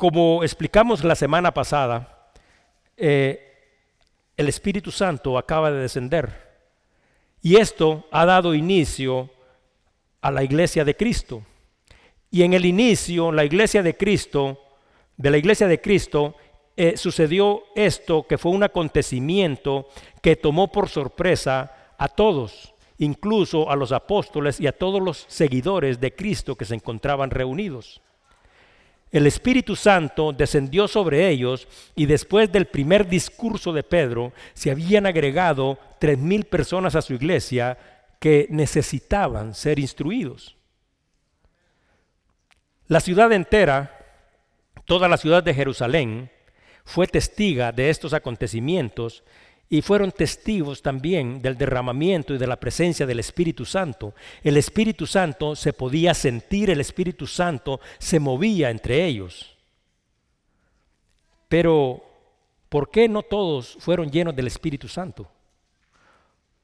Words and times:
Como 0.00 0.42
explicamos 0.42 1.04
la 1.04 1.14
semana 1.14 1.52
pasada, 1.52 2.30
eh, 2.96 3.38
el 4.34 4.48
Espíritu 4.48 4.90
Santo 4.90 5.36
acaba 5.36 5.70
de 5.70 5.80
descender 5.80 6.32
y 7.42 7.56
esto 7.56 8.06
ha 8.10 8.24
dado 8.24 8.54
inicio 8.54 9.28
a 10.22 10.30
la 10.30 10.42
iglesia 10.42 10.86
de 10.86 10.96
Cristo. 10.96 11.42
Y 12.30 12.44
en 12.44 12.54
el 12.54 12.64
inicio, 12.64 13.30
la 13.30 13.44
iglesia 13.44 13.82
de 13.82 13.94
Cristo, 13.94 14.58
de 15.18 15.30
la 15.30 15.36
iglesia 15.36 15.68
de 15.68 15.82
Cristo, 15.82 16.34
eh, 16.78 16.96
sucedió 16.96 17.64
esto 17.74 18.26
que 18.26 18.38
fue 18.38 18.52
un 18.52 18.62
acontecimiento 18.62 19.86
que 20.22 20.34
tomó 20.34 20.72
por 20.72 20.88
sorpresa 20.88 21.92
a 21.98 22.08
todos, 22.08 22.72
incluso 22.96 23.70
a 23.70 23.76
los 23.76 23.92
apóstoles 23.92 24.60
y 24.60 24.66
a 24.66 24.72
todos 24.72 25.02
los 25.02 25.26
seguidores 25.28 26.00
de 26.00 26.14
Cristo 26.14 26.56
que 26.56 26.64
se 26.64 26.76
encontraban 26.76 27.30
reunidos. 27.30 28.00
El 29.10 29.26
Espíritu 29.26 29.74
Santo 29.74 30.32
descendió 30.32 30.86
sobre 30.86 31.28
ellos 31.28 31.66
y 31.96 32.06
después 32.06 32.52
del 32.52 32.66
primer 32.66 33.08
discurso 33.08 33.72
de 33.72 33.82
Pedro 33.82 34.32
se 34.54 34.70
habían 34.70 35.04
agregado 35.06 35.78
tres 35.98 36.18
mil 36.18 36.44
personas 36.44 36.94
a 36.94 37.02
su 37.02 37.14
iglesia 37.14 37.76
que 38.20 38.46
necesitaban 38.50 39.54
ser 39.54 39.80
instruidos. 39.80 40.56
La 42.86 43.00
ciudad 43.00 43.32
entera, 43.32 43.98
toda 44.84 45.08
la 45.08 45.16
ciudad 45.16 45.42
de 45.42 45.54
Jerusalén, 45.54 46.30
fue 46.84 47.06
testiga 47.06 47.72
de 47.72 47.90
estos 47.90 48.14
acontecimientos 48.14 49.24
y 49.72 49.82
fueron 49.82 50.10
testigos 50.10 50.82
también 50.82 51.40
del 51.40 51.56
derramamiento 51.56 52.34
y 52.34 52.38
de 52.38 52.46
la 52.48 52.58
presencia 52.58 53.06
del 53.06 53.20
Espíritu 53.20 53.64
Santo. 53.64 54.14
El 54.42 54.56
Espíritu 54.56 55.06
Santo 55.06 55.54
se 55.54 55.72
podía 55.72 56.12
sentir, 56.12 56.70
el 56.70 56.80
Espíritu 56.80 57.24
Santo 57.28 57.80
se 57.98 58.18
movía 58.18 58.68
entre 58.70 59.06
ellos. 59.06 59.56
Pero, 61.48 62.02
¿por 62.68 62.90
qué 62.90 63.08
no 63.08 63.22
todos 63.22 63.76
fueron 63.78 64.10
llenos 64.10 64.34
del 64.34 64.48
Espíritu 64.48 64.88
Santo? 64.88 65.30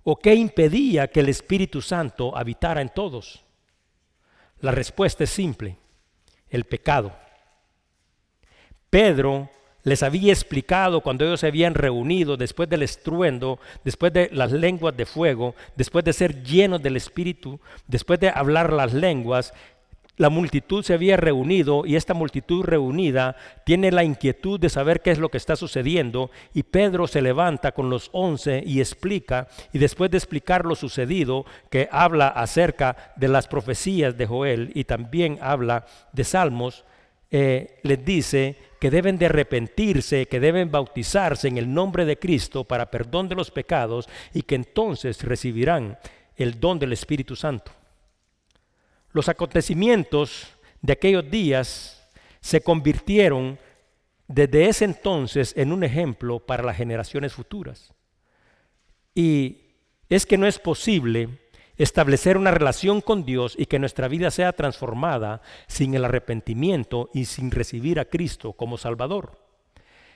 ¿O 0.02 0.16
qué 0.16 0.34
impedía 0.34 1.06
que 1.06 1.20
el 1.20 1.28
Espíritu 1.28 1.80
Santo 1.80 2.36
habitara 2.36 2.82
en 2.82 2.88
todos? 2.88 3.44
La 4.58 4.72
respuesta 4.72 5.22
es 5.22 5.30
simple, 5.30 5.76
el 6.48 6.64
pecado. 6.64 7.16
Pedro 8.90 9.48
les 9.86 10.02
había 10.02 10.32
explicado 10.32 11.00
cuando 11.00 11.24
ellos 11.24 11.38
se 11.38 11.46
habían 11.46 11.74
reunido 11.74 12.36
después 12.36 12.68
del 12.68 12.82
estruendo, 12.82 13.60
después 13.84 14.12
de 14.12 14.28
las 14.32 14.50
lenguas 14.50 14.96
de 14.96 15.06
fuego, 15.06 15.54
después 15.76 16.04
de 16.04 16.12
ser 16.12 16.42
llenos 16.42 16.82
del 16.82 16.96
Espíritu, 16.96 17.60
después 17.86 18.18
de 18.18 18.28
hablar 18.28 18.72
las 18.72 18.92
lenguas, 18.92 19.54
la 20.16 20.28
multitud 20.28 20.82
se 20.82 20.92
había 20.92 21.16
reunido 21.16 21.86
y 21.86 21.94
esta 21.94 22.14
multitud 22.14 22.64
reunida 22.64 23.36
tiene 23.64 23.92
la 23.92 24.02
inquietud 24.02 24.58
de 24.58 24.70
saber 24.70 25.02
qué 25.02 25.12
es 25.12 25.18
lo 25.18 25.28
que 25.28 25.38
está 25.38 25.54
sucediendo 25.54 26.32
y 26.52 26.64
Pedro 26.64 27.06
se 27.06 27.22
levanta 27.22 27.70
con 27.70 27.88
los 27.88 28.10
once 28.12 28.64
y 28.66 28.80
explica 28.80 29.46
y 29.72 29.78
después 29.78 30.10
de 30.10 30.16
explicar 30.16 30.64
lo 30.64 30.74
sucedido 30.74 31.46
que 31.70 31.88
habla 31.92 32.26
acerca 32.26 33.12
de 33.14 33.28
las 33.28 33.46
profecías 33.46 34.18
de 34.18 34.26
Joel 34.26 34.72
y 34.74 34.82
también 34.82 35.38
habla 35.40 35.86
de 36.12 36.24
Salmos, 36.24 36.84
eh, 37.30 37.78
les 37.82 38.04
dice 38.04 38.56
que 38.78 38.90
deben 38.90 39.18
de 39.18 39.26
arrepentirse, 39.26 40.26
que 40.26 40.40
deben 40.40 40.70
bautizarse 40.70 41.48
en 41.48 41.58
el 41.58 41.72
nombre 41.72 42.04
de 42.04 42.18
Cristo 42.18 42.64
para 42.64 42.90
perdón 42.90 43.28
de 43.28 43.34
los 43.34 43.50
pecados 43.50 44.08
y 44.34 44.42
que 44.42 44.54
entonces 44.54 45.22
recibirán 45.22 45.98
el 46.36 46.60
don 46.60 46.78
del 46.78 46.92
Espíritu 46.92 47.36
Santo. 47.36 47.72
Los 49.12 49.28
acontecimientos 49.28 50.46
de 50.82 50.92
aquellos 50.92 51.30
días 51.30 52.08
se 52.40 52.60
convirtieron 52.60 53.58
desde 54.28 54.68
ese 54.68 54.84
entonces 54.84 55.54
en 55.56 55.72
un 55.72 55.84
ejemplo 55.84 56.40
para 56.40 56.62
las 56.62 56.76
generaciones 56.76 57.32
futuras. 57.32 57.92
Y 59.14 59.62
es 60.08 60.26
que 60.26 60.36
no 60.36 60.46
es 60.46 60.58
posible 60.58 61.28
establecer 61.78 62.36
una 62.36 62.50
relación 62.50 63.00
con 63.00 63.24
Dios 63.24 63.54
y 63.58 63.66
que 63.66 63.78
nuestra 63.78 64.08
vida 64.08 64.30
sea 64.30 64.52
transformada 64.52 65.42
sin 65.66 65.94
el 65.94 66.04
arrepentimiento 66.04 67.10
y 67.12 67.26
sin 67.26 67.50
recibir 67.50 68.00
a 68.00 68.04
Cristo 68.06 68.52
como 68.52 68.78
Salvador. 68.78 69.32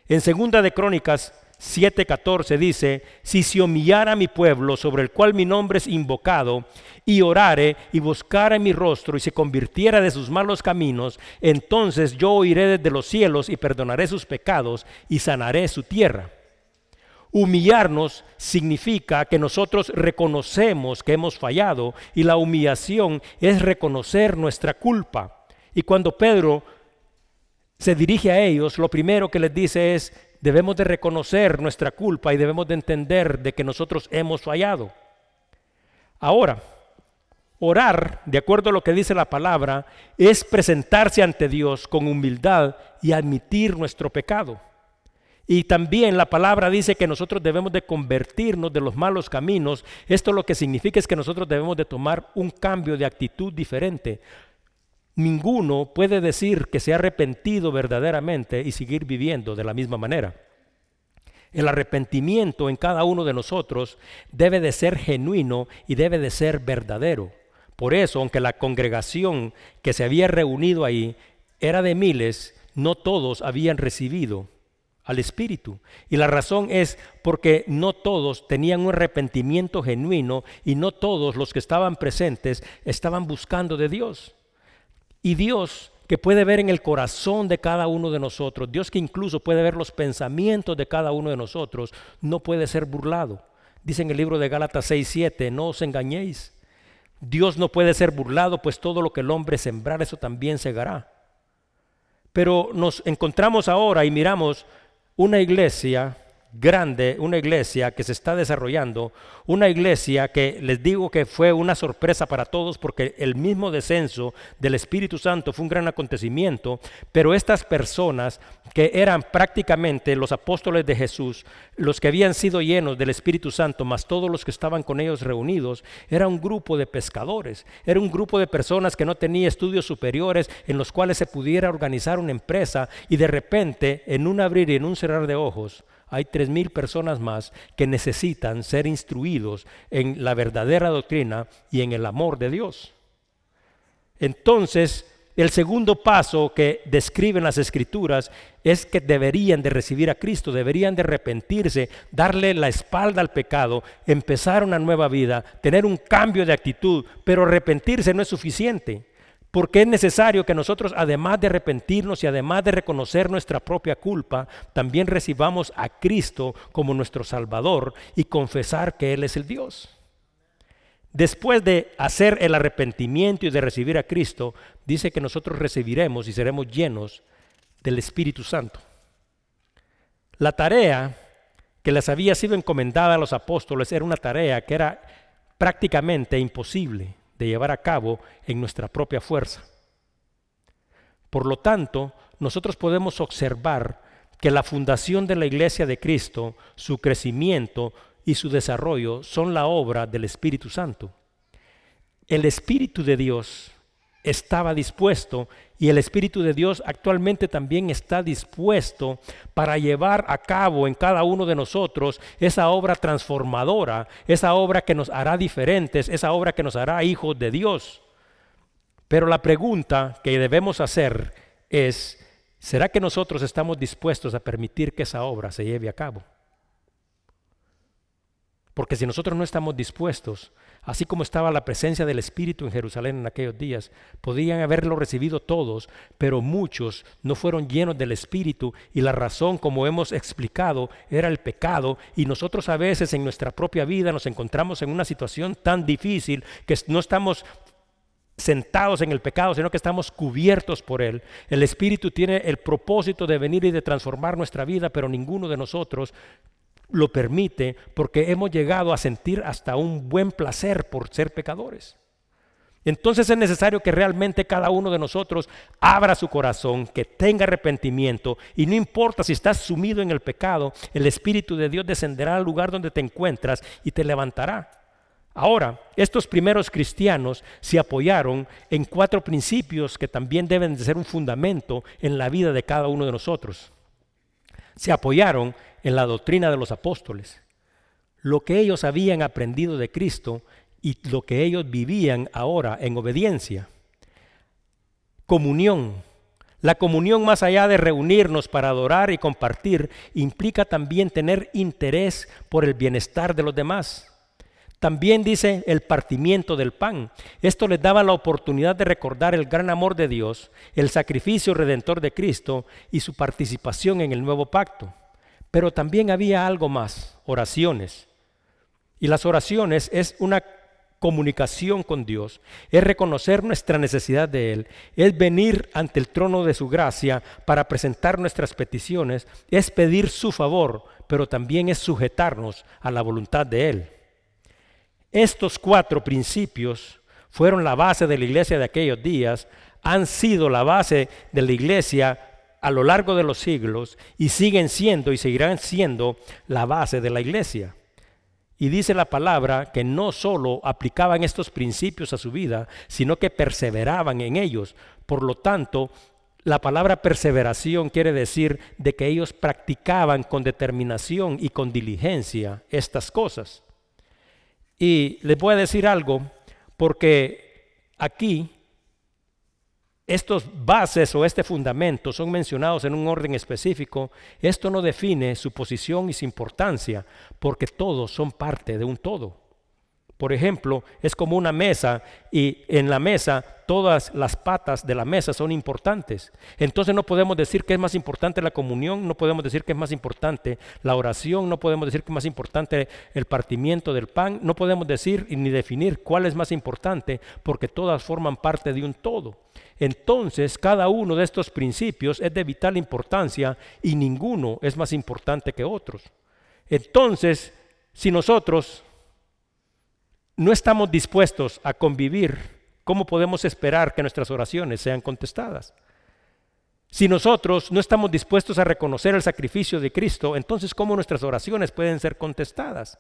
En 0.09 0.21
segunda 0.21 0.63
de 0.63 0.73
Crónicas 0.73 1.33
7:14 1.61 2.57
dice, 2.57 3.05
si 3.23 3.43
se 3.43 3.61
humillara 3.61 4.17
mi 4.17 4.29
pueblo 4.29 4.77
sobre 4.77 5.03
el 5.03 5.11
cual 5.11 5.35
mi 5.35 5.45
nombre 5.45 5.79
es 5.79 5.87
invocado, 5.87 6.65
y 7.05 7.23
orare 7.23 7.77
y 7.93 8.01
buscare 8.01 8.59
mi 8.59 8.73
rostro 8.73 9.17
y 9.17 9.21
se 9.21 9.33
convirtiera 9.33 10.01
de 10.01 10.11
sus 10.11 10.31
malos 10.31 10.63
caminos, 10.63 11.21
entonces 11.41 12.17
yo 12.17 12.33
oiré 12.33 12.79
desde 12.79 12.91
los 12.91 13.07
cielos 13.07 13.49
y 13.49 13.57
perdonaré 13.57 14.07
sus 14.07 14.27
pecados 14.27 14.87
y 15.09 15.19
sanaré 15.19 15.69
su 15.69 15.83
tierra. 15.83 16.31
Humillarnos 17.33 18.25
significa 18.37 19.25
que 19.25 19.39
nosotros 19.39 19.93
reconocemos 19.95 21.03
que 21.03 21.13
hemos 21.13 21.39
fallado 21.39 21.95
y 22.15 22.25
la 22.25 22.37
humillación 22.37 23.23
es 23.41 23.63
reconocer 23.63 24.37
nuestra 24.37 24.75
culpa. 24.75 25.47
Y 25.73 25.83
cuando 25.83 26.17
Pedro 26.17 26.65
se 27.79 27.95
dirige 27.95 28.33
a 28.33 28.41
ellos, 28.41 28.79
lo 28.79 28.89
primero 28.89 29.31
que 29.31 29.39
les 29.39 29.55
dice 29.55 29.95
es, 29.95 30.13
debemos 30.41 30.75
de 30.77 30.85
reconocer 30.85 31.61
nuestra 31.61 31.93
culpa 31.93 32.35
y 32.35 32.37
debemos 32.37 32.67
de 32.67 32.75
entender 32.75 33.39
de 33.39 33.53
que 33.55 33.63
nosotros 33.63 34.09
hemos 34.11 34.43
fallado. 34.43 34.91
Ahora, 36.19 36.61
orar, 37.61 38.23
de 38.27 38.39
acuerdo 38.39 38.71
a 38.71 38.73
lo 38.73 38.83
que 38.83 38.93
dice 38.93 39.15
la 39.15 39.31
palabra, 39.31 39.87
es 40.19 40.43
presentarse 40.43 41.23
ante 41.23 41.49
Dios 41.49 41.87
con 41.87 42.09
humildad 42.09 42.75
y 43.03 43.13
admitir 43.13 43.77
nuestro 43.79 44.11
pecado. 44.11 44.61
Y 45.47 45.65
también 45.65 46.17
la 46.17 46.27
palabra 46.27 46.71
dice 46.71 46.95
que 46.95 47.07
nosotros 47.07 47.43
debemos 47.43 47.73
de 47.73 47.83
convertirnos 47.83 48.73
de 48.73 48.81
los 48.81 48.95
malos 48.95 49.29
caminos. 49.29 49.85
Esto 50.07 50.33
lo 50.33 50.45
que 50.45 50.55
significa 50.55 51.01
es 51.01 51.09
que 51.09 51.17
nosotros 51.17 51.49
debemos 51.49 51.77
de 51.77 51.85
tomar 51.85 52.31
un 52.35 52.51
cambio 52.51 52.97
de 52.97 53.05
actitud 53.05 53.53
diferente. 53.53 54.21
Ninguno 55.17 55.93
puede 55.93 56.21
decir 56.21 56.69
que 56.69 56.81
se 56.81 56.93
ha 56.93 56.97
arrepentido 56.97 57.73
verdaderamente 57.73 58.63
y 58.63 58.73
seguir 58.73 59.05
viviendo 59.05 59.57
de 59.57 59.65
la 59.65 59.75
misma 59.75 59.99
manera. 59.99 60.35
El 61.53 61.67
arrepentimiento 61.67 62.71
en 62.71 62.77
cada 62.77 63.03
uno 63.03 63.25
de 63.25 63.35
nosotros 63.35 63.99
debe 64.31 64.61
de 64.61 64.71
ser 64.71 64.97
genuino 64.97 65.67
y 65.89 65.97
debe 65.97 66.19
de 66.19 66.31
ser 66.31 66.61
verdadero. 66.61 67.33
Por 67.75 67.93
eso, 67.93 68.21
aunque 68.21 68.41
la 68.41 68.53
congregación 68.53 69.53
que 69.83 69.93
se 69.93 70.05
había 70.05 70.29
reunido 70.29 70.85
ahí 70.85 71.17
era 71.59 71.83
de 71.83 71.97
miles, 71.97 72.55
no 72.75 72.95
todos 72.95 73.43
habían 73.43 73.79
recibido 73.79 74.49
al 75.05 75.19
Espíritu. 75.19 75.79
Y 76.09 76.17
la 76.17 76.27
razón 76.27 76.69
es 76.71 76.99
porque 77.23 77.65
no 77.67 77.93
todos 77.93 78.47
tenían 78.47 78.81
un 78.81 78.89
arrepentimiento 78.89 79.83
genuino 79.83 80.45
y 80.65 80.75
no 80.75 80.93
todos 80.93 81.37
los 81.37 81.53
que 81.53 81.59
estaban 81.59 81.97
presentes 81.97 82.63
estaban 82.85 83.27
buscando 83.27 83.77
de 83.77 83.89
Dios. 83.89 84.35
Y 85.23 85.35
Dios 85.35 85.93
que 86.07 86.19
puede 86.19 86.45
ver 86.45 86.59
en 86.59 86.69
el 86.69 86.83
corazón 86.83 87.47
de 87.47 87.59
cada 87.59 87.87
uno 87.87 88.11
de 88.11 88.19
nosotros, 88.19 88.73
Dios 88.73 88.91
que 88.91 88.99
incluso 88.99 89.39
puede 89.39 89.63
ver 89.63 89.77
los 89.77 89.93
pensamientos 89.93 90.77
de 90.77 90.89
cada 90.89 91.13
uno 91.13 91.31
de 91.31 91.37
nosotros, 91.37 91.95
no 92.21 92.41
puede 92.41 92.67
ser 92.67 92.85
burlado. 92.85 93.45
Dice 93.85 94.03
en 94.03 94.11
el 94.11 94.17
libro 94.17 94.39
de 94.41 94.49
Gálatas 94.49 94.87
6, 94.87 95.07
7, 95.07 95.51
no 95.53 95.69
os 95.69 95.83
engañéis. 95.83 96.53
Dios 97.21 97.59
no 97.59 97.69
puede 97.69 97.95
ser 97.95 98.11
burlado, 98.11 98.59
pues 98.59 98.81
todo 98.81 99.03
lo 99.03 99.13
que 99.13 99.21
el 99.21 99.31
hombre 99.31 99.57
sembrar, 99.57 100.03
eso 100.03 100.17
también 100.17 100.59
segará. 100.59 101.13
Pero 102.33 102.71
nos 102.73 103.03
encontramos 103.07 103.69
ahora 103.69 104.05
y 104.05 104.11
miramos 104.11 104.67
una 105.21 105.39
iglesia 105.39 106.17
grande, 106.53 107.17
una 107.19 107.39
iglesia 107.39 107.93
que 107.93 108.03
se 108.03 108.13
está 108.13 108.35
desarrollando, 108.35 109.13
una 109.47 109.69
iglesia 109.69 110.29
que 110.29 110.59
les 110.61 110.83
digo 110.83 111.11
que 111.11 111.27
fue 111.27 111.53
una 111.53 111.75
sorpresa 111.75 112.27
para 112.27 112.45
todos 112.45 112.79
porque 112.79 113.15
el 113.19 113.35
mismo 113.35 113.71
descenso 113.71 114.35
del 114.59 114.75
Espíritu 114.75 115.19
Santo 115.19 115.53
fue 115.53 115.63
un 115.63 115.69
gran 115.69 115.87
acontecimiento, 115.89 116.81
pero 117.13 117.35
estas 117.35 117.65
personas 117.65 118.41
que 118.75 118.91
eran 118.95 119.23
prácticamente 119.23 120.17
los 120.17 120.33
apóstoles 120.33 120.85
de 120.87 120.97
Jesús, 120.97 121.45
los 121.77 122.01
que 122.01 122.09
habían 122.09 122.35
sido 122.35 122.61
llenos 122.61 122.99
del 122.99 123.11
Espíritu 123.11 123.51
Santo, 123.51 123.85
más 123.85 124.07
todos 124.07 124.31
los 124.31 124.45
que 124.45 124.51
estaban 124.51 124.83
con 124.83 125.01
ellos 125.01 125.23
reunidos, 125.23 125.85
era 126.09 126.29
un 126.29 126.41
grupo 126.41 126.77
de 126.77 126.87
pescadores, 126.87 127.67
era 127.85 128.01
un 128.01 128.11
grupo 128.11 128.39
de 128.39 128.47
personas 128.47 128.97
que 128.97 129.05
no 129.05 129.17
tenía 129.17 129.49
estudios 129.49 129.87
superiores 129.87 130.51
en 130.67 130.79
los 130.79 130.93
cuales 130.93 131.19
se 131.19 131.27
pudiera 131.27 131.69
organizar 131.69 132.19
una 132.19 132.31
empresa 132.33 132.89
y 133.09 133.17
de 133.17 133.27
repente 133.27 134.03
en 134.07 134.27
un 134.27 134.41
abrir 134.41 134.71
y 134.71 134.77
en 134.77 134.85
un 134.85 134.97
cerrar 134.97 135.27
de 135.27 135.35
ojos, 135.35 135.85
hay 136.11 136.25
tres 136.25 136.49
mil 136.49 136.71
personas 136.71 137.21
más 137.21 137.53
que 137.77 137.87
necesitan 137.87 138.63
ser 138.63 138.87
instruidos 138.87 139.67
en 139.91 140.23
la 140.23 140.35
verdadera 140.35 140.89
doctrina 140.89 141.47
y 141.71 141.83
en 141.83 141.93
el 141.93 142.05
amor 142.05 142.39
de 142.39 142.51
Dios. 142.51 142.93
Entonces, 144.19 145.07
el 145.37 145.51
segundo 145.51 146.03
paso 146.03 146.53
que 146.55 146.83
describen 146.85 147.45
las 147.45 147.57
escrituras 147.57 148.31
es 148.63 148.85
que 148.85 149.01
deberían 149.01 149.63
de 149.63 149.71
recibir 149.71 150.11
a 150.11 150.17
Cristo, 150.17 150.53
deberían 150.53 150.95
de 150.95 151.03
arrepentirse, 151.03 151.89
darle 152.11 152.53
la 152.53 152.69
espalda 152.69 153.23
al 153.23 153.31
pecado, 153.31 153.83
empezar 154.07 154.65
una 154.65 154.79
nueva 154.79 155.09
vida, 155.09 155.43
tener 155.63 155.87
un 155.87 155.97
cambio 155.97 156.45
de 156.45 156.53
actitud, 156.53 157.07
pero 157.25 157.45
arrepentirse 157.45 158.13
no 158.13 158.21
es 158.21 158.29
suficiente. 158.29 159.10
Porque 159.51 159.83
es 159.83 159.87
necesario 159.87 160.47
que 160.47 160.55
nosotros, 160.55 160.95
además 160.97 161.41
de 161.41 161.49
arrepentirnos 161.49 162.23
y 162.23 162.27
además 162.29 162.63
de 162.63 162.71
reconocer 162.71 163.31
nuestra 163.31 163.59
propia 163.59 163.97
culpa, 163.97 164.47
también 164.73 165.09
recibamos 165.09 165.73
a 165.75 165.89
Cristo 165.89 166.55
como 166.71 166.95
nuestro 166.95 167.25
Salvador 167.25 167.95
y 168.15 168.25
confesar 168.25 168.97
que 168.97 169.13
Él 169.13 169.25
es 169.25 169.37
el 169.37 169.47
Dios. 169.47 169.97
Después 171.13 171.65
de 171.65 171.93
hacer 171.99 172.39
el 172.41 172.55
arrepentimiento 172.55 173.45
y 173.45 173.51
de 173.51 173.61
recibir 173.61 173.99
a 173.99 174.05
Cristo, 174.05 174.55
dice 174.87 175.11
que 175.11 175.21
nosotros 175.21 175.59
recibiremos 175.59 176.29
y 176.29 176.33
seremos 176.33 176.69
llenos 176.69 177.25
del 177.83 177.99
Espíritu 177.99 178.45
Santo. 178.45 178.79
La 180.39 180.53
tarea 180.53 181.17
que 181.83 181.91
les 181.91 182.09
había 182.09 182.37
sido 182.37 182.55
encomendada 182.55 183.17
a 183.17 183.19
los 183.19 183.33
apóstoles 183.33 183.91
era 183.91 184.05
una 184.05 184.17
tarea 184.17 184.61
que 184.61 184.75
era 184.75 185.03
prácticamente 185.59 186.39
imposible 186.39 187.20
de 187.41 187.47
llevar 187.49 187.71
a 187.71 187.79
cabo 187.79 188.21
en 188.47 188.61
nuestra 188.61 188.87
propia 188.87 189.21
fuerza. 189.21 189.65
Por 191.31 191.47
lo 191.47 191.57
tanto, 191.57 192.13
nosotros 192.39 192.77
podemos 192.77 193.21
observar 193.21 194.03
que 194.41 194.51
la 194.51 194.63
fundación 194.63 195.27
de 195.27 195.37
la 195.37 195.47
iglesia 195.47 195.87
de 195.87 195.99
Cristo, 195.99 196.55
su 196.75 196.99
crecimiento 196.99 197.95
y 198.27 198.35
su 198.35 198.51
desarrollo 198.51 199.23
son 199.23 199.55
la 199.55 199.67
obra 199.67 200.07
del 200.07 200.25
Espíritu 200.25 200.69
Santo. 200.69 201.13
El 202.29 202.45
Espíritu 202.45 203.03
de 203.03 203.17
Dios 203.17 203.73
estaba 204.23 204.75
dispuesto 204.75 205.49
y 205.79 205.89
el 205.89 205.99
Espíritu 205.99 206.43
de 206.43 206.53
Dios 206.53 206.83
actualmente 206.85 207.49
también 207.49 207.89
está 207.89 208.23
dispuesto 208.23 209.19
para 209.55 209.79
llevar 209.79 210.25
a 210.29 210.39
cabo 210.39 210.87
en 210.87 210.95
cada 210.95 211.23
uno 211.23 211.47
de 211.47 211.55
nosotros 211.55 212.21
esa 212.39 212.69
obra 212.69 212.95
transformadora, 212.97 214.07
esa 214.27 214.53
obra 214.55 214.83
que 214.83 214.95
nos 214.95 215.09
hará 215.09 215.39
diferentes, 215.39 216.09
esa 216.09 216.33
obra 216.33 216.53
que 216.53 216.63
nos 216.63 216.77
hará 216.77 217.03
hijos 217.03 217.39
de 217.39 217.51
Dios. 217.51 218.03
Pero 219.09 219.27
la 219.27 219.41
pregunta 219.41 220.21
que 220.23 220.39
debemos 220.39 220.81
hacer 220.81 221.33
es, 221.71 222.19
¿será 222.59 222.91
que 222.91 223.01
nosotros 223.01 223.43
estamos 223.43 223.79
dispuestos 223.79 224.35
a 224.35 224.41
permitir 224.41 224.95
que 224.95 225.05
esa 225.05 225.25
obra 225.25 225.51
se 225.51 225.65
lleve 225.65 225.89
a 225.89 225.95
cabo? 225.95 226.23
Porque 228.75 228.97
si 228.97 229.07
nosotros 229.07 229.37
no 229.37 229.45
estamos 229.45 229.75
dispuestos, 229.75 230.53
así 230.83 231.05
como 231.05 231.23
estaba 231.23 231.51
la 231.51 231.65
presencia 231.65 232.07
del 232.07 232.19
Espíritu 232.19 232.65
en 232.65 232.73
Jerusalén 232.73 233.19
en 233.19 233.27
aquellos 233.27 233.57
días, 233.57 233.91
podían 234.21 234.61
haberlo 234.61 234.97
recibido 234.97 235.41
todos, 235.41 235.89
pero 236.19 236.41
muchos 236.41 237.05
no 237.23 237.35
fueron 237.35 237.69
llenos 237.69 237.97
del 237.97 238.13
Espíritu 238.13 238.73
y 238.93 239.01
la 239.01 239.13
razón, 239.13 239.59
como 239.59 239.87
hemos 239.87 240.13
explicado, 240.13 240.91
era 241.11 241.29
el 241.29 241.39
pecado 241.39 241.99
y 242.17 242.27
nosotros 242.27 242.69
a 242.69 242.77
veces 242.77 243.13
en 243.15 243.25
nuestra 243.25 243.51
propia 243.51 243.85
vida 243.85 244.13
nos 244.13 244.27
encontramos 244.27 244.83
en 244.83 244.91
una 244.91 245.05
situación 245.05 245.55
tan 245.55 245.85
difícil 245.87 246.45
que 246.67 246.77
no 246.87 246.99
estamos 246.99 247.45
sentados 248.41 249.03
en 249.03 249.13
el 249.13 249.21
pecado, 249.21 249.55
sino 249.55 249.71
que 249.71 249.77
estamos 249.77 250.11
cubiertos 250.11 250.83
por 250.83 251.03
Él. 251.03 251.23
El 251.49 251.63
Espíritu 251.63 252.11
tiene 252.11 252.39
el 252.39 252.57
propósito 252.57 253.27
de 253.27 253.39
venir 253.39 253.65
y 253.65 253.71
de 253.71 253.83
transformar 253.83 254.37
nuestra 254.37 254.65
vida, 254.65 254.89
pero 254.89 255.09
ninguno 255.09 255.49
de 255.49 255.57
nosotros 255.57 256.13
lo 256.93 257.13
permite 257.13 257.77
porque 257.95 258.31
hemos 258.31 258.51
llegado 258.51 258.93
a 258.93 258.99
sentir 258.99 259.43
hasta 259.45 259.77
un 259.77 260.09
buen 260.09 260.33
placer 260.33 260.89
por 260.89 261.09
ser 261.09 261.33
pecadores. 261.33 261.97
Entonces 262.85 263.29
es 263.29 263.37
necesario 263.37 263.81
que 263.81 263.93
realmente 263.93 264.47
cada 264.47 264.71
uno 264.71 264.91
de 264.91 264.99
nosotros 264.99 265.49
abra 265.81 266.15
su 266.15 266.29
corazón, 266.29 266.87
que 266.87 267.05
tenga 267.05 267.45
arrepentimiento 267.45 268.39
y 268.57 268.65
no 268.65 268.75
importa 268.75 269.23
si 269.23 269.35
estás 269.35 269.59
sumido 269.59 270.01
en 270.01 270.11
el 270.11 270.21
pecado, 270.21 270.73
el 270.95 271.07
Espíritu 271.07 271.57
de 271.57 271.69
Dios 271.69 271.85
descenderá 271.85 272.37
al 272.37 272.45
lugar 272.45 272.71
donde 272.71 272.91
te 272.91 273.01
encuentras 273.01 273.63
y 273.85 273.91
te 273.91 274.05
levantará. 274.05 274.71
Ahora, 275.35 275.81
estos 275.95 276.27
primeros 276.27 276.71
cristianos 276.71 277.45
se 277.61 277.79
apoyaron 277.79 278.49
en 278.71 278.85
cuatro 278.85 279.23
principios 279.23 279.97
que 279.97 280.09
también 280.09 280.49
deben 280.49 280.77
de 280.77 280.85
ser 280.85 280.97
un 280.97 281.05
fundamento 281.05 281.85
en 282.01 282.19
la 282.19 282.29
vida 282.29 282.53
de 282.53 282.63
cada 282.63 282.89
uno 282.89 283.07
de 283.07 283.13
nosotros. 283.13 283.73
Se 284.77 284.93
apoyaron 284.93 285.55
en 285.83 285.97
la 285.97 286.07
doctrina 286.07 286.51
de 286.51 286.57
los 286.57 286.73
apóstoles, 286.73 287.41
lo 288.23 288.41
que 288.41 288.59
ellos 288.59 288.85
habían 288.85 289.23
aprendido 289.23 289.79
de 289.79 289.91
Cristo 289.91 290.43
y 290.83 290.97
lo 291.09 291.23
que 291.23 291.43
ellos 291.43 291.71
vivían 291.71 292.29
ahora 292.33 292.79
en 292.81 292.97
obediencia. 292.97 293.69
Comunión. 295.27 295.95
La 296.63 296.75
comunión 296.75 297.25
más 297.25 297.43
allá 297.43 297.69
de 297.69 297.79
reunirnos 297.79 298.49
para 298.49 298.69
adorar 298.69 299.11
y 299.11 299.19
compartir 299.19 299.89
implica 300.13 300.67
también 300.67 301.09
tener 301.09 301.49
interés 301.55 302.29
por 302.51 302.65
el 302.65 302.75
bienestar 302.75 303.35
de 303.35 303.43
los 303.43 303.55
demás. 303.55 304.10
También 304.81 305.23
dice 305.23 305.63
el 305.67 305.83
partimiento 305.83 306.57
del 306.57 306.73
pan. 306.73 307.13
Esto 307.43 307.69
les 307.69 307.83
daba 307.83 308.03
la 308.03 308.15
oportunidad 308.15 308.75
de 308.75 308.87
recordar 308.87 309.35
el 309.35 309.45
gran 309.45 309.69
amor 309.69 309.95
de 309.95 310.09
Dios, 310.09 310.51
el 310.75 310.89
sacrificio 310.89 311.53
redentor 311.53 312.01
de 312.01 312.13
Cristo 312.13 312.65
y 312.91 313.01
su 313.01 313.13
participación 313.13 314.01
en 314.01 314.13
el 314.13 314.25
nuevo 314.25 314.47
pacto. 314.47 314.95
Pero 315.51 315.71
también 315.71 316.11
había 316.11 316.47
algo 316.47 316.71
más, 316.71 317.19
oraciones. 317.27 318.09
Y 318.99 319.09
las 319.09 319.27
oraciones 319.27 319.91
es 319.93 320.17
una 320.19 320.43
comunicación 320.99 321.83
con 321.83 322.07
Dios, 322.07 322.41
es 322.71 322.83
reconocer 322.83 323.45
nuestra 323.45 323.77
necesidad 323.77 324.31
de 324.31 324.53
Él, 324.53 324.67
es 324.97 325.17
venir 325.17 325.69
ante 325.75 326.01
el 326.01 326.09
trono 326.09 326.45
de 326.45 326.55
su 326.55 326.69
gracia 326.69 327.23
para 327.45 327.69
presentar 327.69 328.19
nuestras 328.19 328.55
peticiones, 328.55 329.27
es 329.51 329.71
pedir 329.71 330.09
su 330.09 330.33
favor, 330.33 330.85
pero 331.07 331.27
también 331.27 331.69
es 331.69 331.79
sujetarnos 331.79 332.65
a 332.81 332.91
la 332.91 333.03
voluntad 333.03 333.47
de 333.47 333.69
Él. 333.69 334.00
Estos 335.13 335.59
cuatro 335.59 336.05
principios 336.05 337.01
fueron 337.31 337.65
la 337.65 337.75
base 337.75 338.07
de 338.07 338.19
la 338.19 338.25
iglesia 338.25 338.59
de 338.59 338.65
aquellos 338.65 339.03
días, 339.03 339.49
han 339.83 340.07
sido 340.07 340.49
la 340.49 340.63
base 340.63 341.09
de 341.33 341.43
la 341.43 341.53
iglesia 341.53 342.19
a 342.61 342.71
lo 342.71 342.85
largo 342.85 343.15
de 343.15 343.23
los 343.23 343.39
siglos 343.39 343.99
y 344.19 344.29
siguen 344.29 344.69
siendo 344.69 345.13
y 345.13 345.17
seguirán 345.17 345.59
siendo 345.59 346.17
la 346.47 346.67
base 346.67 347.01
de 347.01 347.11
la 347.11 347.21
iglesia. 347.21 347.75
Y 348.59 348.69
dice 348.69 348.93
la 348.93 349.07
palabra 349.07 349.73
que 349.73 349.85
no 349.85 350.13
solo 350.13 350.61
aplicaban 350.63 351.25
estos 351.25 351.51
principios 351.51 352.13
a 352.13 352.19
su 352.19 352.31
vida, 352.31 352.69
sino 352.89 353.17
que 353.17 353.31
perseveraban 353.31 354.21
en 354.21 354.37
ellos. 354.37 354.77
Por 355.07 355.23
lo 355.23 355.35
tanto, 355.35 355.91
la 356.45 356.61
palabra 356.61 357.01
perseveración 357.01 357.89
quiere 357.89 358.13
decir 358.13 358.61
de 358.77 358.95
que 358.95 359.07
ellos 359.07 359.33
practicaban 359.33 360.23
con 360.23 360.43
determinación 360.43 361.39
y 361.41 361.49
con 361.49 361.73
diligencia 361.73 362.63
estas 362.69 363.11
cosas. 363.11 363.63
Y 364.83 365.19
les 365.21 365.37
voy 365.37 365.53
a 365.53 365.59
decir 365.59 365.87
algo, 365.87 366.23
porque 366.79 367.85
aquí 367.99 368.51
estos 370.07 370.45
bases 370.65 371.15
o 371.15 371.25
este 371.25 371.45
fundamento 371.45 372.13
son 372.13 372.31
mencionados 372.31 372.85
en 372.85 372.95
un 372.95 373.07
orden 373.07 373.35
específico, 373.35 374.11
esto 374.41 374.71
no 374.71 374.81
define 374.81 375.37
su 375.37 375.51
posición 375.51 376.09
y 376.09 376.15
su 376.15 376.25
importancia, 376.25 377.05
porque 377.39 377.67
todos 377.67 378.11
son 378.11 378.33
parte 378.33 378.79
de 378.79 378.85
un 378.85 378.97
todo. 378.97 379.40
Por 380.21 380.35
ejemplo, 380.35 380.85
es 381.01 381.17
como 381.17 381.35
una 381.35 381.51
mesa 381.51 382.03
y 382.31 382.59
en 382.69 382.91
la 382.91 382.99
mesa 382.99 383.43
todas 383.65 384.15
las 384.15 384.37
patas 384.37 384.87
de 384.87 384.95
la 384.95 385.07
mesa 385.07 385.33
son 385.33 385.51
importantes. 385.51 386.31
Entonces 386.59 386.95
no 386.95 387.05
podemos 387.05 387.39
decir 387.39 387.65
que 387.65 387.73
es 387.73 387.81
más 387.81 387.95
importante 387.95 388.43
la 388.43 388.51
comunión, 388.51 389.09
no 389.09 389.17
podemos 389.17 389.43
decir 389.43 389.65
que 389.65 389.73
es 389.73 389.79
más 389.79 389.93
importante 389.93 390.59
la 390.83 390.95
oración, 390.95 391.49
no 391.49 391.59
podemos 391.59 391.87
decir 391.87 392.03
que 392.03 392.13
es 392.13 392.15
más 392.15 392.27
importante 392.27 392.87
el 393.15 393.25
partimiento 393.25 393.95
del 393.95 394.09
pan, 394.09 394.41
no 394.43 394.55
podemos 394.55 394.87
decir 394.87 395.25
ni 395.31 395.49
definir 395.49 396.03
cuál 396.03 396.27
es 396.27 396.35
más 396.35 396.53
importante 396.53 397.19
porque 397.43 397.69
todas 397.69 398.03
forman 398.03 398.37
parte 398.37 398.75
de 398.75 398.85
un 398.85 398.93
todo. 398.93 399.39
Entonces 399.79 400.59
cada 400.59 400.91
uno 400.91 401.17
de 401.17 401.25
estos 401.25 401.49
principios 401.49 402.21
es 402.21 402.35
de 402.35 402.45
vital 402.45 402.77
importancia 402.77 403.57
y 403.81 403.97
ninguno 403.97 404.59
es 404.61 404.77
más 404.77 404.93
importante 404.93 405.55
que 405.55 405.65
otros. 405.65 406.03
Entonces, 406.69 407.55
si 407.95 408.11
nosotros 408.11 408.85
no 410.41 410.53
estamos 410.53 410.91
dispuestos 410.91 411.61
a 411.63 411.75
convivir, 411.75 412.39
¿cómo 412.83 413.05
podemos 413.05 413.45
esperar 413.45 413.93
que 413.93 414.01
nuestras 414.01 414.31
oraciones 414.31 414.81
sean 414.81 415.03
contestadas? 415.03 415.75
Si 416.91 417.09
nosotros 417.09 417.71
no 417.71 417.79
estamos 417.79 418.11
dispuestos 418.11 418.59
a 418.59 418.65
reconocer 418.65 419.15
el 419.15 419.21
sacrificio 419.21 419.81
de 419.81 419.93
Cristo, 419.93 420.37
entonces 420.37 420.75
¿cómo 420.75 420.95
nuestras 420.95 421.23
oraciones 421.25 421.73
pueden 421.73 422.01
ser 422.01 422.17
contestadas? 422.17 422.99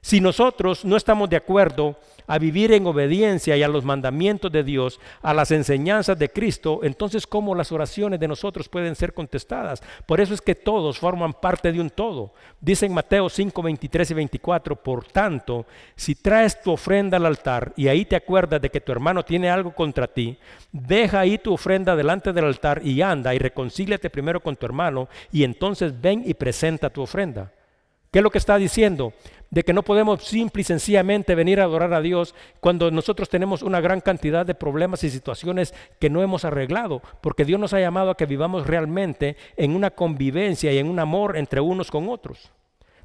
Si 0.00 0.20
nosotros 0.20 0.84
no 0.84 0.96
estamos 0.96 1.28
de 1.28 1.36
acuerdo 1.36 1.96
a 2.28 2.38
vivir 2.38 2.72
en 2.72 2.86
obediencia 2.86 3.56
y 3.56 3.62
a 3.62 3.68
los 3.68 3.84
mandamientos 3.84 4.52
de 4.52 4.62
Dios, 4.62 5.00
a 5.22 5.32
las 5.32 5.50
enseñanzas 5.50 6.18
de 6.18 6.28
Cristo, 6.28 6.80
entonces 6.82 7.26
¿cómo 7.26 7.54
las 7.54 7.72
oraciones 7.72 8.20
de 8.20 8.28
nosotros 8.28 8.68
pueden 8.68 8.94
ser 8.94 9.14
contestadas? 9.14 9.82
Por 10.06 10.20
eso 10.20 10.34
es 10.34 10.42
que 10.42 10.54
todos 10.54 10.98
forman 10.98 11.32
parte 11.32 11.72
de 11.72 11.80
un 11.80 11.88
todo. 11.88 12.32
Dice 12.60 12.84
en 12.84 12.92
Mateo 12.92 13.30
5, 13.30 13.62
23 13.62 14.10
y 14.10 14.14
24, 14.14 14.76
por 14.76 15.04
tanto, 15.06 15.66
si 15.96 16.14
traes 16.14 16.60
tu 16.60 16.70
ofrenda 16.70 17.16
al 17.16 17.26
altar 17.26 17.72
y 17.76 17.88
ahí 17.88 18.04
te 18.04 18.16
acuerdas 18.16 18.60
de 18.60 18.70
que 18.70 18.82
tu 18.82 18.92
hermano 18.92 19.24
tiene 19.24 19.48
algo 19.48 19.74
contra 19.74 20.06
ti, 20.06 20.38
deja 20.70 21.20
ahí 21.20 21.38
tu 21.38 21.54
ofrenda 21.54 21.96
delante 21.96 22.34
del 22.34 22.44
altar 22.44 22.82
y 22.84 23.00
anda 23.00 23.34
y 23.34 23.38
reconcíliate 23.38 24.10
primero 24.10 24.40
con 24.40 24.54
tu 24.54 24.66
hermano 24.66 25.08
y 25.32 25.44
entonces 25.44 25.98
ven 25.98 26.22
y 26.26 26.34
presenta 26.34 26.90
tu 26.90 27.00
ofrenda. 27.00 27.52
¿Qué 28.10 28.20
es 28.20 28.22
lo 28.22 28.30
que 28.30 28.38
está 28.38 28.56
diciendo? 28.56 29.12
De 29.50 29.62
que 29.62 29.72
no 29.72 29.82
podemos 29.82 30.24
simple 30.24 30.60
y 30.60 30.64
sencillamente 30.64 31.34
venir 31.34 31.60
a 31.60 31.64
adorar 31.64 31.94
a 31.94 32.02
Dios 32.02 32.34
cuando 32.60 32.90
nosotros 32.90 33.30
tenemos 33.30 33.62
una 33.62 33.80
gran 33.80 34.02
cantidad 34.02 34.44
de 34.44 34.54
problemas 34.54 35.04
y 35.04 35.10
situaciones 35.10 35.74
que 35.98 36.10
no 36.10 36.22
hemos 36.22 36.44
arreglado, 36.44 37.02
porque 37.22 37.46
Dios 37.46 37.58
nos 37.58 37.72
ha 37.72 37.80
llamado 37.80 38.10
a 38.10 38.16
que 38.16 38.26
vivamos 38.26 38.66
realmente 38.66 39.36
en 39.56 39.74
una 39.74 39.90
convivencia 39.90 40.70
y 40.72 40.78
en 40.78 40.88
un 40.88 40.98
amor 40.98 41.36
entre 41.38 41.60
unos 41.60 41.90
con 41.90 42.10
otros. 42.10 42.52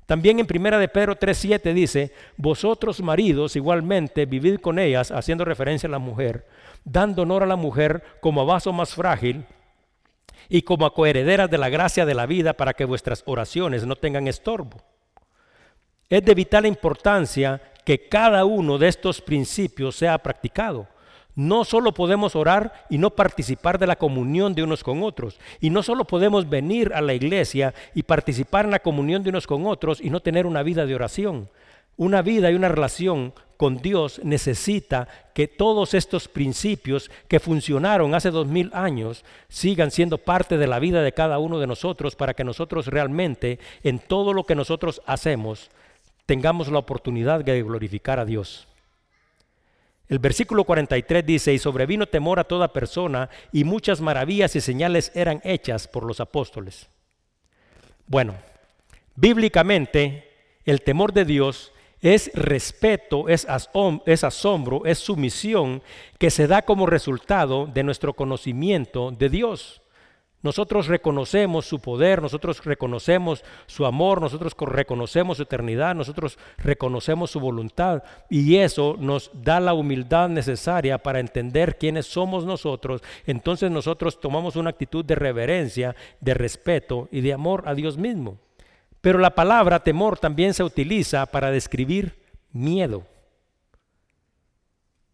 También 0.06 0.40
en 0.40 0.46
Primera 0.46 0.78
de 0.80 0.90
Pedro 0.90 1.16
3:7 1.16 1.74
dice, 1.74 2.12
"Vosotros 2.36 3.02
maridos 3.02 3.56
igualmente 3.56 4.26
vivid 4.26 4.60
con 4.60 4.80
ellas", 4.80 5.12
haciendo 5.12 5.46
referencia 5.46 5.88
a 5.88 5.92
la 5.92 6.00
mujer, 6.00 6.46
dando 6.84 7.22
honor 7.22 7.44
a 7.44 7.48
la 7.48 7.56
mujer 7.56 8.04
como 8.20 8.42
a 8.42 8.46
vaso 8.46 8.74
más 8.74 8.94
frágil 8.94 9.46
y 10.50 10.64
como 10.64 10.86
a 10.86 10.94
coherederas 10.94 11.50
de 11.50 11.58
la 11.58 11.70
gracia 11.70 12.06
de 12.06 12.16
la 12.16 12.26
vida 12.26 12.54
para 12.54 12.74
que 12.74 12.84
vuestras 12.84 13.24
oraciones 13.26 13.86
no 13.86 13.96
tengan 13.96 14.28
estorbo. 14.28 14.82
Es 16.14 16.24
de 16.24 16.36
vital 16.36 16.68
importancia 16.68 17.60
que 17.84 18.08
cada 18.08 18.46
uno 18.46 18.78
de 18.78 18.88
estos 18.88 19.20
principios 19.20 19.96
sea 19.96 20.20
practicado. 20.20 20.88
No 21.34 21.66
solo 21.66 21.92
podemos 21.92 22.36
orar 22.36 22.86
y 22.88 23.00
no 23.00 23.10
participar 23.10 23.80
de 23.80 23.88
la 23.88 23.96
comunión 23.96 24.54
de 24.54 24.62
unos 24.62 24.84
con 24.84 25.02
otros. 25.02 25.40
Y 25.60 25.72
no 25.72 25.82
solo 25.82 26.06
podemos 26.06 26.48
venir 26.48 26.94
a 26.94 27.02
la 27.02 27.16
iglesia 27.16 27.74
y 27.96 28.04
participar 28.04 28.66
en 28.66 28.70
la 28.70 28.84
comunión 28.84 29.24
de 29.24 29.32
unos 29.32 29.48
con 29.48 29.66
otros 29.66 30.00
y 30.02 30.12
no 30.12 30.20
tener 30.20 30.46
una 30.46 30.62
vida 30.62 30.86
de 30.86 30.94
oración. 30.94 31.50
Una 31.98 32.22
vida 32.22 32.52
y 32.52 32.54
una 32.54 32.70
relación 32.70 33.34
con 33.58 33.78
Dios 33.78 34.22
necesita 34.24 35.08
que 35.34 35.48
todos 35.48 35.96
estos 35.96 36.28
principios 36.28 37.10
que 37.28 37.40
funcionaron 37.40 38.14
hace 38.14 38.30
dos 38.30 38.46
mil 38.46 38.70
años 38.76 39.26
sigan 39.50 39.90
siendo 39.90 40.20
parte 40.20 40.60
de 40.60 40.68
la 40.68 40.78
vida 40.78 41.02
de 41.02 41.14
cada 41.14 41.40
uno 41.40 41.58
de 41.58 41.66
nosotros 41.66 42.16
para 42.16 42.36
que 42.36 42.44
nosotros 42.44 42.86
realmente 42.86 43.58
en 43.82 43.98
todo 43.98 44.34
lo 44.34 44.44
que 44.44 44.54
nosotros 44.54 45.02
hacemos 45.08 45.72
tengamos 46.26 46.70
la 46.70 46.80
oportunidad 46.80 47.44
de 47.44 47.64
glorificar 47.64 48.20
a 48.20 48.26
Dios. 48.26 48.68
El 50.10 50.20
versículo 50.20 50.64
43 50.64 51.26
dice, 51.26 51.54
y 51.54 51.60
sobrevino 51.60 52.06
temor 52.06 52.40
a 52.40 52.44
toda 52.44 52.74
persona, 52.74 53.30
y 53.52 53.64
muchas 53.64 54.02
maravillas 54.02 54.56
y 54.56 54.62
señales 54.62 55.12
eran 55.16 55.42
hechas 55.44 55.88
por 55.88 56.04
los 56.04 56.20
apóstoles. 56.20 56.88
Bueno, 58.06 58.36
bíblicamente 59.16 60.30
el 60.66 60.82
temor 60.82 61.14
de 61.14 61.26
Dios 61.26 61.72
es 62.02 62.32
respeto, 62.34 63.30
es, 63.30 63.46
asombro, 63.46 64.86
es 64.86 65.00
sumisión 65.00 65.82
que 66.20 66.30
se 66.30 66.48
da 66.48 66.62
como 66.62 66.86
resultado 66.86 67.66
de 67.66 67.84
nuestro 67.84 68.14
conocimiento 68.14 69.12
de 69.12 69.30
Dios. 69.30 69.82
Nosotros 70.44 70.88
reconocemos 70.88 71.66
su 71.66 71.80
poder, 71.80 72.22
nosotros 72.22 72.64
reconocemos 72.66 73.46
su 73.66 73.86
amor, 73.86 74.20
nosotros 74.20 74.54
reconocemos 74.60 75.38
su 75.38 75.44
eternidad, 75.44 75.96
nosotros 75.96 76.38
reconocemos 76.58 77.32
su 77.32 77.40
voluntad 77.40 78.04
y 78.30 78.58
eso 78.58 78.98
nos 79.00 79.32
da 79.34 79.62
la 79.62 79.74
humildad 79.74 80.28
necesaria 80.28 80.98
para 80.98 81.22
entender 81.22 81.78
quiénes 81.78 82.08
somos 82.08 82.46
nosotros. 82.46 83.02
Entonces 83.26 83.72
nosotros 83.72 84.20
tomamos 84.20 84.58
una 84.58 84.72
actitud 84.72 85.06
de 85.06 85.16
reverencia, 85.16 85.96
de 86.20 86.34
respeto 86.34 87.08
y 87.10 87.22
de 87.22 87.32
amor 87.32 87.64
a 87.66 87.74
Dios 87.74 87.98
mismo. 87.98 88.38
Pero 89.00 89.20
la 89.20 89.36
palabra 89.36 89.80
temor 89.80 90.20
también 90.20 90.54
se 90.54 90.64
utiliza 90.64 91.26
para 91.26 91.52
describir 91.52 92.22
miedo. 92.52 93.04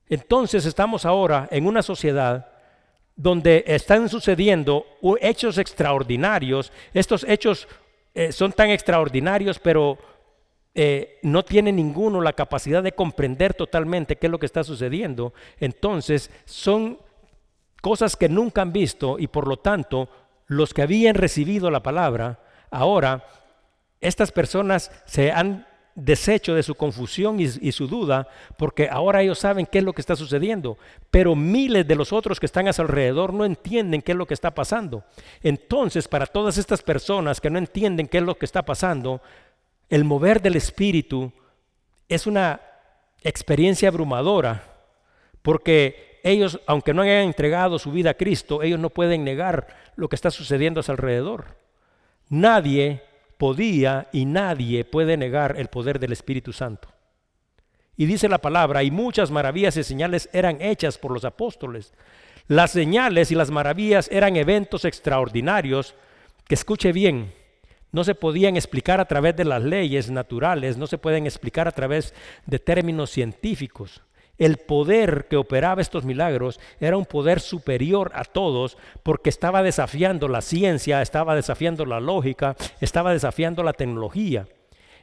Entonces 0.08 0.66
estamos 0.66 1.06
ahora 1.06 1.48
en 1.52 1.68
una 1.68 1.84
sociedad 1.84 2.48
donde 3.20 3.66
están 3.68 4.08
sucediendo 4.08 4.86
hechos 5.20 5.58
extraordinarios. 5.58 6.72
Estos 6.94 7.26
hechos 7.26 7.68
eh, 8.14 8.32
son 8.32 8.54
tan 8.54 8.70
extraordinarios, 8.70 9.60
pero 9.60 9.98
eh, 10.74 11.20
no 11.22 11.44
tiene 11.44 11.74
ninguno 11.74 12.22
la 12.22 12.32
capacidad 12.32 12.82
de 12.82 12.94
comprender 12.94 13.54
totalmente 13.54 14.16
qué 14.16 14.28
es 14.28 14.32
lo 14.32 14.40
que 14.40 14.46
está 14.46 14.64
sucediendo. 14.64 15.34
Entonces 15.60 16.32
son 16.46 16.98
cosas 17.82 18.16
que 18.16 18.30
nunca 18.30 18.62
han 18.62 18.72
visto 18.72 19.20
y 19.20 19.28
por 19.28 19.50
lo 19.50 19.58
tanto 19.58 20.08
los 20.48 20.74
que 20.74 20.84
habían 20.84 21.16
recibido 21.16 21.70
la 21.70 21.84
palabra, 21.84 22.40
ahora 22.72 23.26
estas 24.00 24.32
personas 24.32 24.94
se 25.04 25.34
han 25.34 25.68
desecho 25.96 26.54
de 26.54 26.64
su 26.64 26.76
confusión 26.76 27.40
y, 27.40 27.72
su 27.72 27.88
duda, 27.88 28.28
porque 28.58 28.88
ahora 28.90 29.22
ellos 29.22 29.40
saben 29.40 29.66
qué 29.66 29.80
es 29.80 29.84
lo 29.84 29.94
que 29.94 30.02
está 30.02 30.16
sucediendo, 30.16 30.78
pero 31.12 31.36
miles 31.36 31.88
de 31.88 31.96
los 31.96 32.14
otros 32.14 32.40
que 32.40 32.46
están 32.46 32.68
a 32.68 32.74
su 32.74 32.82
alrededor 32.82 33.34
no 33.34 33.46
entienden 33.46 34.02
qué 34.02 34.14
es 34.14 34.18
lo 34.18 34.26
que 34.26 34.34
está 34.34 34.54
pasando. 34.54 35.04
Entonces, 35.42 36.08
para 36.08 36.26
todas 36.26 36.58
estas 36.58 36.82
personas 36.82 37.42
que 37.42 37.50
no 37.50 37.60
entienden 37.60 38.08
qué 38.08 38.20
es 38.20 38.24
lo 38.24 38.38
que 38.38 38.46
está 38.46 38.64
pasando, 38.64 39.22
el 39.90 40.04
mover 40.04 40.42
del 40.42 40.56
Espíritu 40.56 41.32
es 42.08 42.28
una 42.28 42.62
experiencia 43.22 43.90
abrumadora, 43.90 44.64
porque 45.42 46.20
ellos, 46.24 46.60
aunque 46.68 46.94
no 46.94 47.02
hayan 47.02 47.24
entregado 47.24 47.80
su 47.80 47.92
vida 47.92 48.12
a 48.12 48.16
Cristo, 48.16 48.62
ellos 48.62 48.80
no 48.80 48.90
pueden 48.90 49.24
negar 49.24 49.68
lo 49.96 50.10
que 50.10 50.16
está 50.16 50.32
sucediendo 50.32 50.80
a 50.80 50.84
su 50.84 50.92
alrededor. 50.92 51.58
Nadie 52.30 53.04
podía 53.40 54.10
y 54.12 54.26
nadie 54.26 54.84
puede 54.84 55.16
negar 55.16 55.56
el 55.58 55.70
poder 55.70 55.98
del 55.98 56.12
Espíritu 56.12 56.52
Santo. 56.52 56.90
Y 57.96 58.06
dice 58.06 58.28
la 58.28 58.40
palabra, 58.40 58.84
y 58.84 58.92
muchas 58.92 59.32
maravillas 59.32 59.78
y 59.78 59.84
señales 59.86 60.30
eran 60.34 60.62
hechas 60.62 60.98
por 60.98 61.12
los 61.12 61.24
apóstoles. 61.24 61.94
Las 62.48 62.72
señales 62.72 63.32
y 63.32 63.36
las 63.36 63.50
maravillas 63.50 64.10
eran 64.12 64.36
eventos 64.36 64.84
extraordinarios 64.84 65.96
que 66.48 66.56
escuche 66.56 66.92
bien, 66.92 67.34
no 67.94 68.04
se 68.04 68.14
podían 68.14 68.58
explicar 68.58 69.00
a 69.00 69.06
través 69.06 69.38
de 69.38 69.46
las 69.46 69.64
leyes 69.64 70.12
naturales, 70.12 70.76
no 70.78 70.86
se 70.86 70.98
pueden 70.98 71.26
explicar 71.26 71.68
a 71.68 71.72
través 71.72 72.14
de 72.46 72.60
términos 72.60 73.10
científicos. 73.10 74.02
El 74.40 74.58
poder 74.58 75.28
que 75.30 75.38
operaba 75.38 75.82
estos 75.82 76.06
milagros 76.06 76.60
era 76.80 76.98
un 76.98 77.06
poder 77.06 77.42
superior 77.42 78.12
a 78.16 78.24
todos 78.24 78.78
porque 79.04 79.30
estaba 79.30 79.62
desafiando 79.62 80.28
la 80.28 80.42
ciencia, 80.42 81.02
estaba 81.02 81.36
desafiando 81.36 81.86
la 81.86 82.00
lógica, 82.00 82.56
estaba 82.80 83.14
desafiando 83.14 83.62
la 83.62 83.74
tecnología. 83.74 84.48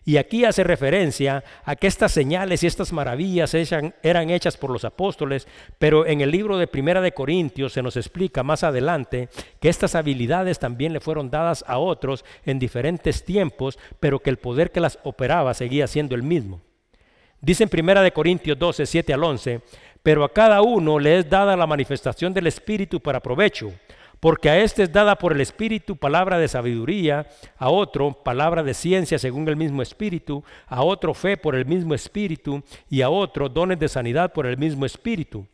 Y 0.08 0.18
aquí 0.18 0.44
hace 0.44 0.62
referencia 0.62 1.42
a 1.64 1.74
que 1.74 1.88
estas 1.88 2.12
señales 2.12 2.62
y 2.62 2.68
estas 2.68 2.92
maravillas 2.92 3.52
eran 3.54 4.30
hechas 4.30 4.56
por 4.56 4.70
los 4.70 4.84
apóstoles, 4.84 5.48
pero 5.80 6.06
en 6.06 6.20
el 6.20 6.30
libro 6.30 6.58
de 6.58 6.68
Primera 6.68 7.00
de 7.00 7.12
Corintios 7.12 7.72
se 7.72 7.82
nos 7.82 7.96
explica 7.96 8.44
más 8.44 8.62
adelante 8.62 9.28
que 9.60 9.68
estas 9.68 9.96
habilidades 9.96 10.60
también 10.60 10.92
le 10.92 11.00
fueron 11.00 11.28
dadas 11.28 11.64
a 11.66 11.78
otros 11.78 12.24
en 12.44 12.60
diferentes 12.60 13.24
tiempos, 13.24 13.80
pero 13.98 14.20
que 14.20 14.30
el 14.30 14.36
poder 14.36 14.70
que 14.70 14.80
las 14.80 15.00
operaba 15.02 15.54
seguía 15.54 15.88
siendo 15.88 16.14
el 16.14 16.22
mismo. 16.22 16.60
Dice 17.46 17.62
en 17.62 17.68
Primera 17.68 18.02
de 18.02 18.10
Corintios 18.10 18.58
12, 18.58 18.86
7 18.86 19.14
al 19.14 19.22
11, 19.22 19.60
pero 20.02 20.24
a 20.24 20.32
cada 20.32 20.62
uno 20.62 20.98
le 20.98 21.20
es 21.20 21.30
dada 21.30 21.56
la 21.56 21.68
manifestación 21.68 22.34
del 22.34 22.48
Espíritu 22.48 22.98
para 22.98 23.20
provecho, 23.20 23.72
porque 24.18 24.50
a 24.50 24.58
este 24.58 24.82
es 24.82 24.92
dada 24.92 25.14
por 25.14 25.32
el 25.32 25.40
Espíritu 25.40 25.94
palabra 25.96 26.40
de 26.40 26.48
sabiduría, 26.48 27.28
a 27.56 27.70
otro 27.70 28.14
palabra 28.24 28.64
de 28.64 28.74
ciencia 28.74 29.16
según 29.20 29.46
el 29.46 29.54
mismo 29.54 29.80
Espíritu, 29.80 30.42
a 30.66 30.82
otro 30.82 31.14
fe 31.14 31.36
por 31.36 31.54
el 31.54 31.66
mismo 31.66 31.94
Espíritu 31.94 32.64
y 32.90 33.02
a 33.02 33.10
otro 33.10 33.48
dones 33.48 33.78
de 33.78 33.88
sanidad 33.88 34.32
por 34.32 34.46
el 34.46 34.58
mismo 34.58 34.84
Espíritu. 34.84 35.46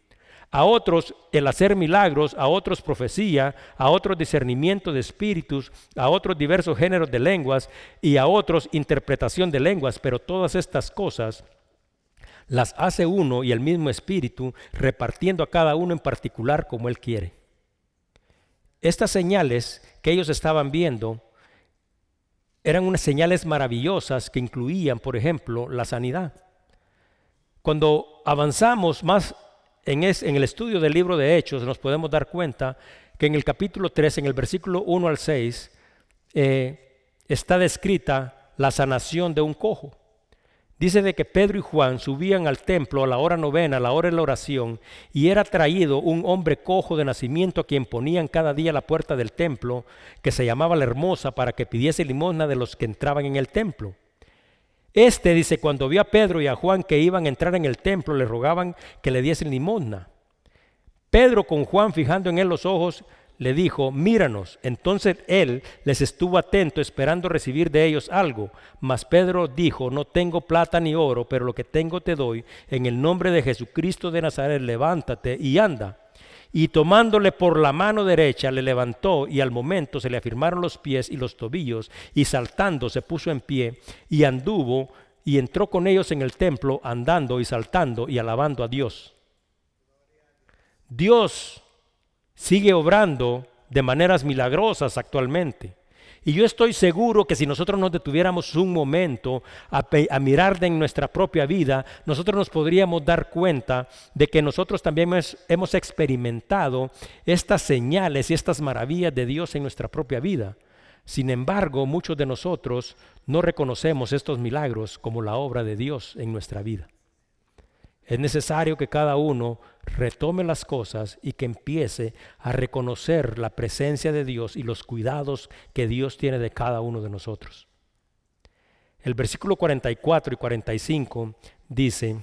A 0.50 0.64
otros 0.64 1.14
el 1.30 1.46
hacer 1.46 1.76
milagros, 1.76 2.34
a 2.38 2.48
otros 2.48 2.80
profecía, 2.80 3.54
a 3.76 3.90
otros 3.90 4.16
discernimiento 4.16 4.94
de 4.94 5.00
espíritus, 5.00 5.70
a 5.94 6.08
otros 6.08 6.38
diversos 6.38 6.78
géneros 6.78 7.10
de 7.10 7.18
lenguas 7.18 7.68
y 8.00 8.16
a 8.16 8.26
otros 8.26 8.70
interpretación 8.72 9.50
de 9.50 9.60
lenguas, 9.60 9.98
pero 9.98 10.18
todas 10.18 10.54
estas 10.54 10.90
cosas 10.90 11.44
las 12.52 12.74
hace 12.76 13.06
uno 13.06 13.44
y 13.44 13.50
el 13.50 13.60
mismo 13.60 13.88
espíritu, 13.88 14.52
repartiendo 14.74 15.42
a 15.42 15.48
cada 15.48 15.74
uno 15.74 15.94
en 15.94 15.98
particular 15.98 16.66
como 16.66 16.90
él 16.90 16.98
quiere. 16.98 17.32
Estas 18.82 19.10
señales 19.10 19.80
que 20.02 20.10
ellos 20.10 20.28
estaban 20.28 20.70
viendo 20.70 21.22
eran 22.62 22.84
unas 22.84 23.00
señales 23.00 23.46
maravillosas 23.46 24.28
que 24.28 24.38
incluían, 24.38 24.98
por 24.98 25.16
ejemplo, 25.16 25.66
la 25.70 25.86
sanidad. 25.86 26.34
Cuando 27.62 28.20
avanzamos 28.26 29.02
más 29.02 29.34
en, 29.86 30.04
el 30.04 30.44
estudio 30.44 30.78
del 30.78 30.92
libro 30.92 31.16
de 31.16 31.38
Hechos, 31.38 31.62
nos 31.62 31.78
podemos 31.78 32.10
dar 32.10 32.28
cuenta 32.28 32.76
que 33.16 33.24
en 33.24 33.34
el 33.34 33.44
capítulo 33.44 33.88
3, 33.88 34.18
en 34.18 34.26
el 34.26 34.34
versículo 34.34 34.82
1 34.82 35.08
al 35.08 35.16
6, 35.16 35.70
eh, 36.34 37.14
está 37.28 37.56
descrita 37.56 38.50
la 38.58 38.70
sanación 38.70 39.32
de 39.32 39.40
un 39.40 39.54
cojo. 39.54 40.01
Dice 40.82 41.00
de 41.00 41.14
que 41.14 41.24
Pedro 41.24 41.58
y 41.58 41.60
Juan 41.60 42.00
subían 42.00 42.48
al 42.48 42.58
templo 42.58 43.04
a 43.04 43.06
la 43.06 43.18
hora 43.18 43.36
novena, 43.36 43.76
a 43.76 43.80
la 43.80 43.92
hora 43.92 44.10
de 44.10 44.16
la 44.16 44.22
oración, 44.22 44.80
y 45.12 45.28
era 45.28 45.44
traído 45.44 45.98
un 45.98 46.24
hombre 46.26 46.56
cojo 46.56 46.96
de 46.96 47.04
nacimiento 47.04 47.60
a 47.60 47.66
quien 47.68 47.86
ponían 47.86 48.26
cada 48.26 48.52
día 48.52 48.72
la 48.72 48.80
puerta 48.80 49.14
del 49.14 49.30
templo, 49.30 49.84
que 50.22 50.32
se 50.32 50.44
llamaba 50.44 50.74
la 50.74 50.82
hermosa, 50.82 51.36
para 51.36 51.52
que 51.52 51.66
pidiese 51.66 52.04
limosna 52.04 52.48
de 52.48 52.56
los 52.56 52.74
que 52.74 52.86
entraban 52.86 53.26
en 53.26 53.36
el 53.36 53.46
templo. 53.46 53.94
Este 54.92 55.34
dice, 55.34 55.58
cuando 55.58 55.88
vio 55.88 56.00
a 56.00 56.10
Pedro 56.10 56.40
y 56.40 56.48
a 56.48 56.56
Juan 56.56 56.82
que 56.82 56.98
iban 56.98 57.26
a 57.26 57.28
entrar 57.28 57.54
en 57.54 57.64
el 57.64 57.78
templo, 57.78 58.16
le 58.16 58.24
rogaban 58.24 58.74
que 59.02 59.12
le 59.12 59.22
diesen 59.22 59.52
limosna. 59.52 60.08
Pedro 61.10 61.44
con 61.44 61.64
Juan 61.64 61.92
fijando 61.92 62.28
en 62.28 62.40
él 62.40 62.48
los 62.48 62.66
ojos, 62.66 63.04
le 63.42 63.54
dijo, 63.54 63.90
míranos. 63.90 64.58
Entonces 64.62 65.18
él 65.26 65.62
les 65.84 66.00
estuvo 66.00 66.38
atento 66.38 66.80
esperando 66.80 67.28
recibir 67.28 67.70
de 67.70 67.84
ellos 67.84 68.08
algo. 68.10 68.50
Mas 68.80 69.04
Pedro 69.04 69.48
dijo, 69.48 69.90
no 69.90 70.04
tengo 70.04 70.42
plata 70.42 70.80
ni 70.80 70.94
oro, 70.94 71.28
pero 71.28 71.44
lo 71.44 71.54
que 71.54 71.64
tengo 71.64 72.00
te 72.00 72.14
doy. 72.14 72.44
En 72.68 72.86
el 72.86 73.00
nombre 73.00 73.30
de 73.30 73.42
Jesucristo 73.42 74.10
de 74.10 74.22
Nazaret, 74.22 74.62
levántate 74.62 75.36
y 75.38 75.58
anda. 75.58 75.98
Y 76.52 76.68
tomándole 76.68 77.32
por 77.32 77.58
la 77.58 77.72
mano 77.72 78.04
derecha, 78.04 78.50
le 78.50 78.62
levantó 78.62 79.26
y 79.26 79.40
al 79.40 79.50
momento 79.50 79.98
se 80.00 80.10
le 80.10 80.18
afirmaron 80.18 80.60
los 80.60 80.78
pies 80.78 81.08
y 81.08 81.16
los 81.16 81.36
tobillos, 81.36 81.90
y 82.14 82.26
saltando 82.26 82.90
se 82.90 83.00
puso 83.00 83.30
en 83.30 83.40
pie 83.40 83.80
y 84.10 84.24
anduvo 84.24 84.92
y 85.24 85.38
entró 85.38 85.68
con 85.68 85.86
ellos 85.86 86.12
en 86.12 86.20
el 86.20 86.36
templo, 86.36 86.80
andando 86.84 87.40
y 87.40 87.44
saltando 87.44 88.08
y 88.08 88.18
alabando 88.18 88.62
a 88.62 88.68
Dios. 88.68 89.14
Dios 90.88 91.61
sigue 92.42 92.72
obrando 92.72 93.46
de 93.70 93.82
maneras 93.82 94.24
milagrosas 94.24 94.98
actualmente. 94.98 95.76
Y 96.24 96.32
yo 96.32 96.44
estoy 96.44 96.72
seguro 96.72 97.24
que 97.24 97.36
si 97.36 97.46
nosotros 97.46 97.78
nos 97.78 97.92
detuviéramos 97.92 98.56
un 98.56 98.72
momento 98.72 99.44
a, 99.70 100.18
mirar 100.18 100.62
en 100.64 100.76
nuestra 100.76 101.06
propia 101.06 101.46
vida, 101.46 101.84
nosotros 102.04 102.36
nos 102.36 102.50
podríamos 102.50 103.04
dar 103.04 103.30
cuenta 103.30 103.88
de 104.14 104.26
que 104.26 104.42
nosotros 104.42 104.82
también 104.82 105.10
hemos 105.48 105.74
experimentado 105.74 106.90
estas 107.26 107.62
señales 107.62 108.28
y 108.30 108.34
estas 108.34 108.60
maravillas 108.60 109.14
de 109.14 109.24
Dios 109.24 109.54
en 109.54 109.62
nuestra 109.62 109.86
propia 109.86 110.18
vida. 110.18 110.56
Sin 111.04 111.30
embargo, 111.30 111.86
muchos 111.86 112.16
de 112.16 112.26
nosotros 112.26 112.96
no 113.24 113.40
reconocemos 113.40 114.12
estos 114.12 114.40
milagros 114.40 114.98
como 114.98 115.22
la 115.22 115.36
obra 115.36 115.62
de 115.62 115.76
Dios 115.76 116.16
en 116.16 116.32
nuestra 116.32 116.62
vida. 116.62 116.88
Es 118.06 118.18
necesario 118.18 118.76
que 118.76 118.88
cada 118.88 119.16
uno 119.16 119.60
retome 119.84 120.44
las 120.44 120.64
cosas 120.64 121.18
y 121.22 121.32
que 121.32 121.44
empiece 121.44 122.14
a 122.38 122.52
reconocer 122.52 123.38
la 123.38 123.50
presencia 123.50 124.12
de 124.12 124.24
Dios 124.24 124.56
y 124.56 124.62
los 124.62 124.82
cuidados 124.82 125.50
que 125.72 125.86
Dios 125.86 126.18
tiene 126.18 126.38
de 126.38 126.50
cada 126.50 126.80
uno 126.80 127.00
de 127.00 127.10
nosotros. 127.10 127.68
El 129.00 129.14
versículo 129.14 129.56
44 129.56 130.34
y 130.34 130.36
45 130.36 131.34
dice, 131.68 132.22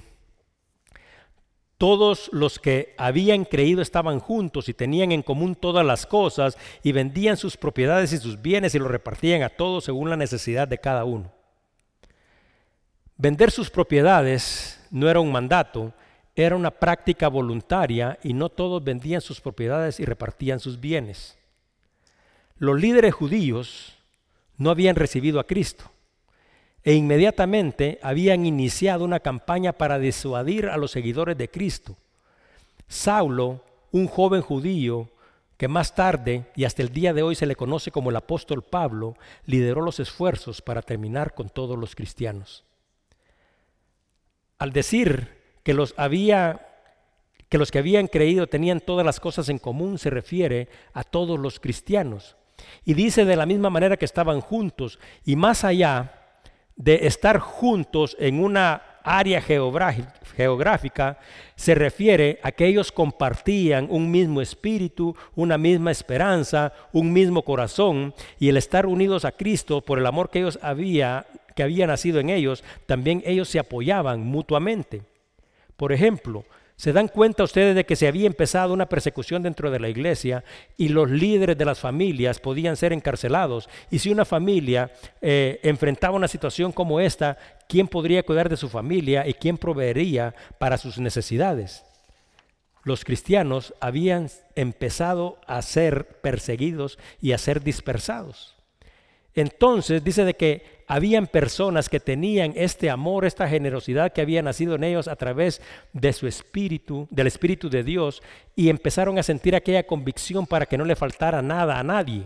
todos 1.76 2.28
los 2.32 2.58
que 2.58 2.94
habían 2.98 3.44
creído 3.44 3.80
estaban 3.80 4.18
juntos 4.20 4.68
y 4.68 4.74
tenían 4.74 5.12
en 5.12 5.22
común 5.22 5.54
todas 5.54 5.84
las 5.84 6.06
cosas 6.06 6.58
y 6.82 6.92
vendían 6.92 7.36
sus 7.36 7.56
propiedades 7.56 8.12
y 8.12 8.18
sus 8.18 8.40
bienes 8.40 8.74
y 8.74 8.78
los 8.78 8.90
repartían 8.90 9.42
a 9.42 9.48
todos 9.48 9.84
según 9.84 10.10
la 10.10 10.16
necesidad 10.16 10.68
de 10.68 10.78
cada 10.78 11.04
uno. 11.04 11.32
Vender 13.16 13.50
sus 13.50 13.70
propiedades 13.70 14.79
no 14.90 15.08
era 15.08 15.20
un 15.20 15.32
mandato, 15.32 15.92
era 16.34 16.56
una 16.56 16.70
práctica 16.70 17.28
voluntaria 17.28 18.18
y 18.22 18.32
no 18.32 18.48
todos 18.48 18.82
vendían 18.82 19.20
sus 19.20 19.40
propiedades 19.40 20.00
y 20.00 20.04
repartían 20.04 20.60
sus 20.60 20.80
bienes. 20.80 21.38
Los 22.56 22.80
líderes 22.80 23.14
judíos 23.14 23.94
no 24.56 24.70
habían 24.70 24.96
recibido 24.96 25.40
a 25.40 25.46
Cristo 25.46 25.90
e 26.82 26.94
inmediatamente 26.94 27.98
habían 28.02 28.46
iniciado 28.46 29.04
una 29.04 29.20
campaña 29.20 29.72
para 29.72 29.98
disuadir 29.98 30.66
a 30.66 30.76
los 30.76 30.90
seguidores 30.90 31.36
de 31.36 31.50
Cristo. 31.50 31.96
Saulo, 32.88 33.64
un 33.92 34.06
joven 34.06 34.40
judío 34.40 35.08
que 35.56 35.68
más 35.68 35.94
tarde 35.94 36.46
y 36.56 36.64
hasta 36.64 36.80
el 36.82 36.90
día 36.90 37.12
de 37.12 37.22
hoy 37.22 37.34
se 37.34 37.44
le 37.44 37.54
conoce 37.54 37.90
como 37.90 38.08
el 38.08 38.16
apóstol 38.16 38.62
Pablo, 38.62 39.14
lideró 39.44 39.82
los 39.82 40.00
esfuerzos 40.00 40.62
para 40.62 40.80
terminar 40.80 41.34
con 41.34 41.50
todos 41.50 41.78
los 41.78 41.94
cristianos. 41.94 42.64
Al 44.60 44.72
decir 44.72 45.40
que 45.64 45.74
los 45.74 45.94
había 45.96 46.66
que 47.48 47.58
los 47.58 47.72
que 47.72 47.80
habían 47.80 48.06
creído 48.06 48.46
tenían 48.46 48.78
todas 48.78 49.04
las 49.04 49.18
cosas 49.18 49.48
en 49.48 49.58
común 49.58 49.98
se 49.98 50.08
refiere 50.08 50.68
a 50.92 51.02
todos 51.02 51.36
los 51.40 51.58
cristianos. 51.58 52.36
Y 52.84 52.94
dice 52.94 53.24
de 53.24 53.34
la 53.34 53.46
misma 53.46 53.70
manera 53.70 53.96
que 53.96 54.04
estaban 54.04 54.40
juntos 54.40 55.00
y 55.24 55.34
más 55.34 55.64
allá 55.64 56.14
de 56.76 57.06
estar 57.08 57.40
juntos 57.40 58.16
en 58.20 58.44
una 58.44 58.82
área 59.02 59.40
geográfica, 59.40 61.18
se 61.56 61.74
refiere 61.74 62.38
a 62.42 62.52
que 62.52 62.66
ellos 62.66 62.92
compartían 62.92 63.88
un 63.90 64.10
mismo 64.10 64.40
espíritu, 64.40 65.16
una 65.34 65.58
misma 65.58 65.90
esperanza, 65.90 66.72
un 66.92 67.12
mismo 67.12 67.42
corazón 67.42 68.14
y 68.38 68.48
el 68.48 68.56
estar 68.56 68.86
unidos 68.86 69.24
a 69.24 69.32
Cristo 69.32 69.80
por 69.80 69.98
el 69.98 70.06
amor 70.06 70.30
que 70.30 70.40
ellos 70.40 70.58
había 70.62 71.26
que 71.54 71.62
había 71.62 71.86
nacido 71.86 72.20
en 72.20 72.30
ellos, 72.30 72.64
también 72.86 73.22
ellos 73.24 73.48
se 73.48 73.58
apoyaban 73.58 74.24
mutuamente. 74.24 75.02
Por 75.76 75.92
ejemplo, 75.92 76.44
se 76.80 76.94
dan 76.94 77.08
cuenta 77.08 77.44
ustedes 77.44 77.74
de 77.74 77.84
que 77.84 77.94
se 77.94 78.08
había 78.08 78.26
empezado 78.26 78.72
una 78.72 78.88
persecución 78.88 79.42
dentro 79.42 79.70
de 79.70 79.78
la 79.80 79.90
iglesia 79.90 80.44
y 80.78 80.88
los 80.88 81.10
líderes 81.10 81.58
de 81.58 81.66
las 81.66 81.78
familias 81.78 82.38
podían 82.38 82.74
ser 82.74 82.94
encarcelados. 82.94 83.68
Y 83.90 83.98
si 83.98 84.10
una 84.10 84.24
familia 84.24 84.90
eh, 85.20 85.60
enfrentaba 85.62 86.16
una 86.16 86.26
situación 86.26 86.72
como 86.72 86.98
esta, 86.98 87.36
¿quién 87.68 87.86
podría 87.86 88.22
cuidar 88.22 88.48
de 88.48 88.56
su 88.56 88.70
familia 88.70 89.28
y 89.28 89.34
quién 89.34 89.58
proveería 89.58 90.34
para 90.58 90.78
sus 90.78 90.98
necesidades? 90.98 91.84
Los 92.82 93.04
cristianos 93.04 93.74
habían 93.78 94.30
empezado 94.54 95.38
a 95.46 95.60
ser 95.60 96.06
perseguidos 96.22 96.98
y 97.20 97.32
a 97.32 97.38
ser 97.38 97.62
dispersados. 97.62 98.56
Entonces 99.40 100.04
dice 100.04 100.26
de 100.26 100.34
que 100.34 100.84
habían 100.86 101.26
personas 101.26 101.88
que 101.88 101.98
tenían 101.98 102.52
este 102.56 102.90
amor, 102.90 103.24
esta 103.24 103.48
generosidad 103.48 104.12
que 104.12 104.20
había 104.20 104.42
nacido 104.42 104.74
en 104.74 104.84
ellos 104.84 105.08
a 105.08 105.16
través 105.16 105.62
de 105.94 106.12
su 106.12 106.26
espíritu, 106.26 107.08
del 107.10 107.26
espíritu 107.26 107.70
de 107.70 107.82
Dios, 107.82 108.22
y 108.54 108.68
empezaron 108.68 109.18
a 109.18 109.22
sentir 109.22 109.56
aquella 109.56 109.86
convicción 109.86 110.46
para 110.46 110.66
que 110.66 110.76
no 110.76 110.84
le 110.84 110.94
faltara 110.94 111.40
nada 111.40 111.78
a 111.78 111.82
nadie. 111.82 112.24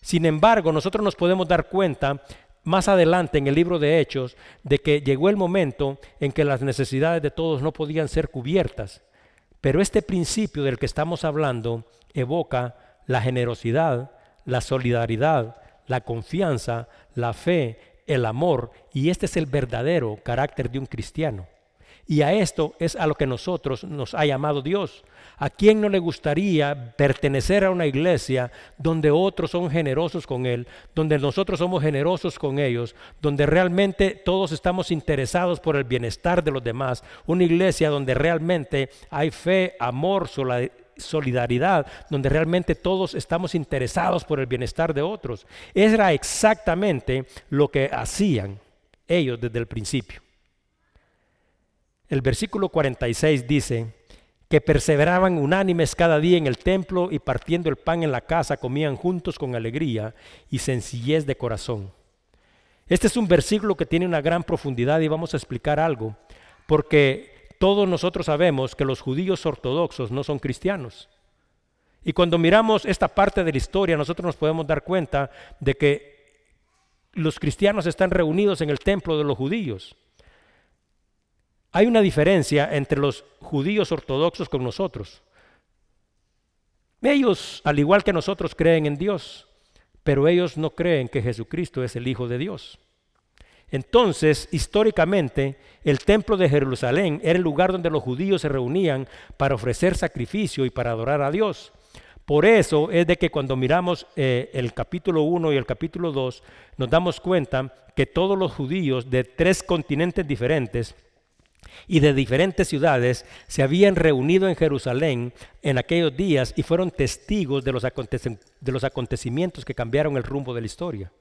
Sin 0.00 0.24
embargo, 0.24 0.72
nosotros 0.72 1.04
nos 1.04 1.14
podemos 1.14 1.46
dar 1.46 1.68
cuenta 1.68 2.22
más 2.62 2.88
adelante 2.88 3.36
en 3.36 3.46
el 3.46 3.54
libro 3.54 3.78
de 3.78 4.00
Hechos 4.00 4.38
de 4.62 4.78
que 4.78 5.02
llegó 5.02 5.28
el 5.28 5.36
momento 5.36 5.98
en 6.20 6.32
que 6.32 6.44
las 6.44 6.62
necesidades 6.62 7.22
de 7.22 7.30
todos 7.30 7.60
no 7.60 7.72
podían 7.72 8.08
ser 8.08 8.30
cubiertas. 8.30 9.02
Pero 9.60 9.82
este 9.82 10.00
principio 10.00 10.62
del 10.62 10.78
que 10.78 10.86
estamos 10.86 11.22
hablando 11.22 11.84
evoca 12.14 12.76
la 13.06 13.20
generosidad, 13.20 14.12
la 14.46 14.62
solidaridad, 14.62 15.56
la 15.86 16.02
confianza, 16.02 16.88
la 17.14 17.32
fe, 17.32 17.78
el 18.06 18.26
amor, 18.26 18.70
y 18.92 19.10
este 19.10 19.26
es 19.26 19.36
el 19.36 19.46
verdadero 19.46 20.18
carácter 20.22 20.70
de 20.70 20.78
un 20.78 20.86
cristiano. 20.86 21.46
Y 22.06 22.20
a 22.20 22.34
esto 22.34 22.74
es 22.78 22.96
a 22.96 23.06
lo 23.06 23.14
que 23.14 23.26
nosotros 23.26 23.82
nos 23.84 24.14
ha 24.14 24.26
llamado 24.26 24.60
Dios. 24.60 25.04
¿A 25.38 25.48
quién 25.48 25.80
no 25.80 25.88
le 25.88 25.98
gustaría 25.98 26.94
pertenecer 26.96 27.64
a 27.64 27.70
una 27.70 27.86
iglesia 27.86 28.52
donde 28.76 29.10
otros 29.10 29.50
son 29.50 29.70
generosos 29.70 30.26
con 30.26 30.44
Él, 30.44 30.66
donde 30.94 31.18
nosotros 31.18 31.58
somos 31.58 31.82
generosos 31.82 32.38
con 32.38 32.58
ellos, 32.58 32.94
donde 33.22 33.46
realmente 33.46 34.10
todos 34.10 34.52
estamos 34.52 34.90
interesados 34.90 35.60
por 35.60 35.76
el 35.76 35.84
bienestar 35.84 36.44
de 36.44 36.50
los 36.50 36.62
demás? 36.62 37.02
Una 37.26 37.44
iglesia 37.44 37.88
donde 37.88 38.12
realmente 38.12 38.90
hay 39.08 39.30
fe, 39.30 39.74
amor, 39.80 40.28
solidaridad, 40.96 41.86
donde 42.10 42.28
realmente 42.28 42.74
todos 42.74 43.14
estamos 43.14 43.54
interesados 43.54 44.24
por 44.24 44.40
el 44.40 44.46
bienestar 44.46 44.94
de 44.94 45.02
otros. 45.02 45.46
Era 45.74 46.12
exactamente 46.12 47.26
lo 47.50 47.68
que 47.68 47.90
hacían 47.92 48.58
ellos 49.08 49.40
desde 49.40 49.58
el 49.58 49.66
principio. 49.66 50.20
El 52.08 52.20
versículo 52.20 52.68
46 52.68 53.46
dice 53.46 53.94
que 54.48 54.60
perseveraban 54.60 55.38
unánimes 55.38 55.94
cada 55.94 56.20
día 56.20 56.38
en 56.38 56.46
el 56.46 56.58
templo 56.58 57.08
y 57.10 57.18
partiendo 57.18 57.70
el 57.70 57.76
pan 57.76 58.02
en 58.02 58.12
la 58.12 58.20
casa 58.20 58.56
comían 58.56 58.96
juntos 58.96 59.38
con 59.38 59.54
alegría 59.54 60.14
y 60.50 60.58
sencillez 60.58 61.26
de 61.26 61.36
corazón. 61.36 61.90
Este 62.86 63.06
es 63.06 63.16
un 63.16 63.26
versículo 63.26 63.74
que 63.74 63.86
tiene 63.86 64.06
una 64.06 64.20
gran 64.20 64.42
profundidad 64.42 65.00
y 65.00 65.08
vamos 65.08 65.32
a 65.32 65.38
explicar 65.38 65.80
algo, 65.80 66.14
porque 66.66 67.33
todos 67.64 67.88
nosotros 67.88 68.26
sabemos 68.26 68.76
que 68.76 68.84
los 68.84 69.00
judíos 69.00 69.46
ortodoxos 69.46 70.10
no 70.10 70.22
son 70.22 70.38
cristianos. 70.38 71.08
Y 72.02 72.12
cuando 72.12 72.36
miramos 72.36 72.84
esta 72.84 73.08
parte 73.08 73.42
de 73.42 73.52
la 73.52 73.56
historia, 73.56 73.96
nosotros 73.96 74.26
nos 74.26 74.36
podemos 74.36 74.66
dar 74.66 74.84
cuenta 74.84 75.30
de 75.60 75.74
que 75.74 76.50
los 77.14 77.40
cristianos 77.40 77.86
están 77.86 78.10
reunidos 78.10 78.60
en 78.60 78.68
el 78.68 78.80
templo 78.80 79.16
de 79.16 79.24
los 79.24 79.38
judíos. 79.38 79.96
Hay 81.72 81.86
una 81.86 82.02
diferencia 82.02 82.68
entre 82.70 83.00
los 83.00 83.24
judíos 83.40 83.90
ortodoxos 83.92 84.50
con 84.50 84.62
nosotros. 84.62 85.22
Ellos, 87.00 87.62
al 87.64 87.78
igual 87.78 88.04
que 88.04 88.12
nosotros, 88.12 88.54
creen 88.54 88.84
en 88.84 88.98
Dios, 88.98 89.48
pero 90.02 90.28
ellos 90.28 90.58
no 90.58 90.68
creen 90.68 91.08
que 91.08 91.22
Jesucristo 91.22 91.82
es 91.82 91.96
el 91.96 92.08
Hijo 92.08 92.28
de 92.28 92.36
Dios. 92.36 92.78
Entonces, 93.70 94.48
históricamente, 94.52 95.56
el 95.82 95.98
templo 95.98 96.36
de 96.36 96.48
Jerusalén 96.48 97.20
era 97.24 97.38
el 97.38 97.42
lugar 97.42 97.72
donde 97.72 97.90
los 97.90 98.02
judíos 98.02 98.42
se 98.42 98.48
reunían 98.48 99.08
para 99.36 99.54
ofrecer 99.54 99.96
sacrificio 99.96 100.64
y 100.64 100.70
para 100.70 100.90
adorar 100.90 101.22
a 101.22 101.30
Dios. 101.30 101.72
Por 102.24 102.46
eso 102.46 102.90
es 102.90 103.06
de 103.06 103.16
que 103.16 103.30
cuando 103.30 103.56
miramos 103.56 104.06
eh, 104.16 104.50
el 104.54 104.72
capítulo 104.72 105.22
1 105.22 105.52
y 105.52 105.56
el 105.56 105.66
capítulo 105.66 106.10
2, 106.10 106.42
nos 106.78 106.88
damos 106.88 107.20
cuenta 107.20 107.74
que 107.94 108.06
todos 108.06 108.38
los 108.38 108.52
judíos 108.52 109.10
de 109.10 109.24
tres 109.24 109.62
continentes 109.62 110.26
diferentes 110.26 110.94
y 111.86 112.00
de 112.00 112.14
diferentes 112.14 112.68
ciudades 112.68 113.26
se 113.46 113.62
habían 113.62 113.96
reunido 113.96 114.48
en 114.48 114.56
Jerusalén 114.56 115.34
en 115.62 115.78
aquellos 115.78 116.16
días 116.16 116.54
y 116.56 116.62
fueron 116.62 116.90
testigos 116.90 117.64
de 117.64 117.72
los, 117.72 117.82
de 117.82 118.72
los 118.72 118.84
acontecimientos 118.84 119.64
que 119.64 119.74
cambiaron 119.74 120.16
el 120.16 120.22
rumbo 120.22 120.54
de 120.54 120.60
la 120.62 120.66
historia. 120.66 121.12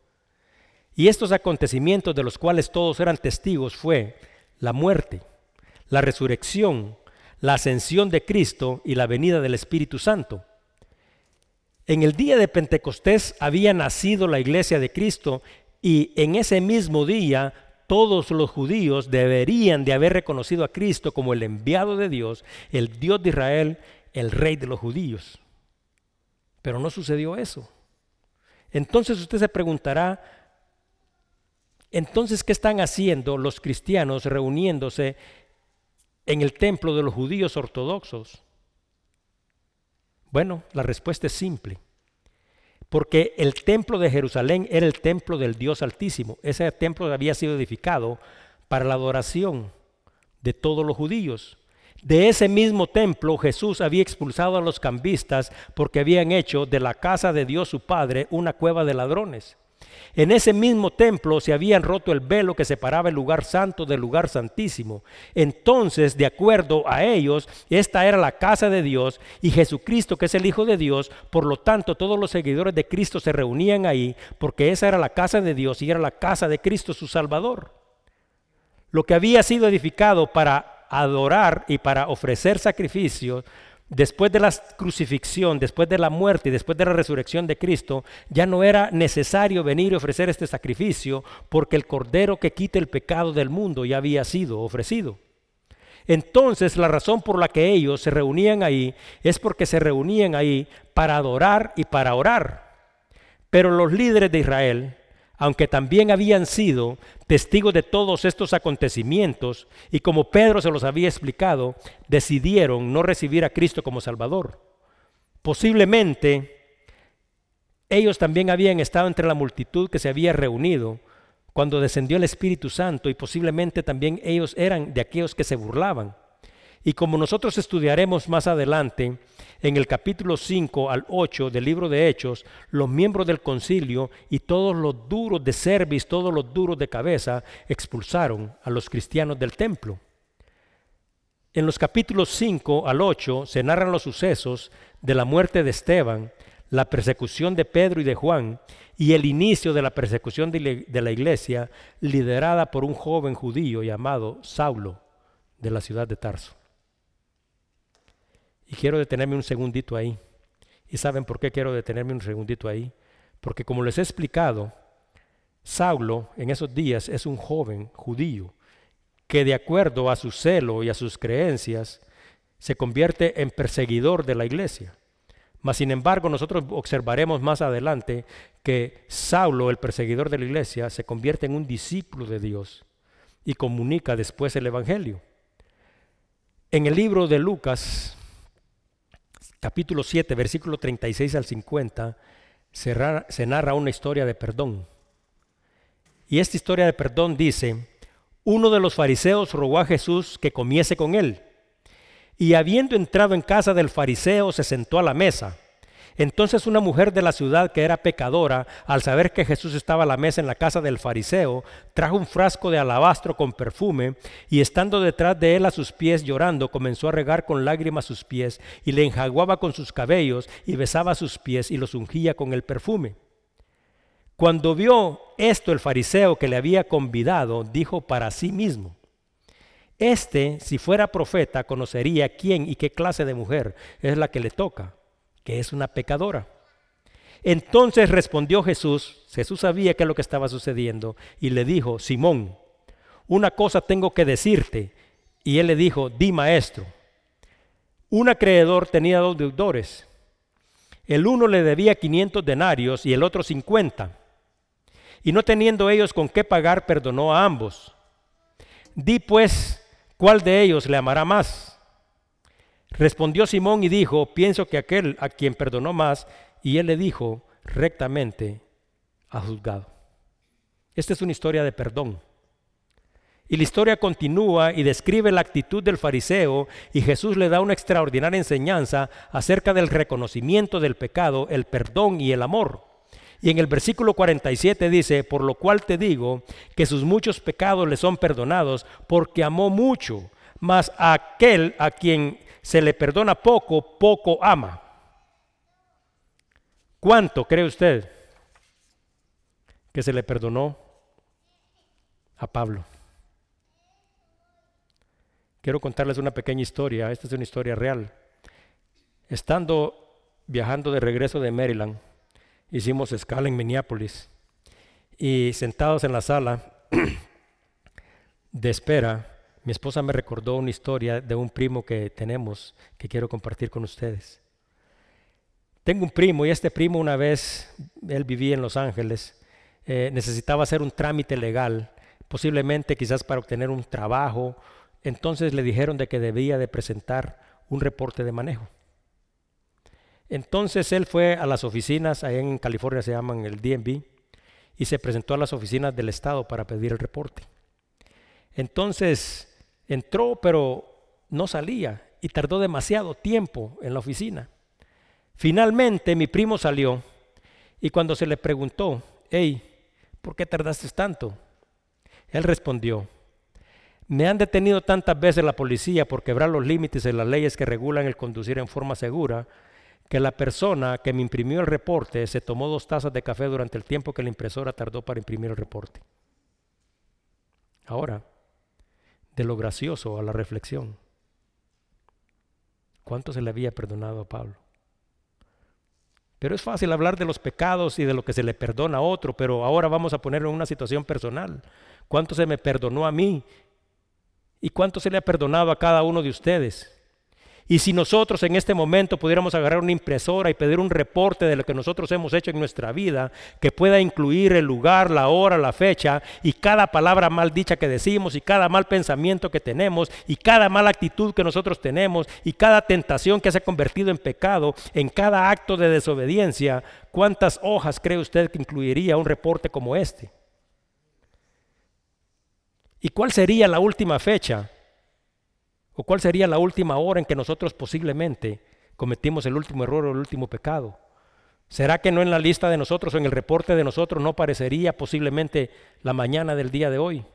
Y 0.95 1.08
estos 1.08 1.32
acontecimientos 1.32 2.13
de 2.13 2.23
los 2.23 2.38
cuales 2.38 2.71
todos 2.71 2.99
eran 2.99 3.17
testigos 3.17 3.75
fue 3.75 4.15
la 4.60 4.73
muerte, 4.73 5.21
la 5.89 6.01
resurrección, 6.01 6.97
la 7.39 7.56
ascensión 7.56 8.10
de 8.10 8.23
Cristo 8.23 8.82
y 8.86 8.95
la 8.95 9.08
venida 9.08 9.41
del 9.41 9.53
Espíritu 9.53 9.99
Santo. 9.99 10.45
En 11.88 12.03
el 12.03 12.13
día 12.13 12.38
de 12.38 12.47
Pentecostés 12.47 13.36
había 13.39 13.73
nacido 13.73 14.27
la 14.27 14.39
iglesia 14.39 14.79
de 14.79 14.91
Cristo 14.91 15.41
y 15.82 16.13
en 16.15 16.36
ese 16.36 16.62
mismo 16.62 17.06
día 17.06 17.53
todos 17.88 18.32
los 18.32 18.49
judíos 18.49 19.12
deberían 19.12 19.84
de 19.84 19.93
haber 19.93 20.13
reconocido 20.13 20.63
a 20.63 20.71
Cristo 20.71 21.12
como 21.12 21.34
el 21.34 21.43
enviado 21.43 21.97
de 21.97 22.08
Dios, 22.08 22.45
el 22.71 22.99
Dios 22.99 23.21
de 23.21 23.29
Israel, 23.29 23.77
el 24.13 24.32
rey 24.32 24.56
de 24.56 24.67
los 24.67 24.79
judíos. 24.79 25.39
Pero 26.62 26.79
no 26.79 26.89
sucedió 26.89 27.36
eso. 27.36 27.69
Entonces 28.71 29.19
usted 29.19 29.39
se 29.39 29.49
preguntará, 29.49 30.42
entonces, 31.93 32.43
¿qué 32.43 32.51
están 32.51 32.82
haciendo 32.82 33.38
los 33.38 33.62
cristianos 33.62 34.25
reuniéndose 34.25 35.15
en 36.25 36.41
el 36.41 36.53
templo 36.53 36.95
de 36.95 37.03
los 37.03 37.13
judíos 37.13 37.56
ortodoxos? 37.56 38.43
Bueno, 40.32 40.63
la 40.73 40.84
respuesta 40.84 41.27
es 41.27 41.34
simple 41.34 41.79
porque 42.93 43.34
el 43.38 43.56
templo 43.56 43.97
de 43.97 44.12
Jerusalén 44.12 44.67
era 44.69 44.86
el 44.86 45.01
templo 45.01 45.39
del 45.39 45.56
Dios 45.56 45.82
Altísimo. 45.82 46.38
Ese 46.43 46.71
templo 46.71 47.12
había 47.12 47.34
sido 47.34 47.56
edificado 47.56 48.19
para 48.67 48.86
la 48.86 48.93
adoración 48.93 49.71
de 50.43 50.53
todos 50.53 50.86
los 50.86 50.95
judíos. 50.95 51.58
De 52.03 52.29
ese 52.29 52.47
mismo 52.47 52.86
templo 52.86 53.36
Jesús 53.39 53.82
había 53.82 54.03
expulsado 54.03 54.58
a 54.58 54.62
los 54.62 54.79
cambistas 54.79 55.51
porque 55.73 56.01
habían 56.01 56.32
hecho 56.32 56.67
de 56.67 56.79
la 56.79 56.93
casa 56.93 57.34
de 57.34 57.45
Dios 57.45 57.67
su 57.67 57.79
Padre 57.79 58.27
una 58.29 58.53
cueva 58.53 58.86
de 58.86 58.93
ladrones. 58.93 59.58
En 60.15 60.32
ese 60.32 60.54
mismo 60.54 60.91
templo 60.91 61.39
se 61.39 61.54
habían 61.54 61.82
roto 61.82 62.12
el 62.12 62.19
velo 62.19 62.54
que 62.54 62.65
separaba 62.65 63.10
el 63.10 63.15
lugar 63.15 63.43
santo 63.43 63.86
del 63.86 64.00
lugar 64.00 64.30
santísimo. 64.30 65.04
Entonces, 65.34 66.15
de 66.15 66.28
acuerdo 66.28 66.84
a 66.88 67.04
ellos, 67.04 67.50
esta 67.69 68.06
era 68.06 68.17
la 68.17 68.34
casa 68.34 68.69
de 68.69 68.84
Dios 68.84 69.19
y 69.41 69.50
Jesucristo, 69.50 70.17
que 70.17 70.28
es 70.28 70.36
el 70.36 70.46
Hijo 70.46 70.65
de 70.65 70.78
Dios, 70.78 71.12
por 71.32 71.46
lo 71.46 71.58
tanto 71.58 71.96
todos 71.96 72.19
los 72.19 72.30
seguidores 72.30 72.76
de 72.76 72.88
Cristo 72.88 73.19
se 73.19 73.32
reunían 73.32 73.86
ahí 73.86 74.15
porque 74.38 74.72
esa 74.72 74.88
era 74.88 74.98
la 74.98 75.10
casa 75.10 75.41
de 75.41 75.56
Dios 75.56 75.82
y 75.82 75.89
era 75.89 76.00
la 76.00 76.12
casa 76.12 76.48
de 76.48 76.60
Cristo 76.60 76.93
su 76.93 77.08
Salvador. 77.08 77.72
Lo 78.91 79.04
que 79.04 79.15
había 79.15 79.41
sido 79.41 79.67
edificado 79.67 80.28
para 80.28 80.86
adorar 80.89 81.65
y 81.67 81.80
para 81.80 82.08
ofrecer 82.08 82.60
sacrificios 82.60 83.43
después 83.95 84.32
de 84.32 84.39
la 84.39 84.51
crucifixión, 84.77 85.60
después 85.60 85.88
de 85.88 85.97
la 85.97 86.10
muerte 86.10 86.49
y 86.49 86.51
después 86.51 86.77
de 86.77 86.86
la 86.86 86.93
resurrección 86.93 87.47
de 87.47 87.58
Cristo, 87.58 88.03
ya 88.29 88.45
no 88.45 88.63
era 88.63 88.89
necesario 88.91 89.63
venir 89.63 89.93
y 89.93 89.95
ofrecer 89.95 90.29
este 90.29 90.47
sacrificio 90.47 91.23
porque 91.49 91.75
el 91.75 91.86
cordero 91.86 92.38
que 92.38 92.53
quita 92.53 92.79
el 92.79 92.88
pecado 92.88 93.34
del 93.34 93.49
mundo 93.49 93.86
ya 93.86 93.97
había 93.97 94.23
sido 94.23 94.60
ofrecido. 94.62 95.17
Entonces 96.08 96.75
la 96.75 96.88
razón 96.88 97.21
por 97.21 97.39
la 97.39 97.47
que 97.47 97.71
ellos 97.71 98.01
se 98.01 98.10
reunían 98.10 98.63
ahí 98.63 98.93
es 99.21 99.39
porque 99.39 99.65
se 99.65 99.79
reunían 99.79 100.36
ahí 100.36 100.67
para 100.93 101.15
adorar 101.15 101.73
y 101.75 101.86
para 101.86 102.15
orar. 102.15 102.73
Pero 103.49 103.71
los 103.71 103.93
líderes 103.93 104.32
de 104.32 104.39
Israel 104.39 104.97
aunque 105.38 105.67
también 105.67 106.12
habían 106.12 106.46
sido 106.46 106.98
testigos 107.28 107.74
de 107.74 107.84
todos 107.84 108.26
estos 108.26 108.54
acontecimientos 108.54 109.67
y 109.91 110.00
como 110.00 110.30
Pedro 110.30 110.62
se 110.62 110.72
los 110.72 110.84
había 110.84 111.08
explicado, 111.08 111.76
decidieron 112.08 112.93
no 112.93 113.04
recibir 113.04 113.43
a 113.43 113.50
Cristo 113.50 113.84
como 113.84 114.02
Salvador. 114.02 114.62
Posiblemente 115.41 116.63
ellos 117.89 118.17
también 118.17 118.50
habían 118.50 118.80
estado 118.80 119.08
entre 119.08 119.28
la 119.28 119.34
multitud 119.34 119.89
que 119.89 120.00
se 120.00 120.10
había 120.10 120.34
reunido 120.34 121.00
cuando 121.52 121.82
descendió 121.82 122.17
el 122.17 122.24
Espíritu 122.24 122.69
Santo 122.69 123.10
y 123.10 123.13
posiblemente 123.13 123.84
también 123.84 124.19
ellos 124.24 124.56
eran 124.58 124.93
de 124.93 125.02
aquellos 125.02 125.36
que 125.36 125.43
se 125.43 125.56
burlaban. 125.56 126.15
Y 126.84 126.93
como 126.93 127.17
nosotros 127.17 127.58
estudiaremos 127.58 128.28
más 128.28 128.48
adelante, 128.48 129.17
en 129.62 129.78
el 129.78 129.88
capítulo 129.88 130.36
5 130.36 130.91
al 130.91 131.06
8 131.08 131.50
del 131.50 131.63
libro 131.63 131.88
de 131.88 132.10
Hechos, 132.10 132.46
los 132.69 132.89
miembros 132.89 133.26
del 133.26 133.39
concilio 133.39 134.12
y 134.30 134.39
todos 134.39 134.76
los 134.76 135.08
duros 135.08 135.41
de 135.41 135.54
cerviz, 135.54 136.06
todos 136.06 136.34
los 136.34 136.54
duros 136.54 136.78
de 136.78 136.89
cabeza, 136.89 137.43
expulsaron 137.69 138.54
a 138.62 138.69
los 138.69 138.89
cristianos 138.89 139.39
del 139.39 139.54
templo. 139.54 139.98
En 141.54 141.65
los 141.65 141.80
capítulos 141.80 142.30
5 142.30 142.89
al 142.89 143.00
8 143.00 143.46
se 143.46 143.63
narran 143.63 143.91
los 143.91 144.04
sucesos 144.04 144.69
de 145.02 145.15
la 145.15 145.24
muerte 145.24 145.63
de 145.63 145.69
Esteban, 145.69 146.34
la 146.69 146.89
persecución 146.89 147.56
de 147.56 147.63
Pedro 147.63 148.02
y 148.02 148.04
de 148.04 148.15
Juan 148.15 148.60
y 148.98 149.13
el 149.13 149.24
inicio 149.26 149.72
de 149.72 149.82
la 149.82 149.91
persecución 149.91 150.52
de 150.52 151.02
la 151.02 151.12
iglesia 151.12 151.72
liderada 152.02 152.72
por 152.72 152.84
un 152.84 152.93
joven 152.93 153.36
judío 153.36 153.84
llamado 153.84 154.39
Saulo 154.41 155.00
de 155.60 155.72
la 155.72 155.80
ciudad 155.80 156.08
de 156.08 156.17
Tarso. 156.17 156.62
Y 158.67 158.76
quiero 158.76 158.97
detenerme 158.97 159.36
un 159.36 159.43
segundito 159.43 159.95
ahí. 159.95 160.17
¿Y 160.88 160.97
saben 160.97 161.26
por 161.26 161.39
qué 161.39 161.52
quiero 161.52 161.73
detenerme 161.73 162.13
un 162.13 162.21
segundito 162.21 162.67
ahí? 162.67 162.91
Porque 163.41 163.65
como 163.65 163.84
les 163.84 163.97
he 163.97 164.02
explicado, 164.02 164.71
Saulo 165.63 166.30
en 166.38 166.49
esos 166.49 166.73
días 166.73 167.10
es 167.10 167.26
un 167.26 167.38
joven 167.38 167.89
judío 167.93 168.54
que 169.28 169.45
de 169.45 169.54
acuerdo 169.54 170.10
a 170.10 170.15
su 170.15 170.32
celo 170.32 170.84
y 170.84 170.89
a 170.89 170.93
sus 170.93 171.17
creencias 171.17 172.02
se 172.60 172.76
convierte 172.76 173.41
en 173.41 173.49
perseguidor 173.49 174.26
de 174.26 174.36
la 174.36 174.45
iglesia. 174.45 174.93
Mas 175.62 175.78
sin 175.78 175.91
embargo 175.91 176.30
nosotros 176.30 176.65
observaremos 176.69 177.41
más 177.41 177.62
adelante 177.62 178.26
que 178.63 179.06
Saulo, 179.08 179.69
el 179.69 179.78
perseguidor 179.78 180.30
de 180.30 180.38
la 180.38 180.45
iglesia, 180.45 180.89
se 180.89 181.06
convierte 181.06 181.45
en 181.45 181.56
un 181.56 181.65
discípulo 181.65 182.26
de 182.26 182.39
Dios 182.39 182.86
y 183.45 183.54
comunica 183.54 184.15
después 184.15 184.56
el 184.56 184.67
Evangelio. 184.67 185.21
En 186.69 186.86
el 186.86 186.95
libro 186.95 187.28
de 187.28 187.39
Lucas, 187.39 188.17
capítulo 189.63 190.04
7, 190.04 190.36
versículo 190.36 190.78
36 190.78 191.36
al 191.36 191.45
50, 191.45 192.17
se, 192.73 193.45
narra 193.45 193.73
una 193.73 193.89
historia 193.89 194.26
de 194.26 194.36
perdón. 194.36 194.86
Y 196.28 196.39
esta 196.39 196.58
historia 196.58 196.86
de 196.86 196.91
perdón 196.91 197.38
dice, 197.38 197.88
uno 198.43 198.69
de 198.69 198.82
los 198.82 198.95
fariseos 198.95 199.54
rogó 199.54 199.80
a 199.80 199.86
Jesús 199.86 200.38
que 200.38 200.52
comiese 200.52 200.97
con 200.97 201.15
él. 201.15 201.41
Y 202.38 202.56
habiendo 202.56 202.97
entrado 202.97 203.36
en 203.36 203.41
casa 203.41 203.73
del 203.73 203.88
fariseo, 203.88 204.52
se 204.52 204.65
sentó 204.65 204.99
a 204.99 205.04
la 205.04 205.13
mesa. 205.13 205.56
Entonces 206.17 206.67
una 206.67 206.80
mujer 206.80 207.12
de 207.12 207.21
la 207.21 207.32
ciudad 207.32 207.71
que 207.71 207.82
era 207.82 207.97
pecadora, 207.97 208.67
al 208.86 209.02
saber 209.02 209.34
que 209.34 209.45
Jesús 209.45 209.73
estaba 209.73 210.04
a 210.04 210.08
la 210.08 210.17
mesa 210.17 210.41
en 210.41 210.47
la 210.47 210.56
casa 210.56 210.82
del 210.82 210.99
fariseo, 210.99 211.63
trajo 211.93 212.17
un 212.17 212.28
frasco 212.28 212.69
de 212.69 212.78
alabastro 212.78 213.36
con 213.36 213.52
perfume 213.52 214.15
y 214.49 214.62
estando 214.62 215.02
detrás 215.02 215.39
de 215.39 215.56
él 215.56 215.65
a 215.65 215.71
sus 215.71 215.91
pies 215.91 216.23
llorando, 216.23 216.69
comenzó 216.69 217.10
a 217.10 217.12
regar 217.12 217.45
con 217.45 217.65
lágrimas 217.65 218.06
sus 218.06 218.23
pies 218.23 218.62
y 218.86 218.91
le 218.91 219.04
enjaguaba 219.04 219.58
con 219.58 219.73
sus 219.73 219.91
cabellos 219.91 220.49
y 220.65 220.76
besaba 220.76 221.15
sus 221.15 221.39
pies 221.39 221.71
y 221.71 221.78
los 221.78 221.95
ungía 221.95 222.36
con 222.36 222.54
el 222.54 222.63
perfume. 222.63 223.15
Cuando 224.36 224.76
vio 224.76 225.19
esto 225.38 225.71
el 225.71 225.80
fariseo 225.80 226.36
que 226.36 226.47
le 226.47 226.58
había 226.58 226.84
convidado, 226.86 227.63
dijo 227.63 228.02
para 228.02 228.30
sí 228.32 228.52
mismo, 228.52 228.95
este, 229.99 230.60
si 230.60 230.80
fuera 230.80 231.08
profeta, 231.08 231.63
conocería 231.63 232.36
quién 232.36 232.67
y 232.67 232.76
qué 232.76 232.89
clase 232.91 233.26
de 233.26 233.36
mujer 233.36 233.76
es 234.02 234.17
la 234.17 234.30
que 234.30 234.39
le 234.39 234.49
toca 234.49 234.95
que 235.43 235.60
es 235.60 235.73
una 235.73 235.88
pecadora. 235.88 236.47
Entonces 237.43 238.10
respondió 238.10 238.63
Jesús, 238.63 239.23
Jesús 239.32 239.62
sabía 239.62 239.93
qué 239.93 240.03
es 240.03 240.08
lo 240.08 240.15
que 240.15 240.21
estaba 240.21 240.47
sucediendo, 240.47 241.15
y 241.39 241.49
le 241.49 241.65
dijo, 241.65 241.99
Simón, 241.99 242.56
una 243.27 243.51
cosa 243.51 243.82
tengo 243.82 244.13
que 244.13 244.25
decirte. 244.25 244.91
Y 245.43 245.60
él 245.60 245.67
le 245.67 245.75
dijo, 245.75 246.10
di 246.10 246.32
maestro. 246.32 246.86
Un 248.10 248.29
acreedor 248.29 248.88
tenía 248.88 249.19
dos 249.19 249.38
deudores. 249.38 250.08
El 251.06 251.27
uno 251.27 251.47
le 251.47 251.63
debía 251.63 251.95
500 251.95 252.45
denarios 252.45 253.06
y 253.06 253.13
el 253.13 253.23
otro 253.23 253.43
50. 253.43 254.17
Y 255.23 255.32
no 255.32 255.43
teniendo 255.43 255.89
ellos 255.89 256.13
con 256.13 256.29
qué 256.29 256.43
pagar, 256.43 256.86
perdonó 256.86 257.36
a 257.36 257.43
ambos. 257.43 257.93
Di 258.95 259.19
pues, 259.19 259.82
¿cuál 260.15 260.41
de 260.41 260.62
ellos 260.62 260.88
le 260.88 260.95
amará 260.95 261.25
más? 261.25 261.72
Respondió 262.97 263.47
Simón 263.47 263.84
y 263.84 263.89
dijo, 263.89 264.34
pienso 264.34 264.67
que 264.67 264.77
aquel 264.77 265.17
a 265.19 265.29
quien 265.29 265.56
perdonó 265.56 265.93
más, 265.93 266.27
y 266.62 266.77
él 266.77 266.88
le 266.88 266.97
dijo, 266.97 267.43
rectamente 267.63 268.62
ha 269.29 269.41
juzgado. 269.41 269.88
Esta 270.95 271.13
es 271.13 271.21
una 271.21 271.32
historia 271.32 271.63
de 271.63 271.71
perdón. 271.71 272.19
Y 273.49 273.58
la 273.58 273.63
historia 273.63 273.97
continúa 273.97 274.73
y 274.73 274.84
describe 274.84 275.32
la 275.32 275.41
actitud 275.41 275.84
del 275.84 275.97
fariseo 275.97 276.67
y 276.93 277.01
Jesús 277.01 277.36
le 277.36 277.49
da 277.49 277.62
una 277.62 277.73
extraordinaria 277.73 278.38
enseñanza 278.38 279.10
acerca 279.32 279.73
del 279.73 279.89
reconocimiento 279.89 280.79
del 280.79 280.95
pecado, 280.95 281.47
el 281.49 281.65
perdón 281.65 282.21
y 282.21 282.32
el 282.32 282.41
amor. 282.41 282.86
Y 283.41 283.49
en 283.49 283.58
el 283.58 283.67
versículo 283.67 284.13
47 284.13 284.89
dice, 284.89 285.23
por 285.23 285.43
lo 285.43 285.56
cual 285.56 285.84
te 285.84 285.97
digo 285.97 286.43
que 286.75 286.86
sus 286.86 287.03
muchos 287.03 287.41
pecados 287.41 287.88
le 287.88 287.97
son 287.97 288.17
perdonados 288.17 288.86
porque 289.08 289.43
amó 289.43 289.69
mucho 289.69 290.29
mas 290.63 290.93
aquel 290.97 291.75
a 291.77 291.91
quien 291.91 292.39
se 292.63 292.82
le 292.82 292.93
perdona 292.93 293.36
poco, 293.36 293.99
poco 293.99 294.39
ama. 294.41 294.82
¿Cuánto 296.99 297.45
cree 297.45 297.65
usted 297.65 298.10
que 299.91 300.02
se 300.02 300.13
le 300.13 300.23
perdonó 300.23 300.78
a 302.38 302.47
Pablo? 302.47 302.86
Quiero 305.62 305.82
contarles 305.82 306.17
una 306.17 306.32
pequeña 306.32 306.62
historia, 306.62 307.12
esta 307.12 307.28
es 307.28 307.34
una 307.34 307.43
historia 307.43 307.76
real. 307.76 308.13
Estando 309.28 310.21
viajando 310.47 310.91
de 310.91 311.02
regreso 311.02 311.41
de 311.41 311.52
Maryland, 311.52 311.97
hicimos 312.71 313.12
escala 313.12 313.49
en 313.49 313.58
Minneapolis 313.58 314.30
y 315.17 315.52
sentados 315.54 316.06
en 316.06 316.13
la 316.13 316.21
sala 316.21 316.63
de 318.54 318.69
espera, 318.69 319.33
mi 319.63 319.71
esposa 319.71 320.02
me 320.02 320.13
recordó 320.13 320.56
una 320.56 320.69
historia 320.69 321.21
de 321.21 321.36
un 321.36 321.49
primo 321.49 321.84
que 321.84 322.10
tenemos 322.10 322.76
que 322.97 323.08
quiero 323.08 323.30
compartir 323.30 323.69
con 323.69 323.84
ustedes. 323.84 324.41
Tengo 325.84 326.04
un 326.04 326.12
primo 326.12 326.45
y 326.45 326.49
este 326.49 326.71
primo 326.71 326.99
una 326.99 327.15
vez, 327.15 327.73
él 328.08 328.23
vivía 328.23 328.56
en 328.56 328.62
Los 328.62 328.78
Ángeles, 328.78 329.39
eh, 329.86 330.10
necesitaba 330.13 330.63
hacer 330.63 330.82
un 330.82 330.91
trámite 330.91 331.36
legal, 331.38 331.91
posiblemente 332.28 332.95
quizás 332.95 333.23
para 333.23 333.39
obtener 333.39 333.69
un 333.69 333.84
trabajo, 333.84 334.56
entonces 335.04 335.54
le 335.54 335.63
dijeron 335.63 335.97
de 335.97 336.08
que 336.08 336.19
debía 336.19 336.58
de 336.58 336.67
presentar 336.67 337.39
un 337.69 337.82
reporte 337.82 338.23
de 338.23 338.32
manejo. 338.32 338.67
Entonces 340.30 340.91
él 340.93 341.06
fue 341.06 341.34
a 341.34 341.45
las 341.45 341.63
oficinas, 341.63 342.23
ahí 342.23 342.38
en 342.38 342.58
California 342.58 343.02
se 343.02 343.12
llaman 343.12 343.45
el 343.45 343.60
DMV, 343.62 344.04
y 344.78 344.86
se 344.86 344.99
presentó 344.99 345.34
a 345.34 345.38
las 345.38 345.54
oficinas 345.54 345.95
del 345.95 346.10
Estado 346.10 346.47
para 346.47 346.65
pedir 346.65 346.93
el 346.93 346.99
reporte. 346.99 347.43
Entonces 348.56 349.52
entró, 349.93 350.39
pero 350.41 350.86
no 351.29 351.47
salía 351.47 352.01
y 352.21 352.29
tardó 352.29 352.60
demasiado 352.60 353.15
tiempo 353.15 353.77
en 353.82 353.93
la 353.93 353.99
oficina. 353.99 354.49
Finalmente 355.36 356.15
mi 356.15 356.27
primo 356.27 356.58
salió 356.58 357.01
y 357.82 357.89
cuando 357.89 358.15
se 358.15 358.25
le 358.25 358.38
preguntó, 358.38 359.01
hey, 359.29 359.62
¿por 360.21 360.36
qué 360.36 360.45
tardaste 360.45 360.88
tanto? 360.89 361.38
Él 362.29 362.43
respondió, 362.43 363.08
me 364.08 364.27
han 364.27 364.38
detenido 364.38 364.82
tantas 364.82 365.19
veces 365.19 365.43
la 365.43 365.56
policía 365.56 366.06
por 366.06 366.23
quebrar 366.23 366.49
los 366.49 366.65
límites 366.65 367.03
de 367.03 367.13
las 367.13 367.27
leyes 367.27 367.58
que 367.58 367.65
regulan 367.65 368.06
el 368.06 368.17
conducir 368.17 368.58
en 368.60 368.67
forma 368.67 368.95
segura, 368.95 369.47
que 370.10 370.19
la 370.19 370.32
persona 370.32 370.97
que 370.99 371.13
me 371.13 371.21
imprimió 371.21 371.62
el 371.62 371.67
reporte 371.67 372.27
se 372.27 372.41
tomó 372.41 372.67
dos 372.67 372.88
tazas 372.88 373.12
de 373.13 373.21
café 373.21 373.45
durante 373.45 373.77
el 373.77 373.84
tiempo 373.84 374.13
que 374.13 374.23
la 374.23 374.29
impresora 374.29 374.73
tardó 374.73 375.01
para 375.01 375.19
imprimir 375.19 375.51
el 375.51 375.58
reporte. 375.58 376.01
Ahora, 377.86 378.21
de 379.36 379.43
lo 379.43 379.58
gracioso 379.58 380.17
a 380.17 380.24
la 380.24 380.34
reflexión. 380.34 380.98
¿Cuánto 383.04 383.34
se 383.34 383.41
le 383.41 383.50
había 383.50 383.74
perdonado 383.74 384.22
a 384.22 384.30
Pablo? 384.30 384.56
Pero 386.39 386.56
es 386.56 386.62
fácil 386.62 386.91
hablar 386.91 387.17
de 387.17 387.26
los 387.26 387.39
pecados 387.39 388.00
y 388.00 388.06
de 388.06 388.13
lo 388.13 388.24
que 388.24 388.34
se 388.34 388.43
le 388.43 388.54
perdona 388.54 388.98
a 388.98 389.02
otro, 389.02 389.34
pero 389.34 389.63
ahora 389.63 389.88
vamos 389.88 390.13
a 390.13 390.22
ponerlo 390.22 390.50
en 390.50 390.56
una 390.56 390.65
situación 390.65 391.06
personal. 391.06 391.62
¿Cuánto 392.08 392.36
se 392.36 392.46
me 392.46 392.58
perdonó 392.58 393.06
a 393.06 393.12
mí? 393.12 393.43
¿Y 394.60 394.69
cuánto 394.69 395.00
se 395.00 395.10
le 395.10 395.17
ha 395.17 395.22
perdonado 395.22 395.72
a 395.72 395.80
cada 395.80 396.04
uno 396.04 396.22
de 396.22 396.30
ustedes? 396.30 396.92
Y 397.67 397.80
si 397.80 397.93
nosotros 397.93 398.43
en 398.43 398.58
este 398.58 398.73
momento 398.73 399.17
pudiéramos 399.17 399.56
agarrar 399.56 399.80
una 399.80 399.93
impresora 399.93 400.49
y 400.49 400.54
pedir 400.54 400.80
un 400.80 400.89
reporte 400.89 401.45
de 401.45 401.56
lo 401.56 401.63
que 401.63 401.73
nosotros 401.73 402.12
hemos 402.12 402.34
hecho 402.34 402.52
en 402.52 402.60
nuestra 402.60 402.91
vida, 402.91 403.32
que 403.62 403.71
pueda 403.71 404.02
incluir 404.02 404.54
el 404.54 404.65
lugar, 404.65 405.10
la 405.10 405.30
hora, 405.30 405.58
la 405.58 405.71
fecha 405.71 406.21
y 406.43 406.54
cada 406.54 406.88
palabra 406.88 407.30
mal 407.30 407.52
dicha 407.52 407.78
que 407.78 407.88
decimos 407.88 408.36
y 408.36 408.41
cada 408.41 408.67
mal 408.67 408.84
pensamiento 408.86 409.49
que 409.49 409.62
tenemos 409.62 410.12
y 410.28 410.36
cada 410.36 410.67
mala 410.67 410.89
actitud 410.89 411.34
que 411.34 411.43
nosotros 411.43 411.80
tenemos 411.80 412.28
y 412.43 412.52
cada 412.52 412.82
tentación 412.82 413.39
que 413.39 413.52
se 413.52 413.60
ha 413.60 413.62
convertido 413.62 414.12
en 414.12 414.17
pecado, 414.17 414.76
en 414.93 415.08
cada 415.08 415.49
acto 415.49 415.78
de 415.78 415.88
desobediencia, 415.88 416.84
¿cuántas 417.12 417.60
hojas 417.63 417.99
cree 417.99 418.17
usted 418.17 418.52
que 418.52 418.60
incluiría 418.60 419.15
un 419.15 419.26
reporte 419.26 419.69
como 419.69 419.95
este? 419.95 420.30
¿Y 422.99 423.10
cuál 423.10 423.32
sería 423.32 423.67
la 423.67 423.80
última 423.80 424.19
fecha 424.19 424.69
¿O 425.95 426.03
cuál 426.03 426.21
sería 426.21 426.47
la 426.47 426.58
última 426.58 426.97
hora 426.97 427.19
en 427.19 427.25
que 427.25 427.36
nosotros 427.36 427.73
posiblemente 427.73 428.60
cometimos 428.95 429.45
el 429.45 429.56
último 429.56 429.84
error 429.84 430.06
o 430.06 430.12
el 430.12 430.17
último 430.17 430.47
pecado? 430.47 430.97
¿Será 431.69 431.99
que 431.99 432.12
no 432.12 432.21
en 432.21 432.32
la 432.32 432.39
lista 432.39 432.69
de 432.69 432.77
nosotros 432.77 433.13
o 433.13 433.17
en 433.17 433.25
el 433.25 433.32
reporte 433.32 433.75
de 433.75 433.84
nosotros 433.84 434.21
no 434.21 434.29
aparecería 434.29 434.95
posiblemente 434.95 435.71
la 436.01 436.13
mañana 436.13 436.56
del 436.56 436.71
día 436.71 436.89
de 436.89 436.97
hoy? 436.97 437.25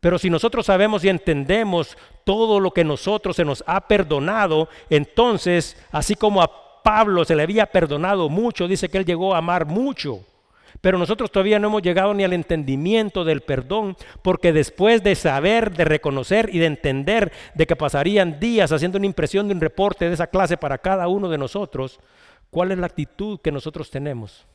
Pero 0.00 0.18
si 0.18 0.30
nosotros 0.30 0.66
sabemos 0.66 1.04
y 1.04 1.08
entendemos 1.08 1.96
todo 2.24 2.60
lo 2.60 2.70
que 2.70 2.84
nosotros 2.84 3.34
se 3.34 3.44
nos 3.44 3.64
ha 3.66 3.80
perdonado, 3.88 4.68
entonces, 4.90 5.76
así 5.90 6.14
como 6.14 6.40
a 6.40 6.82
Pablo 6.82 7.24
se 7.24 7.34
le 7.34 7.42
había 7.42 7.66
perdonado 7.66 8.28
mucho, 8.28 8.68
dice 8.68 8.88
que 8.88 8.98
él 8.98 9.04
llegó 9.04 9.34
a 9.34 9.38
amar 9.38 9.66
mucho. 9.66 10.24
Pero 10.80 10.98
nosotros 10.98 11.32
todavía 11.32 11.58
no 11.58 11.68
hemos 11.68 11.82
llegado 11.82 12.14
ni 12.14 12.24
al 12.24 12.32
entendimiento 12.32 13.24
del 13.24 13.40
perdón, 13.40 13.96
porque 14.22 14.52
después 14.52 15.02
de 15.02 15.14
saber, 15.14 15.72
de 15.72 15.84
reconocer 15.84 16.50
y 16.52 16.58
de 16.58 16.66
entender 16.66 17.32
de 17.54 17.66
que 17.66 17.76
pasarían 17.76 18.38
días 18.38 18.70
haciendo 18.70 18.98
una 18.98 19.06
impresión 19.06 19.48
de 19.48 19.54
un 19.54 19.60
reporte 19.60 20.06
de 20.06 20.14
esa 20.14 20.28
clase 20.28 20.56
para 20.56 20.78
cada 20.78 21.08
uno 21.08 21.28
de 21.28 21.38
nosotros, 21.38 21.98
¿cuál 22.50 22.70
es 22.70 22.78
la 22.78 22.86
actitud 22.86 23.40
que 23.40 23.50
nosotros 23.50 23.90
tenemos? 23.90 24.46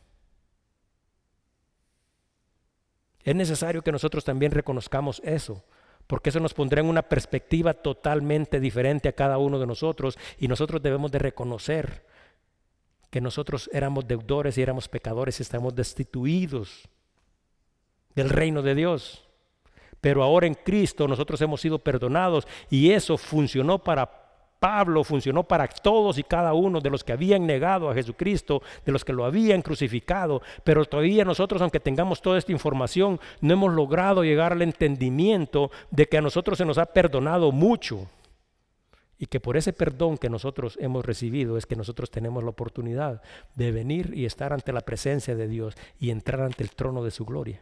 Es 3.23 3.35
necesario 3.35 3.81
que 3.81 3.91
nosotros 3.91 4.23
también 4.23 4.51
reconozcamos 4.51 5.21
eso, 5.25 5.63
porque 6.07 6.29
eso 6.29 6.39
nos 6.39 6.53
pondrá 6.53 6.81
en 6.81 6.87
una 6.87 7.03
perspectiva 7.03 7.73
totalmente 7.73 8.59
diferente 8.59 9.09
a 9.09 9.13
cada 9.13 9.37
uno 9.37 9.59
de 9.59 9.67
nosotros 9.67 10.17
y 10.37 10.47
nosotros 10.47 10.81
debemos 10.81 11.11
de 11.11 11.19
reconocer 11.19 12.03
que 13.13 13.21
nosotros 13.21 13.69
éramos 13.71 14.07
deudores 14.07 14.57
y 14.57 14.63
éramos 14.63 14.89
pecadores 14.89 15.39
y 15.39 15.43
estamos 15.43 15.75
destituidos 15.75 16.89
del 18.15 18.31
reino 18.31 18.63
de 18.63 18.73
Dios. 18.73 19.23
Pero 20.01 20.23
ahora 20.23 20.47
en 20.47 20.55
Cristo 20.55 21.07
nosotros 21.07 21.39
hemos 21.41 21.61
sido 21.61 21.77
perdonados 21.77 22.47
y 22.71 22.89
eso 22.89 23.15
funcionó 23.15 23.77
para 23.77 24.09
Pablo, 24.59 25.03
funcionó 25.03 25.43
para 25.43 25.67
todos 25.67 26.17
y 26.17 26.23
cada 26.23 26.55
uno 26.55 26.81
de 26.81 26.89
los 26.89 27.03
que 27.03 27.13
habían 27.13 27.45
negado 27.45 27.87
a 27.87 27.93
Jesucristo, 27.93 28.63
de 28.83 28.91
los 28.91 29.05
que 29.05 29.13
lo 29.13 29.25
habían 29.25 29.61
crucificado. 29.61 30.41
Pero 30.63 30.83
todavía 30.83 31.23
nosotros, 31.23 31.61
aunque 31.61 31.79
tengamos 31.79 32.19
toda 32.19 32.39
esta 32.39 32.51
información, 32.51 33.19
no 33.41 33.53
hemos 33.53 33.71
logrado 33.75 34.23
llegar 34.23 34.53
al 34.53 34.63
entendimiento 34.63 35.69
de 35.91 36.07
que 36.07 36.17
a 36.17 36.21
nosotros 36.21 36.57
se 36.57 36.65
nos 36.65 36.79
ha 36.79 36.87
perdonado 36.87 37.51
mucho. 37.51 38.07
Y 39.23 39.27
que 39.27 39.39
por 39.39 39.55
ese 39.55 39.71
perdón 39.71 40.17
que 40.17 40.29
nosotros 40.29 40.77
hemos 40.81 41.05
recibido 41.05 41.57
es 41.57 41.65
que 41.65 41.77
nosotros 41.77 42.11
tenemos 42.11 42.43
la 42.43 42.49
oportunidad 42.49 43.21
de 43.55 43.71
venir 43.71 44.11
y 44.13 44.25
estar 44.25 44.51
ante 44.51 44.73
la 44.73 44.81
presencia 44.81 45.33
de 45.33 45.47
Dios 45.47 45.75
y 45.97 46.09
entrar 46.09 46.41
ante 46.41 46.61
el 46.61 46.71
trono 46.71 47.05
de 47.05 47.11
su 47.11 47.23
gloria. 47.23 47.61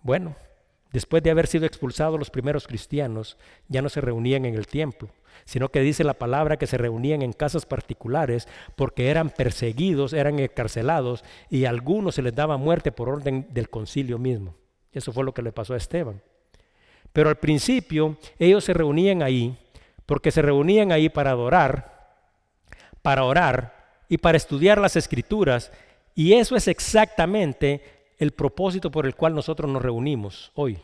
Bueno, 0.00 0.36
después 0.92 1.24
de 1.24 1.32
haber 1.32 1.48
sido 1.48 1.66
expulsados 1.66 2.20
los 2.20 2.30
primeros 2.30 2.68
cristianos, 2.68 3.36
ya 3.66 3.82
no 3.82 3.88
se 3.88 4.00
reunían 4.00 4.44
en 4.44 4.54
el 4.54 4.68
templo, 4.68 5.08
sino 5.44 5.68
que 5.70 5.80
dice 5.80 6.04
la 6.04 6.14
palabra 6.14 6.56
que 6.56 6.68
se 6.68 6.78
reunían 6.78 7.22
en 7.22 7.32
casas 7.32 7.66
particulares 7.66 8.46
porque 8.76 9.10
eran 9.10 9.28
perseguidos, 9.28 10.12
eran 10.12 10.38
encarcelados 10.38 11.24
y 11.50 11.64
a 11.64 11.70
algunos 11.70 12.14
se 12.14 12.22
les 12.22 12.36
daba 12.36 12.58
muerte 12.58 12.92
por 12.92 13.08
orden 13.08 13.48
del 13.50 13.68
concilio 13.68 14.20
mismo. 14.20 14.54
Eso 14.92 15.12
fue 15.12 15.24
lo 15.24 15.34
que 15.34 15.42
le 15.42 15.50
pasó 15.50 15.74
a 15.74 15.78
Esteban. 15.78 16.22
Pero 17.12 17.28
al 17.28 17.38
principio 17.38 18.18
ellos 18.38 18.62
se 18.62 18.72
reunían 18.72 19.20
ahí 19.20 19.58
porque 20.06 20.30
se 20.30 20.42
reunían 20.42 20.92
ahí 20.92 21.08
para 21.08 21.30
adorar, 21.30 22.18
para 23.02 23.24
orar 23.24 24.02
y 24.08 24.18
para 24.18 24.36
estudiar 24.36 24.78
las 24.78 24.96
escrituras. 24.96 25.72
Y 26.14 26.34
eso 26.34 26.56
es 26.56 26.68
exactamente 26.68 27.82
el 28.18 28.32
propósito 28.32 28.90
por 28.90 29.06
el 29.06 29.14
cual 29.14 29.34
nosotros 29.34 29.70
nos 29.70 29.82
reunimos 29.82 30.52
hoy. 30.54 30.78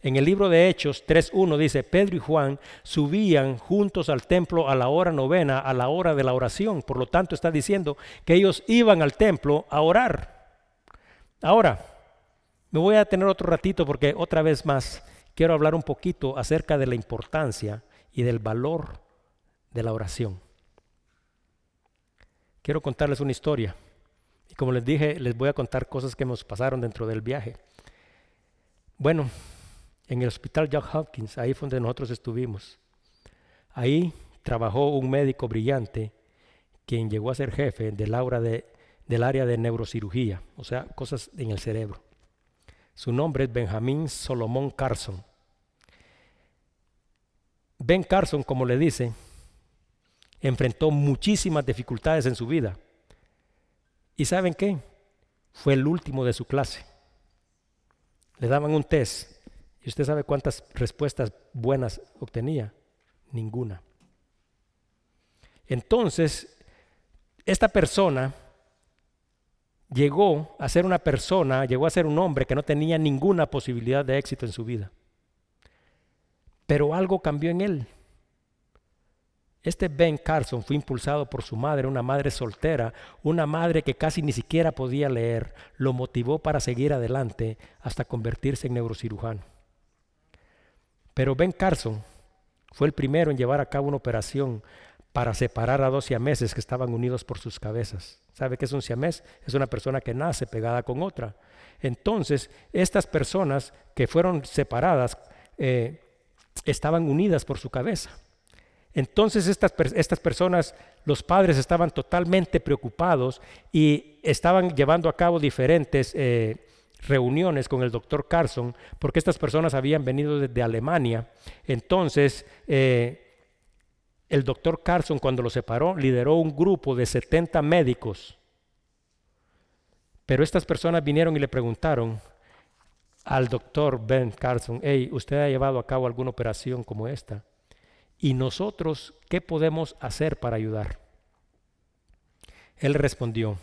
En 0.00 0.14
el 0.14 0.24
libro 0.24 0.48
de 0.48 0.68
Hechos 0.68 1.04
3.1 1.06 1.56
dice, 1.56 1.82
Pedro 1.82 2.16
y 2.16 2.20
Juan 2.20 2.60
subían 2.84 3.58
juntos 3.58 4.08
al 4.08 4.26
templo 4.28 4.68
a 4.68 4.76
la 4.76 4.88
hora 4.88 5.10
novena, 5.10 5.58
a 5.58 5.74
la 5.74 5.88
hora 5.88 6.14
de 6.14 6.22
la 6.22 6.34
oración. 6.34 6.82
Por 6.82 6.98
lo 6.98 7.06
tanto 7.06 7.34
está 7.34 7.50
diciendo 7.50 7.96
que 8.24 8.34
ellos 8.34 8.62
iban 8.68 9.02
al 9.02 9.14
templo 9.14 9.66
a 9.70 9.80
orar. 9.80 10.52
Ahora, 11.42 11.84
me 12.70 12.78
voy 12.78 12.94
a 12.94 13.06
tener 13.06 13.26
otro 13.26 13.48
ratito 13.48 13.84
porque 13.84 14.14
otra 14.16 14.42
vez 14.42 14.64
más 14.64 15.02
quiero 15.34 15.54
hablar 15.54 15.74
un 15.74 15.82
poquito 15.82 16.38
acerca 16.38 16.78
de 16.78 16.86
la 16.86 16.94
importancia 16.94 17.82
y 18.12 18.22
del 18.22 18.38
valor 18.38 19.00
de 19.70 19.82
la 19.82 19.92
oración. 19.92 20.40
Quiero 22.62 22.80
contarles 22.80 23.20
una 23.20 23.30
historia. 23.30 23.74
Y 24.50 24.54
como 24.54 24.72
les 24.72 24.84
dije, 24.84 25.18
les 25.18 25.36
voy 25.36 25.48
a 25.48 25.52
contar 25.52 25.88
cosas 25.88 26.14
que 26.16 26.24
nos 26.24 26.44
pasaron 26.44 26.80
dentro 26.80 27.06
del 27.06 27.20
viaje. 27.20 27.56
Bueno, 28.96 29.30
en 30.08 30.22
el 30.22 30.28
hospital 30.28 30.68
John 30.72 30.84
Hopkins, 30.92 31.38
ahí 31.38 31.54
fue 31.54 31.68
donde 31.68 31.80
nosotros 31.80 32.10
estuvimos. 32.10 32.78
Ahí 33.70 34.12
trabajó 34.42 34.96
un 34.96 35.10
médico 35.10 35.46
brillante, 35.48 36.12
quien 36.86 37.10
llegó 37.10 37.30
a 37.30 37.34
ser 37.34 37.52
jefe 37.52 37.92
del, 37.92 38.64
del 39.06 39.22
área 39.22 39.46
de 39.46 39.58
neurocirugía, 39.58 40.42
o 40.56 40.64
sea, 40.64 40.84
cosas 40.88 41.30
en 41.36 41.50
el 41.50 41.58
cerebro. 41.58 42.02
Su 42.94 43.12
nombre 43.12 43.44
es 43.44 43.52
Benjamín 43.52 44.08
Solomón 44.08 44.70
Carson. 44.70 45.22
Ben 47.88 48.02
Carson, 48.02 48.42
como 48.42 48.66
le 48.66 48.76
dice, 48.76 49.14
enfrentó 50.42 50.90
muchísimas 50.90 51.64
dificultades 51.64 52.26
en 52.26 52.34
su 52.34 52.46
vida. 52.46 52.76
¿Y 54.14 54.26
saben 54.26 54.52
qué? 54.52 54.76
Fue 55.54 55.72
el 55.72 55.86
último 55.86 56.22
de 56.22 56.34
su 56.34 56.44
clase. 56.44 56.84
Le 58.40 58.46
daban 58.46 58.72
un 58.72 58.84
test 58.84 59.42
y 59.82 59.88
usted 59.88 60.04
sabe 60.04 60.22
cuántas 60.22 60.62
respuestas 60.74 61.32
buenas 61.54 61.98
obtenía. 62.20 62.74
Ninguna. 63.32 63.80
Entonces, 65.66 66.58
esta 67.46 67.68
persona 67.68 68.34
llegó 69.88 70.54
a 70.58 70.68
ser 70.68 70.84
una 70.84 70.98
persona, 70.98 71.64
llegó 71.64 71.86
a 71.86 71.90
ser 71.90 72.04
un 72.04 72.18
hombre 72.18 72.44
que 72.44 72.54
no 72.54 72.62
tenía 72.62 72.98
ninguna 72.98 73.46
posibilidad 73.46 74.04
de 74.04 74.18
éxito 74.18 74.44
en 74.44 74.52
su 74.52 74.62
vida. 74.66 74.92
Pero 76.68 76.94
algo 76.94 77.22
cambió 77.22 77.50
en 77.50 77.62
él. 77.62 77.86
Este 79.62 79.88
Ben 79.88 80.18
Carson 80.18 80.62
fue 80.62 80.76
impulsado 80.76 81.24
por 81.30 81.42
su 81.42 81.56
madre, 81.56 81.88
una 81.88 82.02
madre 82.02 82.30
soltera, 82.30 82.92
una 83.22 83.46
madre 83.46 83.82
que 83.82 83.94
casi 83.94 84.20
ni 84.20 84.32
siquiera 84.32 84.72
podía 84.72 85.08
leer, 85.08 85.54
lo 85.78 85.94
motivó 85.94 86.40
para 86.40 86.60
seguir 86.60 86.92
adelante 86.92 87.56
hasta 87.80 88.04
convertirse 88.04 88.66
en 88.66 88.74
neurocirujano. 88.74 89.40
Pero 91.14 91.34
Ben 91.34 91.52
Carson 91.52 92.04
fue 92.70 92.86
el 92.86 92.92
primero 92.92 93.30
en 93.30 93.38
llevar 93.38 93.62
a 93.62 93.66
cabo 93.70 93.88
una 93.88 93.96
operación 93.96 94.62
para 95.14 95.32
separar 95.32 95.80
a 95.80 95.88
dos 95.88 96.04
siameses 96.04 96.52
que 96.52 96.60
estaban 96.60 96.92
unidos 96.92 97.24
por 97.24 97.38
sus 97.38 97.58
cabezas. 97.58 98.20
¿Sabe 98.34 98.58
qué 98.58 98.66
es 98.66 98.72
un 98.72 98.82
siamés? 98.82 99.24
Es 99.46 99.54
una 99.54 99.68
persona 99.68 100.02
que 100.02 100.12
nace 100.12 100.46
pegada 100.46 100.82
con 100.82 101.02
otra. 101.02 101.34
Entonces, 101.80 102.50
estas 102.74 103.06
personas 103.06 103.72
que 103.94 104.06
fueron 104.06 104.44
separadas 104.44 105.16
eh, 105.56 106.07
estaban 106.64 107.08
unidas 107.08 107.44
por 107.44 107.58
su 107.58 107.70
cabeza. 107.70 108.10
Entonces 108.94 109.46
estas, 109.46 109.74
estas, 109.94 110.18
personas, 110.18 110.74
los 111.04 111.22
padres 111.22 111.56
estaban 111.58 111.90
totalmente 111.90 112.58
preocupados 112.58 113.40
y 113.70 114.18
estaban 114.22 114.74
llevando 114.74 115.08
a 115.08 115.16
cabo 115.16 115.38
diferentes 115.38 116.12
eh, 116.14 116.56
reuniones 117.06 117.68
con 117.68 117.82
el 117.82 117.90
doctor 117.90 118.26
Carson 118.26 118.74
porque 118.98 119.18
estas 119.18 119.38
personas 119.38 119.74
habían 119.74 120.04
venido 120.04 120.40
desde 120.40 120.62
Alemania. 120.62 121.28
Entonces, 121.64 122.44
eh, 122.66 123.28
el 124.28 124.44
doctor 124.44 124.82
Carson 124.82 125.18
cuando 125.18 125.42
lo 125.42 125.50
separó 125.50 125.96
lideró 125.96 126.34
un 126.34 126.56
grupo 126.56 126.94
de 126.94 127.06
70 127.06 127.62
médicos. 127.62 128.36
Pero 130.26 130.42
estas 130.42 130.66
personas 130.66 131.02
vinieron 131.04 131.36
y 131.36 131.40
le 131.40 131.48
preguntaron 131.48 132.20
al 133.28 133.48
doctor 133.48 134.06
Ben 134.06 134.30
Carson, 134.30 134.80
hey, 134.82 135.10
¿usted 135.12 135.36
ha 135.36 135.48
llevado 135.50 135.78
a 135.78 135.86
cabo 135.86 136.06
alguna 136.06 136.30
operación 136.30 136.82
como 136.82 137.08
esta? 137.08 137.44
¿Y 138.18 138.32
nosotros 138.32 139.12
qué 139.28 139.42
podemos 139.42 139.96
hacer 140.00 140.40
para 140.40 140.56
ayudar? 140.56 140.98
Él 142.78 142.94
respondió, 142.94 143.58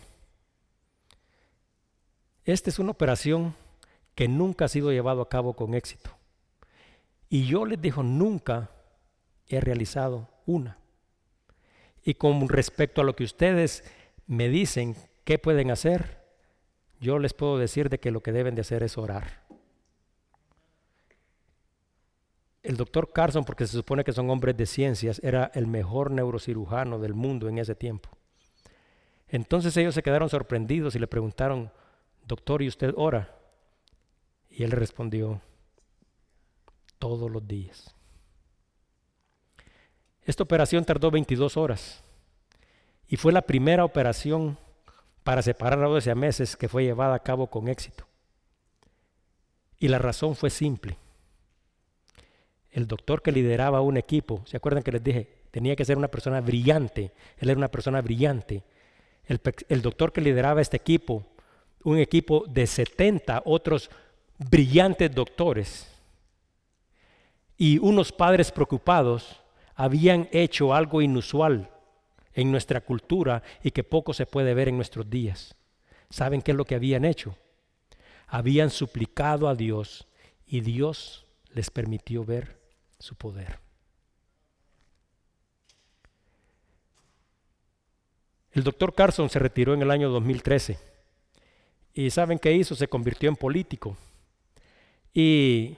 esta 2.44 2.70
es 2.70 2.78
una 2.78 2.92
operación 2.92 3.56
que 4.14 4.28
nunca 4.28 4.66
ha 4.66 4.68
sido 4.68 4.92
llevado 4.92 5.20
a 5.20 5.28
cabo 5.28 5.54
con 5.54 5.74
éxito. 5.74 6.10
Y 7.28 7.46
yo 7.46 7.66
les 7.66 7.80
dijo, 7.80 8.04
nunca 8.04 8.70
he 9.48 9.60
realizado 9.60 10.28
una. 10.46 10.78
Y 12.04 12.14
con 12.14 12.48
respecto 12.48 13.00
a 13.00 13.04
lo 13.04 13.16
que 13.16 13.24
ustedes 13.24 13.82
me 14.28 14.48
dicen 14.48 14.94
qué 15.24 15.40
pueden 15.40 15.72
hacer, 15.72 16.24
yo 17.00 17.18
les 17.18 17.34
puedo 17.34 17.58
decir 17.58 17.88
de 17.88 17.98
que 17.98 18.12
lo 18.12 18.22
que 18.22 18.30
deben 18.30 18.54
de 18.54 18.60
hacer 18.60 18.84
es 18.84 18.96
orar. 18.96 19.45
El 22.66 22.76
doctor 22.76 23.12
Carson, 23.12 23.44
porque 23.44 23.64
se 23.64 23.74
supone 23.74 24.02
que 24.02 24.12
son 24.12 24.28
hombres 24.28 24.56
de 24.56 24.66
ciencias, 24.66 25.20
era 25.22 25.52
el 25.54 25.68
mejor 25.68 26.10
neurocirujano 26.10 26.98
del 26.98 27.14
mundo 27.14 27.48
en 27.48 27.58
ese 27.58 27.76
tiempo. 27.76 28.08
Entonces 29.28 29.76
ellos 29.76 29.94
se 29.94 30.02
quedaron 30.02 30.28
sorprendidos 30.28 30.96
y 30.96 30.98
le 30.98 31.06
preguntaron, 31.06 31.70
doctor, 32.26 32.62
¿y 32.62 32.68
usted 32.68 32.92
ora? 32.96 33.36
Y 34.50 34.64
él 34.64 34.72
respondió, 34.72 35.40
todos 36.98 37.30
los 37.30 37.46
días. 37.46 37.94
Esta 40.24 40.42
operación 40.42 40.84
tardó 40.84 41.12
22 41.12 41.56
horas 41.56 42.02
y 43.06 43.14
fue 43.14 43.32
la 43.32 43.42
primera 43.42 43.84
operación 43.84 44.58
para 45.22 45.40
separar 45.40 45.84
a 45.84 45.86
12 45.86 46.16
meses 46.16 46.56
que 46.56 46.68
fue 46.68 46.82
llevada 46.82 47.14
a 47.14 47.22
cabo 47.22 47.46
con 47.46 47.68
éxito. 47.68 48.08
Y 49.78 49.86
la 49.86 49.98
razón 50.00 50.34
fue 50.34 50.50
simple. 50.50 50.98
El 52.76 52.86
doctor 52.86 53.22
que 53.22 53.32
lideraba 53.32 53.80
un 53.80 53.96
equipo, 53.96 54.42
¿se 54.44 54.58
acuerdan 54.58 54.82
que 54.82 54.92
les 54.92 55.02
dije? 55.02 55.26
Tenía 55.50 55.74
que 55.74 55.86
ser 55.86 55.96
una 55.96 56.08
persona 56.08 56.42
brillante. 56.42 57.10
Él 57.38 57.48
era 57.48 57.56
una 57.56 57.70
persona 57.70 58.02
brillante. 58.02 58.64
El, 59.24 59.40
el 59.70 59.80
doctor 59.80 60.12
que 60.12 60.20
lideraba 60.20 60.60
este 60.60 60.76
equipo, 60.76 61.24
un 61.84 61.96
equipo 61.96 62.44
de 62.46 62.66
70 62.66 63.44
otros 63.46 63.88
brillantes 64.50 65.10
doctores 65.14 65.90
y 67.56 67.78
unos 67.78 68.12
padres 68.12 68.52
preocupados, 68.52 69.40
habían 69.74 70.28
hecho 70.30 70.74
algo 70.74 71.00
inusual 71.00 71.70
en 72.34 72.52
nuestra 72.52 72.82
cultura 72.82 73.42
y 73.62 73.70
que 73.70 73.84
poco 73.84 74.12
se 74.12 74.26
puede 74.26 74.52
ver 74.52 74.68
en 74.68 74.76
nuestros 74.76 75.08
días. 75.08 75.56
¿Saben 76.10 76.42
qué 76.42 76.50
es 76.50 76.56
lo 76.58 76.66
que 76.66 76.74
habían 76.74 77.06
hecho? 77.06 77.38
Habían 78.26 78.68
suplicado 78.68 79.48
a 79.48 79.54
Dios 79.54 80.06
y 80.46 80.60
Dios 80.60 81.26
les 81.54 81.70
permitió 81.70 82.22
ver 82.22 82.55
su 82.98 83.14
poder. 83.14 83.58
El 88.52 88.64
doctor 88.64 88.94
Carson 88.94 89.28
se 89.28 89.38
retiró 89.38 89.74
en 89.74 89.82
el 89.82 89.90
año 89.90 90.08
2013 90.08 90.78
y 91.92 92.10
¿saben 92.10 92.38
qué 92.38 92.52
hizo? 92.52 92.74
Se 92.74 92.88
convirtió 92.88 93.28
en 93.28 93.36
político 93.36 93.96
y 95.12 95.76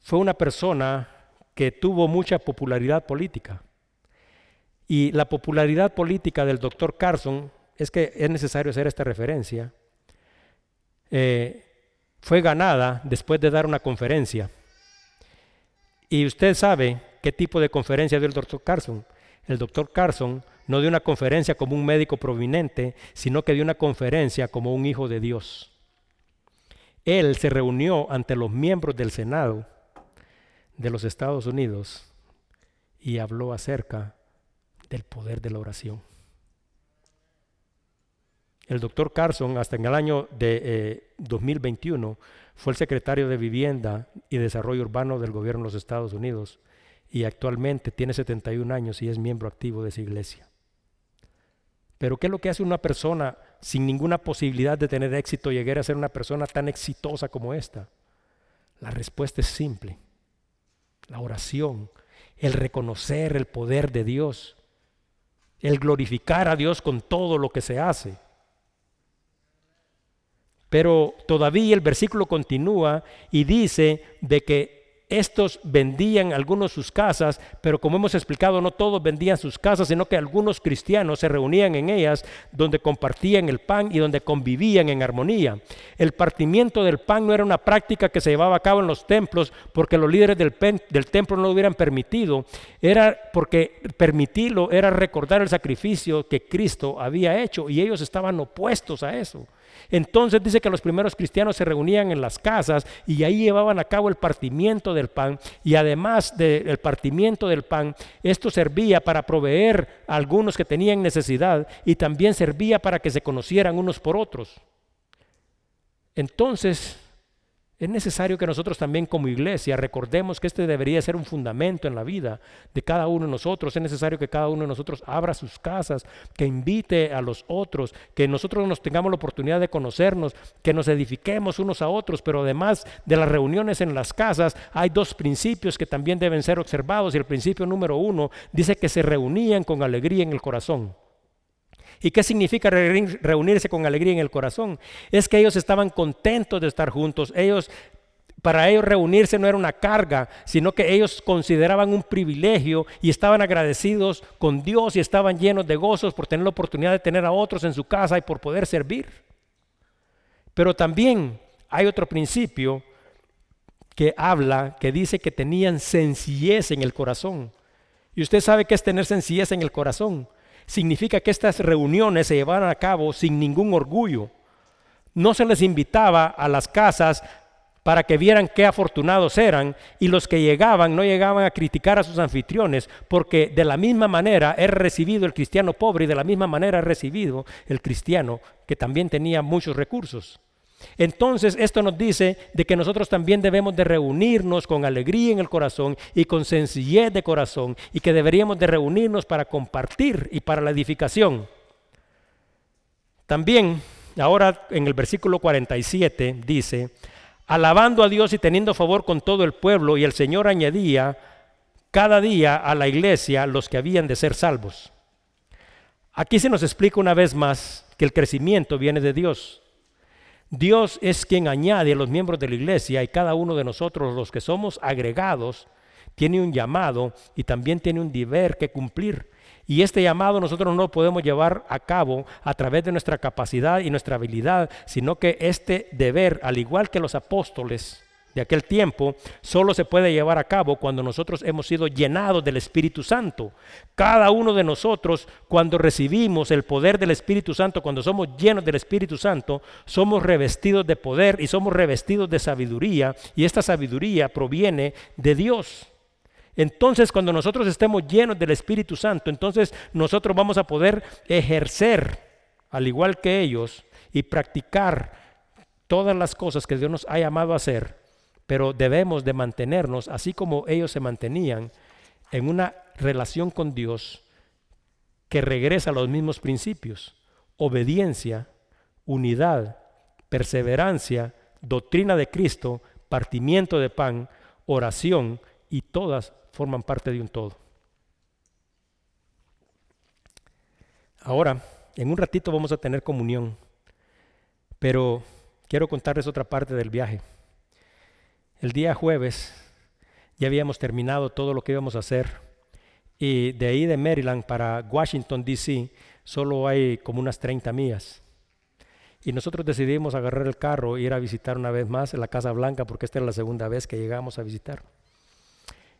fue 0.00 0.18
una 0.18 0.34
persona 0.34 1.08
que 1.54 1.70
tuvo 1.70 2.08
mucha 2.08 2.38
popularidad 2.38 3.06
política. 3.06 3.62
Y 4.88 5.12
la 5.12 5.28
popularidad 5.28 5.94
política 5.94 6.44
del 6.44 6.58
doctor 6.58 6.96
Carson, 6.96 7.50
es 7.76 7.90
que 7.90 8.12
es 8.16 8.28
necesario 8.30 8.70
hacer 8.70 8.86
esta 8.86 9.04
referencia, 9.04 9.72
eh, 11.10 11.64
fue 12.20 12.40
ganada 12.40 13.00
después 13.04 13.40
de 13.40 13.50
dar 13.50 13.66
una 13.66 13.78
conferencia. 13.78 14.50
Y 16.12 16.26
usted 16.26 16.52
sabe 16.52 17.00
qué 17.22 17.32
tipo 17.32 17.58
de 17.58 17.70
conferencia 17.70 18.18
dio 18.18 18.28
el 18.28 18.34
doctor 18.34 18.62
Carson. 18.62 19.06
El 19.46 19.56
doctor 19.56 19.90
Carson 19.90 20.44
no 20.66 20.80
dio 20.80 20.90
una 20.90 21.00
conferencia 21.00 21.54
como 21.54 21.74
un 21.74 21.86
médico 21.86 22.18
prominente, 22.18 22.94
sino 23.14 23.44
que 23.44 23.54
dio 23.54 23.62
una 23.62 23.76
conferencia 23.76 24.48
como 24.48 24.74
un 24.74 24.84
hijo 24.84 25.08
de 25.08 25.20
Dios. 25.20 25.72
Él 27.06 27.34
se 27.36 27.48
reunió 27.48 28.12
ante 28.12 28.36
los 28.36 28.50
miembros 28.50 28.94
del 28.94 29.10
Senado 29.10 29.66
de 30.76 30.90
los 30.90 31.04
Estados 31.04 31.46
Unidos 31.46 32.12
y 33.00 33.16
habló 33.16 33.54
acerca 33.54 34.14
del 34.90 35.04
poder 35.04 35.40
de 35.40 35.48
la 35.48 35.60
oración. 35.60 36.02
El 38.66 38.80
doctor 38.80 39.12
Carson, 39.12 39.58
hasta 39.58 39.76
en 39.76 39.86
el 39.86 39.94
año 39.94 40.28
de 40.38 41.10
2021, 41.18 42.12
eh, 42.12 42.24
fue 42.54 42.72
el 42.72 42.76
secretario 42.76 43.28
de 43.28 43.36
Vivienda 43.36 44.08
y 44.30 44.38
Desarrollo 44.38 44.82
Urbano 44.82 45.18
del 45.18 45.32
gobierno 45.32 45.60
de 45.60 45.64
los 45.64 45.74
Estados 45.74 46.12
Unidos 46.12 46.60
y 47.10 47.24
actualmente 47.24 47.90
tiene 47.90 48.14
71 48.14 48.72
años 48.72 49.02
y 49.02 49.08
es 49.08 49.18
miembro 49.18 49.48
activo 49.48 49.82
de 49.82 49.90
esa 49.90 50.00
iglesia. 50.00 50.48
Pero 51.98 52.16
¿qué 52.16 52.28
es 52.28 52.30
lo 52.30 52.38
que 52.38 52.48
hace 52.48 52.62
una 52.62 52.78
persona 52.78 53.36
sin 53.60 53.86
ninguna 53.86 54.18
posibilidad 54.18 54.78
de 54.78 54.88
tener 54.88 55.12
éxito 55.14 55.52
llegar 55.52 55.78
a 55.78 55.82
ser 55.82 55.96
una 55.96 56.08
persona 56.08 56.46
tan 56.46 56.68
exitosa 56.68 57.28
como 57.28 57.54
esta? 57.54 57.88
La 58.80 58.90
respuesta 58.90 59.40
es 59.40 59.46
simple 59.46 59.98
la 61.12 61.20
oración, 61.20 61.90
el 62.38 62.54
reconocer 62.54 63.36
el 63.36 63.46
poder 63.46 63.92
de 63.92 64.02
Dios, 64.02 64.56
el 65.60 65.78
glorificar 65.78 66.48
a 66.48 66.56
Dios 66.56 66.82
con 66.82 67.00
todo 67.02 67.38
lo 67.38 67.50
que 67.50 67.60
se 67.60 67.78
hace. 67.78 68.16
Pero 70.72 71.12
todavía 71.26 71.74
el 71.74 71.82
versículo 71.82 72.24
continúa 72.24 73.04
y 73.30 73.44
dice 73.44 74.02
de 74.22 74.40
que 74.40 74.82
estos 75.10 75.60
vendían 75.64 76.32
algunos 76.32 76.72
sus 76.72 76.90
casas, 76.90 77.38
pero 77.60 77.78
como 77.78 77.98
hemos 77.98 78.14
explicado, 78.14 78.62
no 78.62 78.70
todos 78.70 79.02
vendían 79.02 79.36
sus 79.36 79.58
casas, 79.58 79.88
sino 79.88 80.06
que 80.06 80.16
algunos 80.16 80.62
cristianos 80.62 81.18
se 81.18 81.28
reunían 81.28 81.74
en 81.74 81.90
ellas 81.90 82.24
donde 82.52 82.78
compartían 82.78 83.50
el 83.50 83.58
pan 83.58 83.90
y 83.92 83.98
donde 83.98 84.22
convivían 84.22 84.88
en 84.88 85.02
armonía. 85.02 85.58
El 85.98 86.12
partimiento 86.12 86.82
del 86.82 86.96
pan 86.96 87.26
no 87.26 87.34
era 87.34 87.44
una 87.44 87.58
práctica 87.58 88.08
que 88.08 88.22
se 88.22 88.30
llevaba 88.30 88.56
a 88.56 88.60
cabo 88.60 88.80
en 88.80 88.86
los 88.86 89.06
templos 89.06 89.52
porque 89.74 89.98
los 89.98 90.10
líderes 90.10 90.38
del, 90.38 90.54
del 90.88 91.06
templo 91.06 91.36
no 91.36 91.42
lo 91.42 91.50
hubieran 91.50 91.74
permitido, 91.74 92.46
era 92.80 93.14
porque 93.34 93.82
permitirlo 93.98 94.70
era 94.70 94.88
recordar 94.88 95.42
el 95.42 95.50
sacrificio 95.50 96.26
que 96.26 96.46
Cristo 96.46 96.98
había 96.98 97.42
hecho 97.42 97.68
y 97.68 97.82
ellos 97.82 98.00
estaban 98.00 98.40
opuestos 98.40 99.02
a 99.02 99.18
eso. 99.18 99.46
Entonces 99.90 100.42
dice 100.42 100.60
que 100.60 100.70
los 100.70 100.80
primeros 100.80 101.14
cristianos 101.14 101.56
se 101.56 101.64
reunían 101.64 102.10
en 102.10 102.20
las 102.20 102.38
casas 102.38 102.86
y 103.06 103.22
ahí 103.24 103.44
llevaban 103.44 103.78
a 103.78 103.84
cabo 103.84 104.08
el 104.08 104.14
partimiento 104.14 104.94
del 104.94 105.08
pan. 105.08 105.38
Y 105.64 105.74
además 105.74 106.36
del 106.36 106.78
partimiento 106.78 107.48
del 107.48 107.62
pan, 107.62 107.94
esto 108.22 108.50
servía 108.50 109.00
para 109.00 109.22
proveer 109.22 110.04
a 110.06 110.16
algunos 110.16 110.56
que 110.56 110.64
tenían 110.64 111.02
necesidad 111.02 111.66
y 111.84 111.96
también 111.96 112.34
servía 112.34 112.78
para 112.78 112.98
que 112.98 113.10
se 113.10 113.22
conocieran 113.22 113.78
unos 113.78 114.00
por 114.00 114.16
otros. 114.16 114.60
Entonces, 116.14 117.01
es 117.82 117.90
necesario 117.90 118.38
que 118.38 118.46
nosotros 118.46 118.78
también 118.78 119.06
como 119.06 119.26
iglesia 119.26 119.76
recordemos 119.76 120.38
que 120.38 120.46
este 120.46 120.68
debería 120.68 121.02
ser 121.02 121.16
un 121.16 121.24
fundamento 121.24 121.88
en 121.88 121.96
la 121.96 122.04
vida 122.04 122.38
de 122.72 122.80
cada 122.80 123.08
uno 123.08 123.26
de 123.26 123.32
nosotros. 123.32 123.74
Es 123.74 123.82
necesario 123.82 124.20
que 124.20 124.28
cada 124.28 124.46
uno 124.46 124.60
de 124.60 124.68
nosotros 124.68 125.02
abra 125.04 125.34
sus 125.34 125.58
casas, 125.58 126.06
que 126.36 126.46
invite 126.46 127.12
a 127.12 127.20
los 127.20 127.44
otros, 127.48 127.92
que 128.14 128.28
nosotros 128.28 128.68
nos 128.68 128.80
tengamos 128.80 129.10
la 129.10 129.16
oportunidad 129.16 129.58
de 129.58 129.68
conocernos, 129.68 130.36
que 130.62 130.72
nos 130.72 130.86
edifiquemos 130.86 131.58
unos 131.58 131.82
a 131.82 131.88
otros. 131.88 132.22
Pero 132.22 132.42
además 132.42 132.86
de 133.04 133.16
las 133.16 133.28
reuniones 133.28 133.80
en 133.80 133.96
las 133.96 134.12
casas, 134.12 134.56
hay 134.72 134.88
dos 134.88 135.12
principios 135.12 135.76
que 135.76 135.84
también 135.84 136.20
deben 136.20 136.44
ser 136.44 136.60
observados. 136.60 137.16
Y 137.16 137.18
el 137.18 137.24
principio 137.24 137.66
número 137.66 137.96
uno 137.96 138.30
dice 138.52 138.76
que 138.76 138.88
se 138.88 139.02
reunían 139.02 139.64
con 139.64 139.82
alegría 139.82 140.22
en 140.22 140.32
el 140.32 140.40
corazón. 140.40 140.94
¿Y 142.02 142.10
qué 142.10 142.22
significa 142.22 142.68
reunirse 142.68 143.68
con 143.68 143.86
alegría 143.86 144.12
en 144.12 144.18
el 144.18 144.30
corazón? 144.30 144.78
Es 145.10 145.28
que 145.28 145.38
ellos 145.38 145.54
estaban 145.54 145.88
contentos 145.88 146.60
de 146.60 146.66
estar 146.66 146.90
juntos. 146.90 147.32
Ellos 147.36 147.70
para 148.42 148.68
ellos 148.68 148.84
reunirse 148.84 149.38
no 149.38 149.46
era 149.46 149.56
una 149.56 149.72
carga, 149.72 150.28
sino 150.44 150.72
que 150.72 150.92
ellos 150.92 151.22
consideraban 151.24 151.92
un 151.92 152.02
privilegio 152.02 152.86
y 153.00 153.08
estaban 153.08 153.40
agradecidos 153.40 154.24
con 154.38 154.64
Dios 154.64 154.96
y 154.96 155.00
estaban 155.00 155.38
llenos 155.38 155.64
de 155.64 155.76
gozos 155.76 156.12
por 156.12 156.26
tener 156.26 156.42
la 156.42 156.50
oportunidad 156.50 156.90
de 156.90 156.98
tener 156.98 157.24
a 157.24 157.30
otros 157.30 157.62
en 157.62 157.72
su 157.72 157.84
casa 157.84 158.18
y 158.18 158.22
por 158.22 158.40
poder 158.40 158.66
servir. 158.66 159.06
Pero 160.54 160.74
también 160.74 161.38
hay 161.70 161.86
otro 161.86 162.04
principio 162.04 162.82
que 163.94 164.12
habla, 164.16 164.76
que 164.80 164.90
dice 164.90 165.20
que 165.20 165.30
tenían 165.30 165.78
sencillez 165.78 166.72
en 166.72 166.82
el 166.82 166.92
corazón. 166.92 167.52
Y 168.16 168.22
usted 168.22 168.40
sabe 168.40 168.64
qué 168.64 168.74
es 168.74 168.82
tener 168.82 169.06
sencillez 169.06 169.52
en 169.52 169.62
el 169.62 169.70
corazón 169.70 170.26
significa 170.66 171.20
que 171.20 171.30
estas 171.30 171.60
reuniones 171.60 172.26
se 172.26 172.36
llevaban 172.36 172.68
a 172.68 172.74
cabo 172.74 173.12
sin 173.12 173.38
ningún 173.38 173.74
orgullo. 173.74 174.30
No 175.14 175.34
se 175.34 175.44
les 175.44 175.62
invitaba 175.62 176.26
a 176.26 176.48
las 176.48 176.68
casas 176.68 177.22
para 177.82 178.04
que 178.04 178.16
vieran 178.16 178.48
qué 178.54 178.64
afortunados 178.64 179.38
eran 179.38 179.76
y 179.98 180.08
los 180.08 180.28
que 180.28 180.40
llegaban 180.40 180.94
no 180.94 181.04
llegaban 181.04 181.44
a 181.44 181.50
criticar 181.50 181.98
a 181.98 182.04
sus 182.04 182.18
anfitriones 182.18 182.88
porque 183.08 183.52
de 183.54 183.64
la 183.64 183.76
misma 183.76 184.08
manera 184.08 184.54
era 184.56 184.74
recibido 184.74 185.26
el 185.26 185.34
cristiano 185.34 185.72
pobre 185.72 186.04
y 186.04 186.08
de 186.08 186.14
la 186.14 186.24
misma 186.24 186.46
manera 186.46 186.78
ha 186.78 186.82
recibido 186.82 187.44
el 187.66 187.82
cristiano 187.82 188.40
que 188.66 188.76
también 188.76 189.08
tenía 189.08 189.42
muchos 189.42 189.76
recursos. 189.76 190.40
Entonces 190.98 191.56
esto 191.58 191.82
nos 191.82 191.96
dice 191.96 192.36
de 192.54 192.64
que 192.64 192.76
nosotros 192.76 193.08
también 193.08 193.40
debemos 193.40 193.74
de 193.74 193.84
reunirnos 193.84 194.66
con 194.66 194.84
alegría 194.84 195.32
en 195.32 195.38
el 195.38 195.48
corazón 195.48 195.96
y 196.14 196.24
con 196.24 196.44
sencillez 196.44 197.12
de 197.12 197.22
corazón 197.22 197.76
y 197.92 198.00
que 198.00 198.12
deberíamos 198.12 198.58
de 198.58 198.66
reunirnos 198.66 199.24
para 199.24 199.44
compartir 199.44 200.28
y 200.32 200.40
para 200.40 200.60
la 200.60 200.70
edificación. 200.70 201.46
También 203.26 203.80
ahora 204.18 204.66
en 204.70 204.86
el 204.86 204.94
versículo 204.94 205.38
47 205.38 206.42
dice, 206.46 206.90
alabando 207.46 208.02
a 208.02 208.08
Dios 208.08 208.32
y 208.32 208.38
teniendo 208.38 208.74
favor 208.74 209.04
con 209.04 209.20
todo 209.20 209.44
el 209.44 209.52
pueblo 209.52 209.96
y 209.96 210.04
el 210.04 210.12
Señor 210.12 210.48
añadía 210.48 211.18
cada 211.90 212.20
día 212.20 212.56
a 212.56 212.74
la 212.74 212.88
iglesia 212.88 213.46
los 213.46 213.68
que 213.68 213.76
habían 213.78 214.06
de 214.06 214.16
ser 214.16 214.34
salvos. 214.34 214.92
Aquí 216.14 216.38
se 216.38 216.50
nos 216.50 216.62
explica 216.62 217.00
una 217.00 217.14
vez 217.14 217.34
más 217.34 217.86
que 217.96 218.04
el 218.04 218.12
crecimiento 218.12 218.78
viene 218.78 219.00
de 219.00 219.12
Dios. 219.12 219.61
Dios 220.52 220.98
es 221.00 221.24
quien 221.24 221.48
añade 221.48 221.92
a 221.92 221.96
los 221.96 222.10
miembros 222.10 222.38
de 222.38 222.46
la 222.46 222.56
iglesia 222.56 223.02
y 223.02 223.08
cada 223.08 223.32
uno 223.32 223.54
de 223.54 223.64
nosotros, 223.64 224.14
los 224.14 224.30
que 224.30 224.42
somos 224.42 224.78
agregados, 224.82 225.66
tiene 226.14 226.42
un 226.42 226.52
llamado 226.52 227.14
y 227.34 227.44
también 227.44 227.80
tiene 227.80 228.02
un 228.02 228.12
deber 228.12 228.58
que 228.58 228.70
cumplir. 228.70 229.30
Y 229.66 229.80
este 229.80 230.02
llamado 230.02 230.40
nosotros 230.40 230.74
no 230.76 230.82
lo 230.82 230.90
podemos 230.90 231.22
llevar 231.22 231.64
a 231.70 231.78
cabo 231.78 232.26
a 232.42 232.52
través 232.52 232.84
de 232.84 232.92
nuestra 232.92 233.16
capacidad 233.16 233.80
y 233.80 233.88
nuestra 233.88 234.16
habilidad, 234.16 234.68
sino 234.84 235.16
que 235.16 235.38
este 235.40 235.88
deber, 235.92 236.38
al 236.42 236.58
igual 236.58 236.90
que 236.90 237.00
los 237.00 237.14
apóstoles, 237.14 238.04
de 238.34 238.40
aquel 238.40 238.64
tiempo 238.64 239.14
solo 239.42 239.74
se 239.74 239.84
puede 239.84 240.12
llevar 240.12 240.38
a 240.38 240.44
cabo 240.44 240.76
cuando 240.76 241.02
nosotros 241.02 241.42
hemos 241.42 241.66
sido 241.66 241.86
llenados 241.86 242.42
del 242.42 242.56
Espíritu 242.56 243.02
Santo. 243.02 243.52
Cada 243.94 244.30
uno 244.30 244.54
de 244.54 244.64
nosotros, 244.64 245.28
cuando 245.48 245.76
recibimos 245.76 246.50
el 246.50 246.62
poder 246.62 246.98
del 246.98 247.10
Espíritu 247.10 247.52
Santo, 247.52 247.82
cuando 247.82 248.02
somos 248.02 248.28
llenos 248.38 248.64
del 248.64 248.76
Espíritu 248.76 249.18
Santo, 249.18 249.60
somos 249.84 250.22
revestidos 250.22 250.86
de 250.86 250.96
poder 250.96 251.40
y 251.40 251.46
somos 251.46 251.72
revestidos 251.72 252.28
de 252.30 252.38
sabiduría, 252.38 253.14
y 253.36 253.44
esta 253.44 253.60
sabiduría 253.60 254.28
proviene 254.28 254.94
de 255.16 255.34
Dios. 255.34 255.88
Entonces, 256.56 257.12
cuando 257.12 257.32
nosotros 257.32 257.66
estemos 257.66 258.06
llenos 258.06 258.38
del 258.38 258.50
Espíritu 258.50 258.96
Santo, 258.96 259.30
entonces 259.30 259.74
nosotros 259.92 260.36
vamos 260.36 260.58
a 260.58 260.64
poder 260.64 261.02
ejercer, 261.26 262.18
al 262.70 262.86
igual 262.86 263.20
que 263.20 263.40
ellos, 263.40 263.84
y 264.12 264.22
practicar 264.22 265.12
todas 265.86 266.16
las 266.16 266.34
cosas 266.34 266.66
que 266.66 266.76
Dios 266.76 266.90
nos 266.90 267.06
ha 267.08 267.18
llamado 267.18 267.52
a 267.52 267.56
hacer 267.56 268.01
pero 268.46 268.72
debemos 268.72 269.24
de 269.24 269.32
mantenernos, 269.32 270.08
así 270.08 270.32
como 270.32 270.64
ellos 270.68 270.90
se 270.90 271.00
mantenían, 271.00 271.70
en 272.30 272.48
una 272.48 272.74
relación 272.96 273.50
con 273.50 273.74
Dios 273.74 274.24
que 275.28 275.40
regresa 275.40 275.90
a 275.90 275.94
los 275.94 276.08
mismos 276.08 276.40
principios, 276.40 277.14
obediencia, 277.56 278.48
unidad, 279.06 279.78
perseverancia, 280.28 281.34
doctrina 281.60 282.16
de 282.16 282.28
Cristo, 282.28 282.82
partimiento 283.08 283.78
de 283.78 283.90
pan, 283.90 284.28
oración, 284.66 285.40
y 285.72 285.80
todas 285.80 286.34
forman 286.52 286.82
parte 286.82 287.10
de 287.10 287.20
un 287.20 287.28
todo. 287.28 287.56
Ahora, 291.20 291.62
en 291.96 292.10
un 292.10 292.16
ratito 292.16 292.52
vamos 292.52 292.72
a 292.72 292.76
tener 292.76 293.02
comunión, 293.02 293.56
pero 294.78 295.22
quiero 295.66 295.88
contarles 295.88 296.26
otra 296.26 296.44
parte 296.44 296.74
del 296.74 296.90
viaje. 296.90 297.22
El 298.62 298.70
día 298.70 298.94
jueves 298.94 299.52
ya 300.38 300.46
habíamos 300.46 300.78
terminado 300.78 301.30
todo 301.30 301.52
lo 301.52 301.62
que 301.62 301.72
íbamos 301.72 301.96
a 301.96 301.98
hacer 301.98 302.28
y 303.18 303.50
de 303.50 303.66
ahí 303.66 303.86
de 303.86 303.96
Maryland 303.96 304.44
para 304.44 304.86
Washington, 304.88 305.44
D.C., 305.44 305.90
solo 306.22 306.68
hay 306.68 306.98
como 306.98 307.18
unas 307.18 307.40
30 307.40 307.72
millas. 307.72 308.22
Y 309.24 309.32
nosotros 309.32 309.66
decidimos 309.66 310.14
agarrar 310.14 310.46
el 310.46 310.58
carro 310.58 310.96
e 310.96 311.00
ir 311.00 311.12
a 311.12 311.18
visitar 311.18 311.58
una 311.58 311.72
vez 311.72 311.88
más 311.88 312.14
la 312.14 312.28
Casa 312.28 312.52
Blanca 312.52 312.84
porque 312.84 313.06
esta 313.06 313.18
es 313.18 313.24
la 313.24 313.32
segunda 313.32 313.66
vez 313.66 313.88
que 313.88 313.98
llegamos 313.98 314.38
a 314.38 314.44
visitar. 314.44 314.84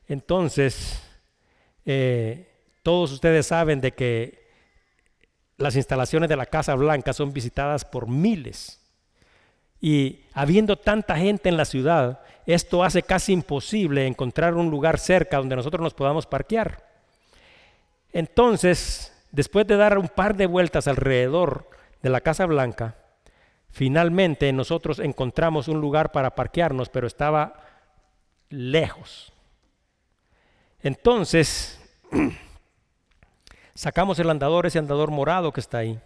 Entonces, 0.06 1.02
eh, 1.84 2.48
todos 2.84 3.10
ustedes 3.10 3.44
saben 3.44 3.80
de 3.80 3.90
que 3.90 4.46
las 5.56 5.74
instalaciones 5.74 6.28
de 6.28 6.36
la 6.36 6.46
Casa 6.46 6.76
Blanca 6.76 7.12
son 7.12 7.32
visitadas 7.32 7.84
por 7.84 8.08
miles. 8.08 8.78
Y 9.80 10.20
habiendo 10.32 10.78
tanta 10.78 11.16
gente 11.16 11.48
en 11.48 11.56
la 11.56 11.64
ciudad, 11.64 12.20
esto 12.46 12.82
hace 12.82 13.02
casi 13.02 13.32
imposible 13.32 14.06
encontrar 14.06 14.54
un 14.54 14.70
lugar 14.70 14.98
cerca 14.98 15.36
donde 15.36 15.56
nosotros 15.56 15.80
nos 15.80 15.94
podamos 15.94 16.26
parquear. 16.26 16.88
Entonces, 18.12 19.12
después 19.30 19.66
de 19.66 19.76
dar 19.76 19.96
un 19.98 20.08
par 20.08 20.36
de 20.36 20.46
vueltas 20.46 20.88
alrededor 20.88 21.70
de 22.02 22.10
la 22.10 22.20
Casa 22.20 22.46
Blanca, 22.46 22.96
finalmente 23.70 24.52
nosotros 24.52 24.98
encontramos 24.98 25.68
un 25.68 25.80
lugar 25.80 26.10
para 26.12 26.34
parquearnos, 26.34 26.88
pero 26.88 27.06
estaba 27.06 27.54
lejos. 28.50 29.32
Entonces, 30.82 31.80
sacamos 33.74 34.18
el 34.18 34.30
andador, 34.30 34.66
ese 34.66 34.80
andador 34.80 35.12
morado 35.12 35.52
que 35.52 35.60
está 35.60 35.78
ahí, 35.78 36.00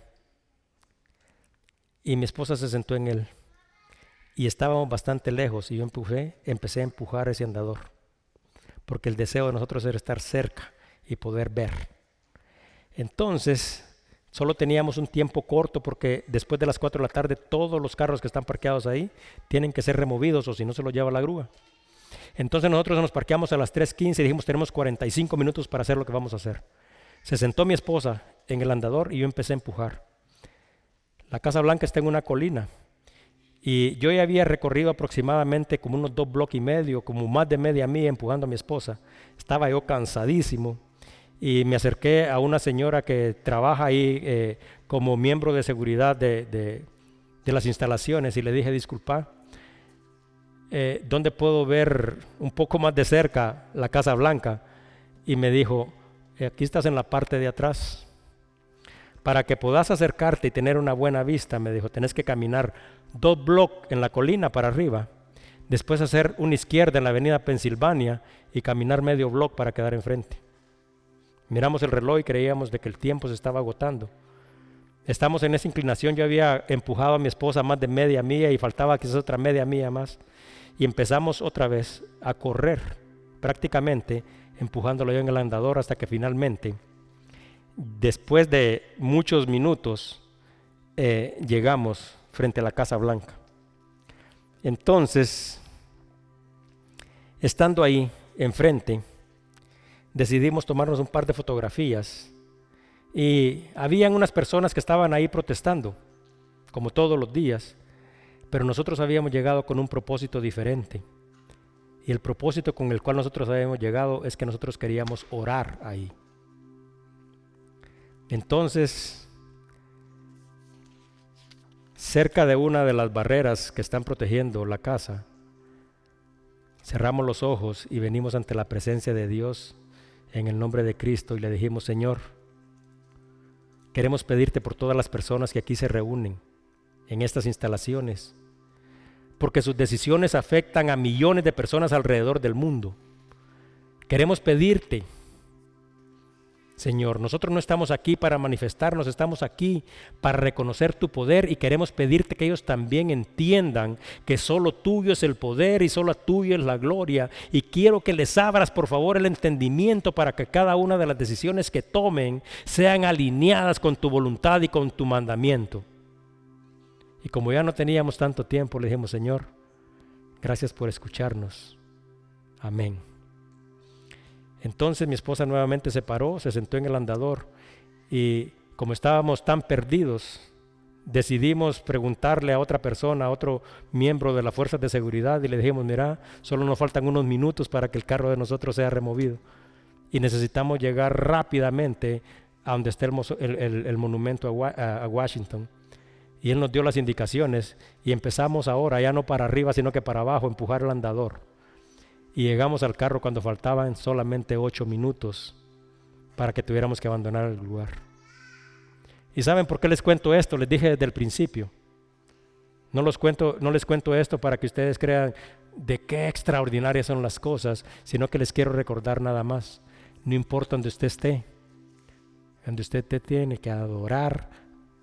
y 2.05 2.15
mi 2.15 2.25
esposa 2.25 2.57
se 2.57 2.69
sentó 2.69 2.95
en 2.95 3.09
él 3.09 3.29
y 4.39 4.47
estábamos 4.47 4.89
bastante 4.89 5.33
lejos 5.33 5.71
y 5.71 5.77
yo 5.79 5.83
empujé, 5.83 6.37
empecé 6.45 6.81
a 6.81 6.85
empujar 6.85 7.29
ese 7.29 7.43
andador, 7.43 7.91
porque 8.85 9.09
el 9.09 9.17
deseo 9.17 9.47
de 9.47 9.55
nosotros 9.55 9.85
era 9.87 9.97
estar 9.97 10.21
cerca 10.21 10.75
y 11.07 11.17
poder 11.17 11.49
ver. 11.49 11.73
Entonces, 12.95 13.83
solo 14.31 14.55
teníamos 14.55 14.99
un 14.99 15.07
tiempo 15.07 15.41
corto 15.43 15.83
porque 15.83 16.23
después 16.29 16.59
de 16.59 16.67
las 16.67 16.79
4 16.79 17.01
de 17.01 17.09
la 17.09 17.13
tarde 17.13 17.37
todos 17.37 17.81
los 17.81 17.97
carros 17.97 18.21
que 18.21 18.27
están 18.27 18.45
parqueados 18.45 18.87
ahí 18.87 19.11
tienen 19.49 19.73
que 19.73 19.81
ser 19.81 19.97
removidos 19.97 20.47
o 20.49 20.55
si 20.55 20.67
no 20.67 20.75
se 20.75 20.83
los 20.83 20.93
lleva 20.93 21.11
la 21.11 21.23
grúa. 21.23 21.49
Entonces 22.35 22.71
nosotros 22.71 23.01
nos 23.01 23.13
parqueamos 23.13 23.53
a 23.53 23.57
las 23.57 23.75
3.15 23.75 24.19
y 24.19 24.23
dijimos 24.23 24.45
tenemos 24.45 24.71
45 24.71 25.35
minutos 25.39 25.67
para 25.67 25.81
hacer 25.81 25.97
lo 25.97 26.05
que 26.05 26.13
vamos 26.13 26.35
a 26.35 26.37
hacer. 26.37 26.63
Se 27.23 27.39
sentó 27.39 27.65
mi 27.65 27.73
esposa 27.73 28.23
en 28.49 28.61
el 28.61 28.71
andador 28.71 29.15
y 29.15 29.19
yo 29.19 29.25
empecé 29.25 29.55
a 29.55 29.55
empujar. 29.55 30.05
La 31.31 31.41
Casa 31.41 31.63
Blanca 31.63 31.87
está 31.87 32.01
en 32.01 32.07
una 32.07 32.21
colina 32.21 32.69
y 33.69 33.97
yo 33.97 34.13
ya 34.13 34.23
había 34.23 34.45
recorrido 34.45 34.91
aproximadamente 34.91 35.79
como 35.79 35.99
unos 35.99 36.15
dos 36.15 36.31
bloques 36.31 36.55
y 36.55 36.61
medio, 36.61 37.03
como 37.03 37.27
más 37.27 37.49
de 37.49 37.59
media 37.59 37.89
mía 37.89 38.09
empujando 38.09 38.47
a 38.47 38.49
mi 38.49 38.55
esposa. 38.55 39.01
Estaba 39.37 39.69
yo 39.69 39.81
cansadísimo 39.81 40.79
y 41.41 41.65
me 41.65 41.75
acerqué 41.75 42.29
a 42.31 42.39
una 42.39 42.61
señora 42.61 43.03
que 43.03 43.35
trabaja 43.43 43.87
ahí 43.87 44.21
eh, 44.23 44.59
como 44.87 45.17
miembro 45.17 45.53
de 45.53 45.65
seguridad 45.65 46.15
de, 46.15 46.47
de 46.47 47.53
las 47.53 47.67
instalaciones 47.67 48.37
y 48.37 48.43
le 48.43 48.53
dije, 48.53 48.71
disculpa, 48.71 49.33
eh, 50.71 51.03
¿dónde 51.09 51.33
puedo 51.33 51.67
ver 51.67 52.19
un 52.39 52.53
poco 52.53 52.79
más 52.79 52.95
de 52.95 53.05
cerca 53.05 53.65
la 53.75 53.89
Casa 53.89 54.15
Blanca? 54.15 54.63
Y 55.27 55.35
me 55.35 55.51
dijo, 55.51 55.93
eh, 56.39 56.47
aquí 56.47 56.63
estás 56.63 56.87
en 56.87 56.95
la 56.95 57.03
parte 57.03 57.41
de 57.41 57.49
atrás. 57.49 58.06
Para 59.27 59.43
que 59.43 59.57
puedas 59.57 59.91
acercarte 59.91 60.47
y 60.47 60.51
tener 60.53 60.79
una 60.79 60.93
buena 60.93 61.25
vista, 61.25 61.59
me 61.59 61.73
dijo, 61.73 61.89
tenés 61.89 62.15
que 62.15 62.23
caminar 62.23 62.73
dos 63.13 63.45
bloques 63.45 63.91
en 63.91 64.01
la 64.01 64.11
colina 64.11 64.53
para 64.53 64.69
arriba, 64.69 65.09
después 65.69 66.01
hacer 66.01 66.37
una 66.39 66.55
izquierda 66.55 66.99
en 66.99 67.03
la 67.03 67.11
avenida 67.11 67.41
Pensilvania 67.41 68.23
y 68.53 68.63
caminar 68.63 69.03
medio 69.03 69.29
bloque 69.29 69.57
para 69.57 69.73
quedar 69.73 69.95
enfrente. 69.95 70.39
Miramos 71.49 71.83
el 71.83 71.91
reloj 71.91 72.21
y 72.21 72.23
creíamos 72.23 72.71
de 72.71 72.79
que 72.79 72.89
el 72.89 72.99
tiempo 72.99 73.27
se 73.27 73.35
estaba 73.35 73.59
agotando. 73.59 74.09
Estamos 75.09 75.43
en 75.43 75.57
esa 75.57 75.67
inclinación, 75.67 76.15
yo 76.15 76.23
había 76.23 76.65
empujado 76.69 77.15
a 77.15 77.19
mi 77.19 77.27
esposa 77.27 77.65
más 77.65 77.81
de 77.81 77.89
media 77.89 78.23
mía 78.23 78.53
y 78.53 78.59
faltaba 78.59 78.97
quizás 78.97 79.17
otra 79.17 79.39
media 79.39 79.65
mía 79.65 79.91
más. 79.91 80.21
Y 80.79 80.85
empezamos 80.85 81.43
otra 81.43 81.67
vez 81.67 82.05
a 82.21 82.33
correr, 82.33 82.79
prácticamente 83.41 84.23
empujándolo 84.61 85.13
yo 85.13 85.19
en 85.19 85.29
el 85.29 85.37
andador 85.37 85.81
hasta 85.81 85.97
que 85.97 86.07
finalmente, 86.07 86.77
después 87.77 88.49
de 88.51 88.83
muchos 88.99 89.47
minutos, 89.47 90.23
eh, 90.97 91.37
llegamos 91.47 92.15
frente 92.33 92.61
a 92.61 92.65
la 92.65 92.73
Casa 92.73 92.97
Blanca. 92.97 93.35
Entonces, 94.63 95.61
estando 97.41 97.83
ahí 97.83 98.11
enfrente, 98.37 99.03
decidimos 100.13 100.67
tomarnos 100.67 100.99
un 100.99 101.07
par 101.07 101.27
de 101.27 101.35
fotografías 101.35 102.33
y 103.15 103.65
habían 103.75 104.15
unas 104.15 104.33
personas 104.33 104.75
que 104.75 104.81
estaban 104.81 105.13
ahí 105.15 105.29
protestando, 105.29 105.95
como 106.73 106.91
todos 106.91 107.19
los 107.19 107.33
días, 107.33 107.77
pero 108.51 108.65
nosotros 108.65 109.01
habíamos 109.01 109.31
llegado 109.31 109.65
con 109.65 109.79
un 109.79 109.89
propósito 109.89 110.41
diferente. 110.41 111.03
Y 112.07 112.13
el 112.13 112.21
propósito 112.21 112.75
con 112.75 112.93
el 112.93 113.03
cual 113.03 113.17
nosotros 113.17 113.49
habíamos 113.49 113.79
llegado 113.79 114.25
es 114.25 114.37
que 114.37 114.47
nosotros 114.47 114.79
queríamos 114.79 115.27
orar 115.31 115.79
ahí. 115.83 116.11
Entonces, 118.29 119.29
cerca 121.95 122.47
de 122.47 122.57
una 122.57 122.85
de 122.85 122.93
las 122.93 123.13
barreras 123.13 123.73
que 123.73 123.81
están 123.81 124.05
protegiendo 124.05 124.65
la 124.65 124.79
casa, 124.79 125.25
cerramos 126.83 127.27
los 127.27 127.43
ojos 127.43 127.87
y 127.91 127.99
venimos 127.99 128.35
ante 128.35 128.55
la 128.55 128.69
presencia 128.69 129.15
de 129.15 129.29
Dios 129.29 129.77
en 130.33 130.49
el 130.49 130.59
nombre 130.59 130.83
de 130.83 130.97
Cristo 130.97 131.37
y 131.37 131.41
le 131.41 131.51
dijimos, 131.51 131.85
Señor, 131.85 132.19
Queremos 133.97 134.25
pedirte 134.25 134.61
por 134.61 134.75
todas 134.75 134.95
las 134.95 135.09
personas 135.09 135.55
que 135.55 135.59
aquí 135.59 135.75
se 135.75 135.89
reúnen 135.89 136.39
en 137.09 137.23
estas 137.23 137.47
instalaciones, 137.47 138.35
porque 139.39 139.63
sus 139.63 139.75
decisiones 139.75 140.35
afectan 140.35 140.91
a 140.91 140.97
millones 140.97 141.45
de 141.45 141.53
personas 141.55 141.95
alrededor 141.95 142.43
del 142.43 142.55
mundo. 142.55 142.95
Queremos 144.07 144.41
pedirte 144.41 145.03
Señor, 146.77 147.21
nosotros 147.21 147.51
no 147.51 147.59
estamos 147.59 147.91
aquí 147.91 148.17
para 148.17 148.37
manifestarnos, 148.37 149.07
estamos 149.07 149.43
aquí 149.43 149.83
para 150.21 150.37
reconocer 150.37 150.93
tu 150.93 151.09
poder 151.09 151.51
y 151.51 151.57
queremos 151.57 151.91
pedirte 151.91 152.37
que 152.37 152.45
ellos 152.45 152.65
también 152.65 153.11
entiendan 153.11 153.99
que 154.27 154.37
solo 154.37 154.75
tuyo 154.75 155.15
es 155.15 155.23
el 155.23 155.37
poder 155.37 155.81
y 155.81 155.89
solo 155.89 156.15
tuyo 156.15 156.55
es 156.55 156.63
la 156.63 156.77
gloria. 156.77 157.31
Y 157.51 157.63
quiero 157.63 158.03
que 158.03 158.13
les 158.13 158.37
abras, 158.37 158.71
por 158.71 158.89
favor, 158.89 159.17
el 159.17 159.25
entendimiento 159.25 160.13
para 160.13 160.35
que 160.35 160.45
cada 160.45 160.77
una 160.77 160.99
de 160.99 161.07
las 161.07 161.17
decisiones 161.17 161.71
que 161.71 161.81
tomen 161.81 162.43
sean 162.67 163.07
alineadas 163.07 163.81
con 163.81 163.97
tu 163.97 164.11
voluntad 164.11 164.61
y 164.61 164.69
con 164.69 164.91
tu 164.91 165.07
mandamiento. 165.07 165.83
Y 167.25 167.31
como 167.31 167.55
ya 167.55 167.63
no 167.63 167.73
teníamos 167.73 168.19
tanto 168.19 168.45
tiempo, 168.45 168.79
le 168.79 168.89
dijimos, 168.89 169.11
Señor, 169.11 169.47
gracias 170.43 170.75
por 170.75 170.91
escucharnos. 170.91 171.79
Amén. 172.61 173.16
Entonces 174.63 175.07
mi 175.07 175.15
esposa 175.15 175.47
nuevamente 175.47 175.91
se 175.91 176.03
paró, 176.03 176.39
se 176.41 176.53
sentó 176.53 176.77
en 176.77 176.87
el 176.87 176.95
andador 176.95 177.47
y 178.11 178.53
como 178.77 178.93
estábamos 178.93 179.45
tan 179.45 179.63
perdidos, 179.63 180.41
decidimos 181.05 181.81
preguntarle 181.81 182.53
a 182.53 182.59
otra 182.59 182.81
persona, 182.81 183.27
a 183.27 183.31
otro 183.31 183.63
miembro 183.93 184.35
de 184.35 184.43
las 184.43 184.55
fuerzas 184.55 184.81
de 184.81 184.89
seguridad 184.89 185.43
y 185.43 185.49
le 185.49 185.57
dijimos, 185.57 185.85
mira, 185.85 186.19
solo 186.43 186.65
nos 186.65 186.79
faltan 186.79 187.07
unos 187.07 187.25
minutos 187.25 187.69
para 187.69 187.89
que 187.89 187.99
el 187.99 188.05
carro 188.05 188.31
de 188.31 188.37
nosotros 188.37 188.77
sea 188.77 188.91
removido 188.91 189.39
y 190.11 190.21
necesitamos 190.21 190.79
llegar 190.79 191.27
rápidamente 191.27 192.23
a 192.65 192.73
donde 192.73 192.91
esté 192.91 193.07
el, 193.07 193.97
monumento 193.99 194.49
a 194.65 195.07
Washington. 195.07 195.69
Y 196.43 196.51
él 196.51 196.61
nos 196.61 196.71
dio 196.71 196.83
las 196.83 196.97
indicaciones 196.97 197.77
y 198.05 198.13
empezamos 198.13 198.69
ahora, 198.69 199.01
ya 199.01 199.13
no 199.13 199.25
para 199.25 199.45
arriba, 199.45 199.73
sino 199.73 199.93
que 199.93 200.03
para 200.03 200.21
abajo, 200.21 200.47
empujar 200.47 200.83
el 200.83 200.91
andador 200.91 201.41
y 202.37 202.43
llegamos 202.43 202.83
al 202.83 202.95
carro 202.95 203.23
cuando 203.23 203.41
faltaban 203.41 203.97
solamente 203.97 204.59
ocho 204.59 204.85
minutos 204.85 205.57
para 206.37 206.53
que 206.53 206.63
tuviéramos 206.63 207.01
que 207.01 207.09
abandonar 207.09 207.51
el 207.51 207.57
lugar. 207.57 207.89
¿Y 209.35 209.43
saben 209.43 209.65
por 209.65 209.81
qué 209.81 209.89
les 209.89 210.03
cuento 210.03 210.35
esto? 210.35 210.59
Les 210.59 210.69
dije 210.69 210.91
desde 210.91 211.07
el 211.07 211.13
principio. 211.13 211.71
No, 212.93 213.01
los 213.01 213.17
cuento, 213.17 213.57
no 213.61 213.71
les 213.71 213.87
cuento 213.87 214.15
esto 214.15 214.39
para 214.39 214.59
que 214.59 214.67
ustedes 214.67 214.99
crean 214.99 215.35
de 215.77 215.99
qué 216.03 216.29
extraordinarias 216.29 217.07
son 217.07 217.23
las 217.23 217.41
cosas, 217.41 217.87
sino 218.05 218.29
que 218.29 218.39
les 218.39 218.53
quiero 218.53 218.71
recordar 218.71 219.23
nada 219.23 219.43
más. 219.43 219.81
No 220.27 220.35
importa 220.35 220.77
donde 220.77 220.89
usted 220.89 221.07
esté, 221.07 221.45
donde 222.67 222.83
usted 222.83 223.03
te 223.03 223.19
tiene 223.19 223.57
que 223.57 223.71
adorar, 223.71 224.51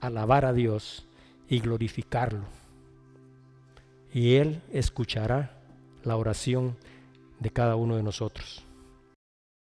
alabar 0.01 0.45
a 0.45 0.53
Dios 0.53 1.07
y 1.49 1.59
glorificarlo. 1.59 2.45
Y 4.13 4.35
Él 4.35 4.61
escuchará 4.71 5.57
la 6.03 6.15
oración 6.15 6.77
de 7.43 7.51
cada 7.51 7.75
uno 7.75 7.97
de 7.97 8.03
nosotros. 8.03 8.62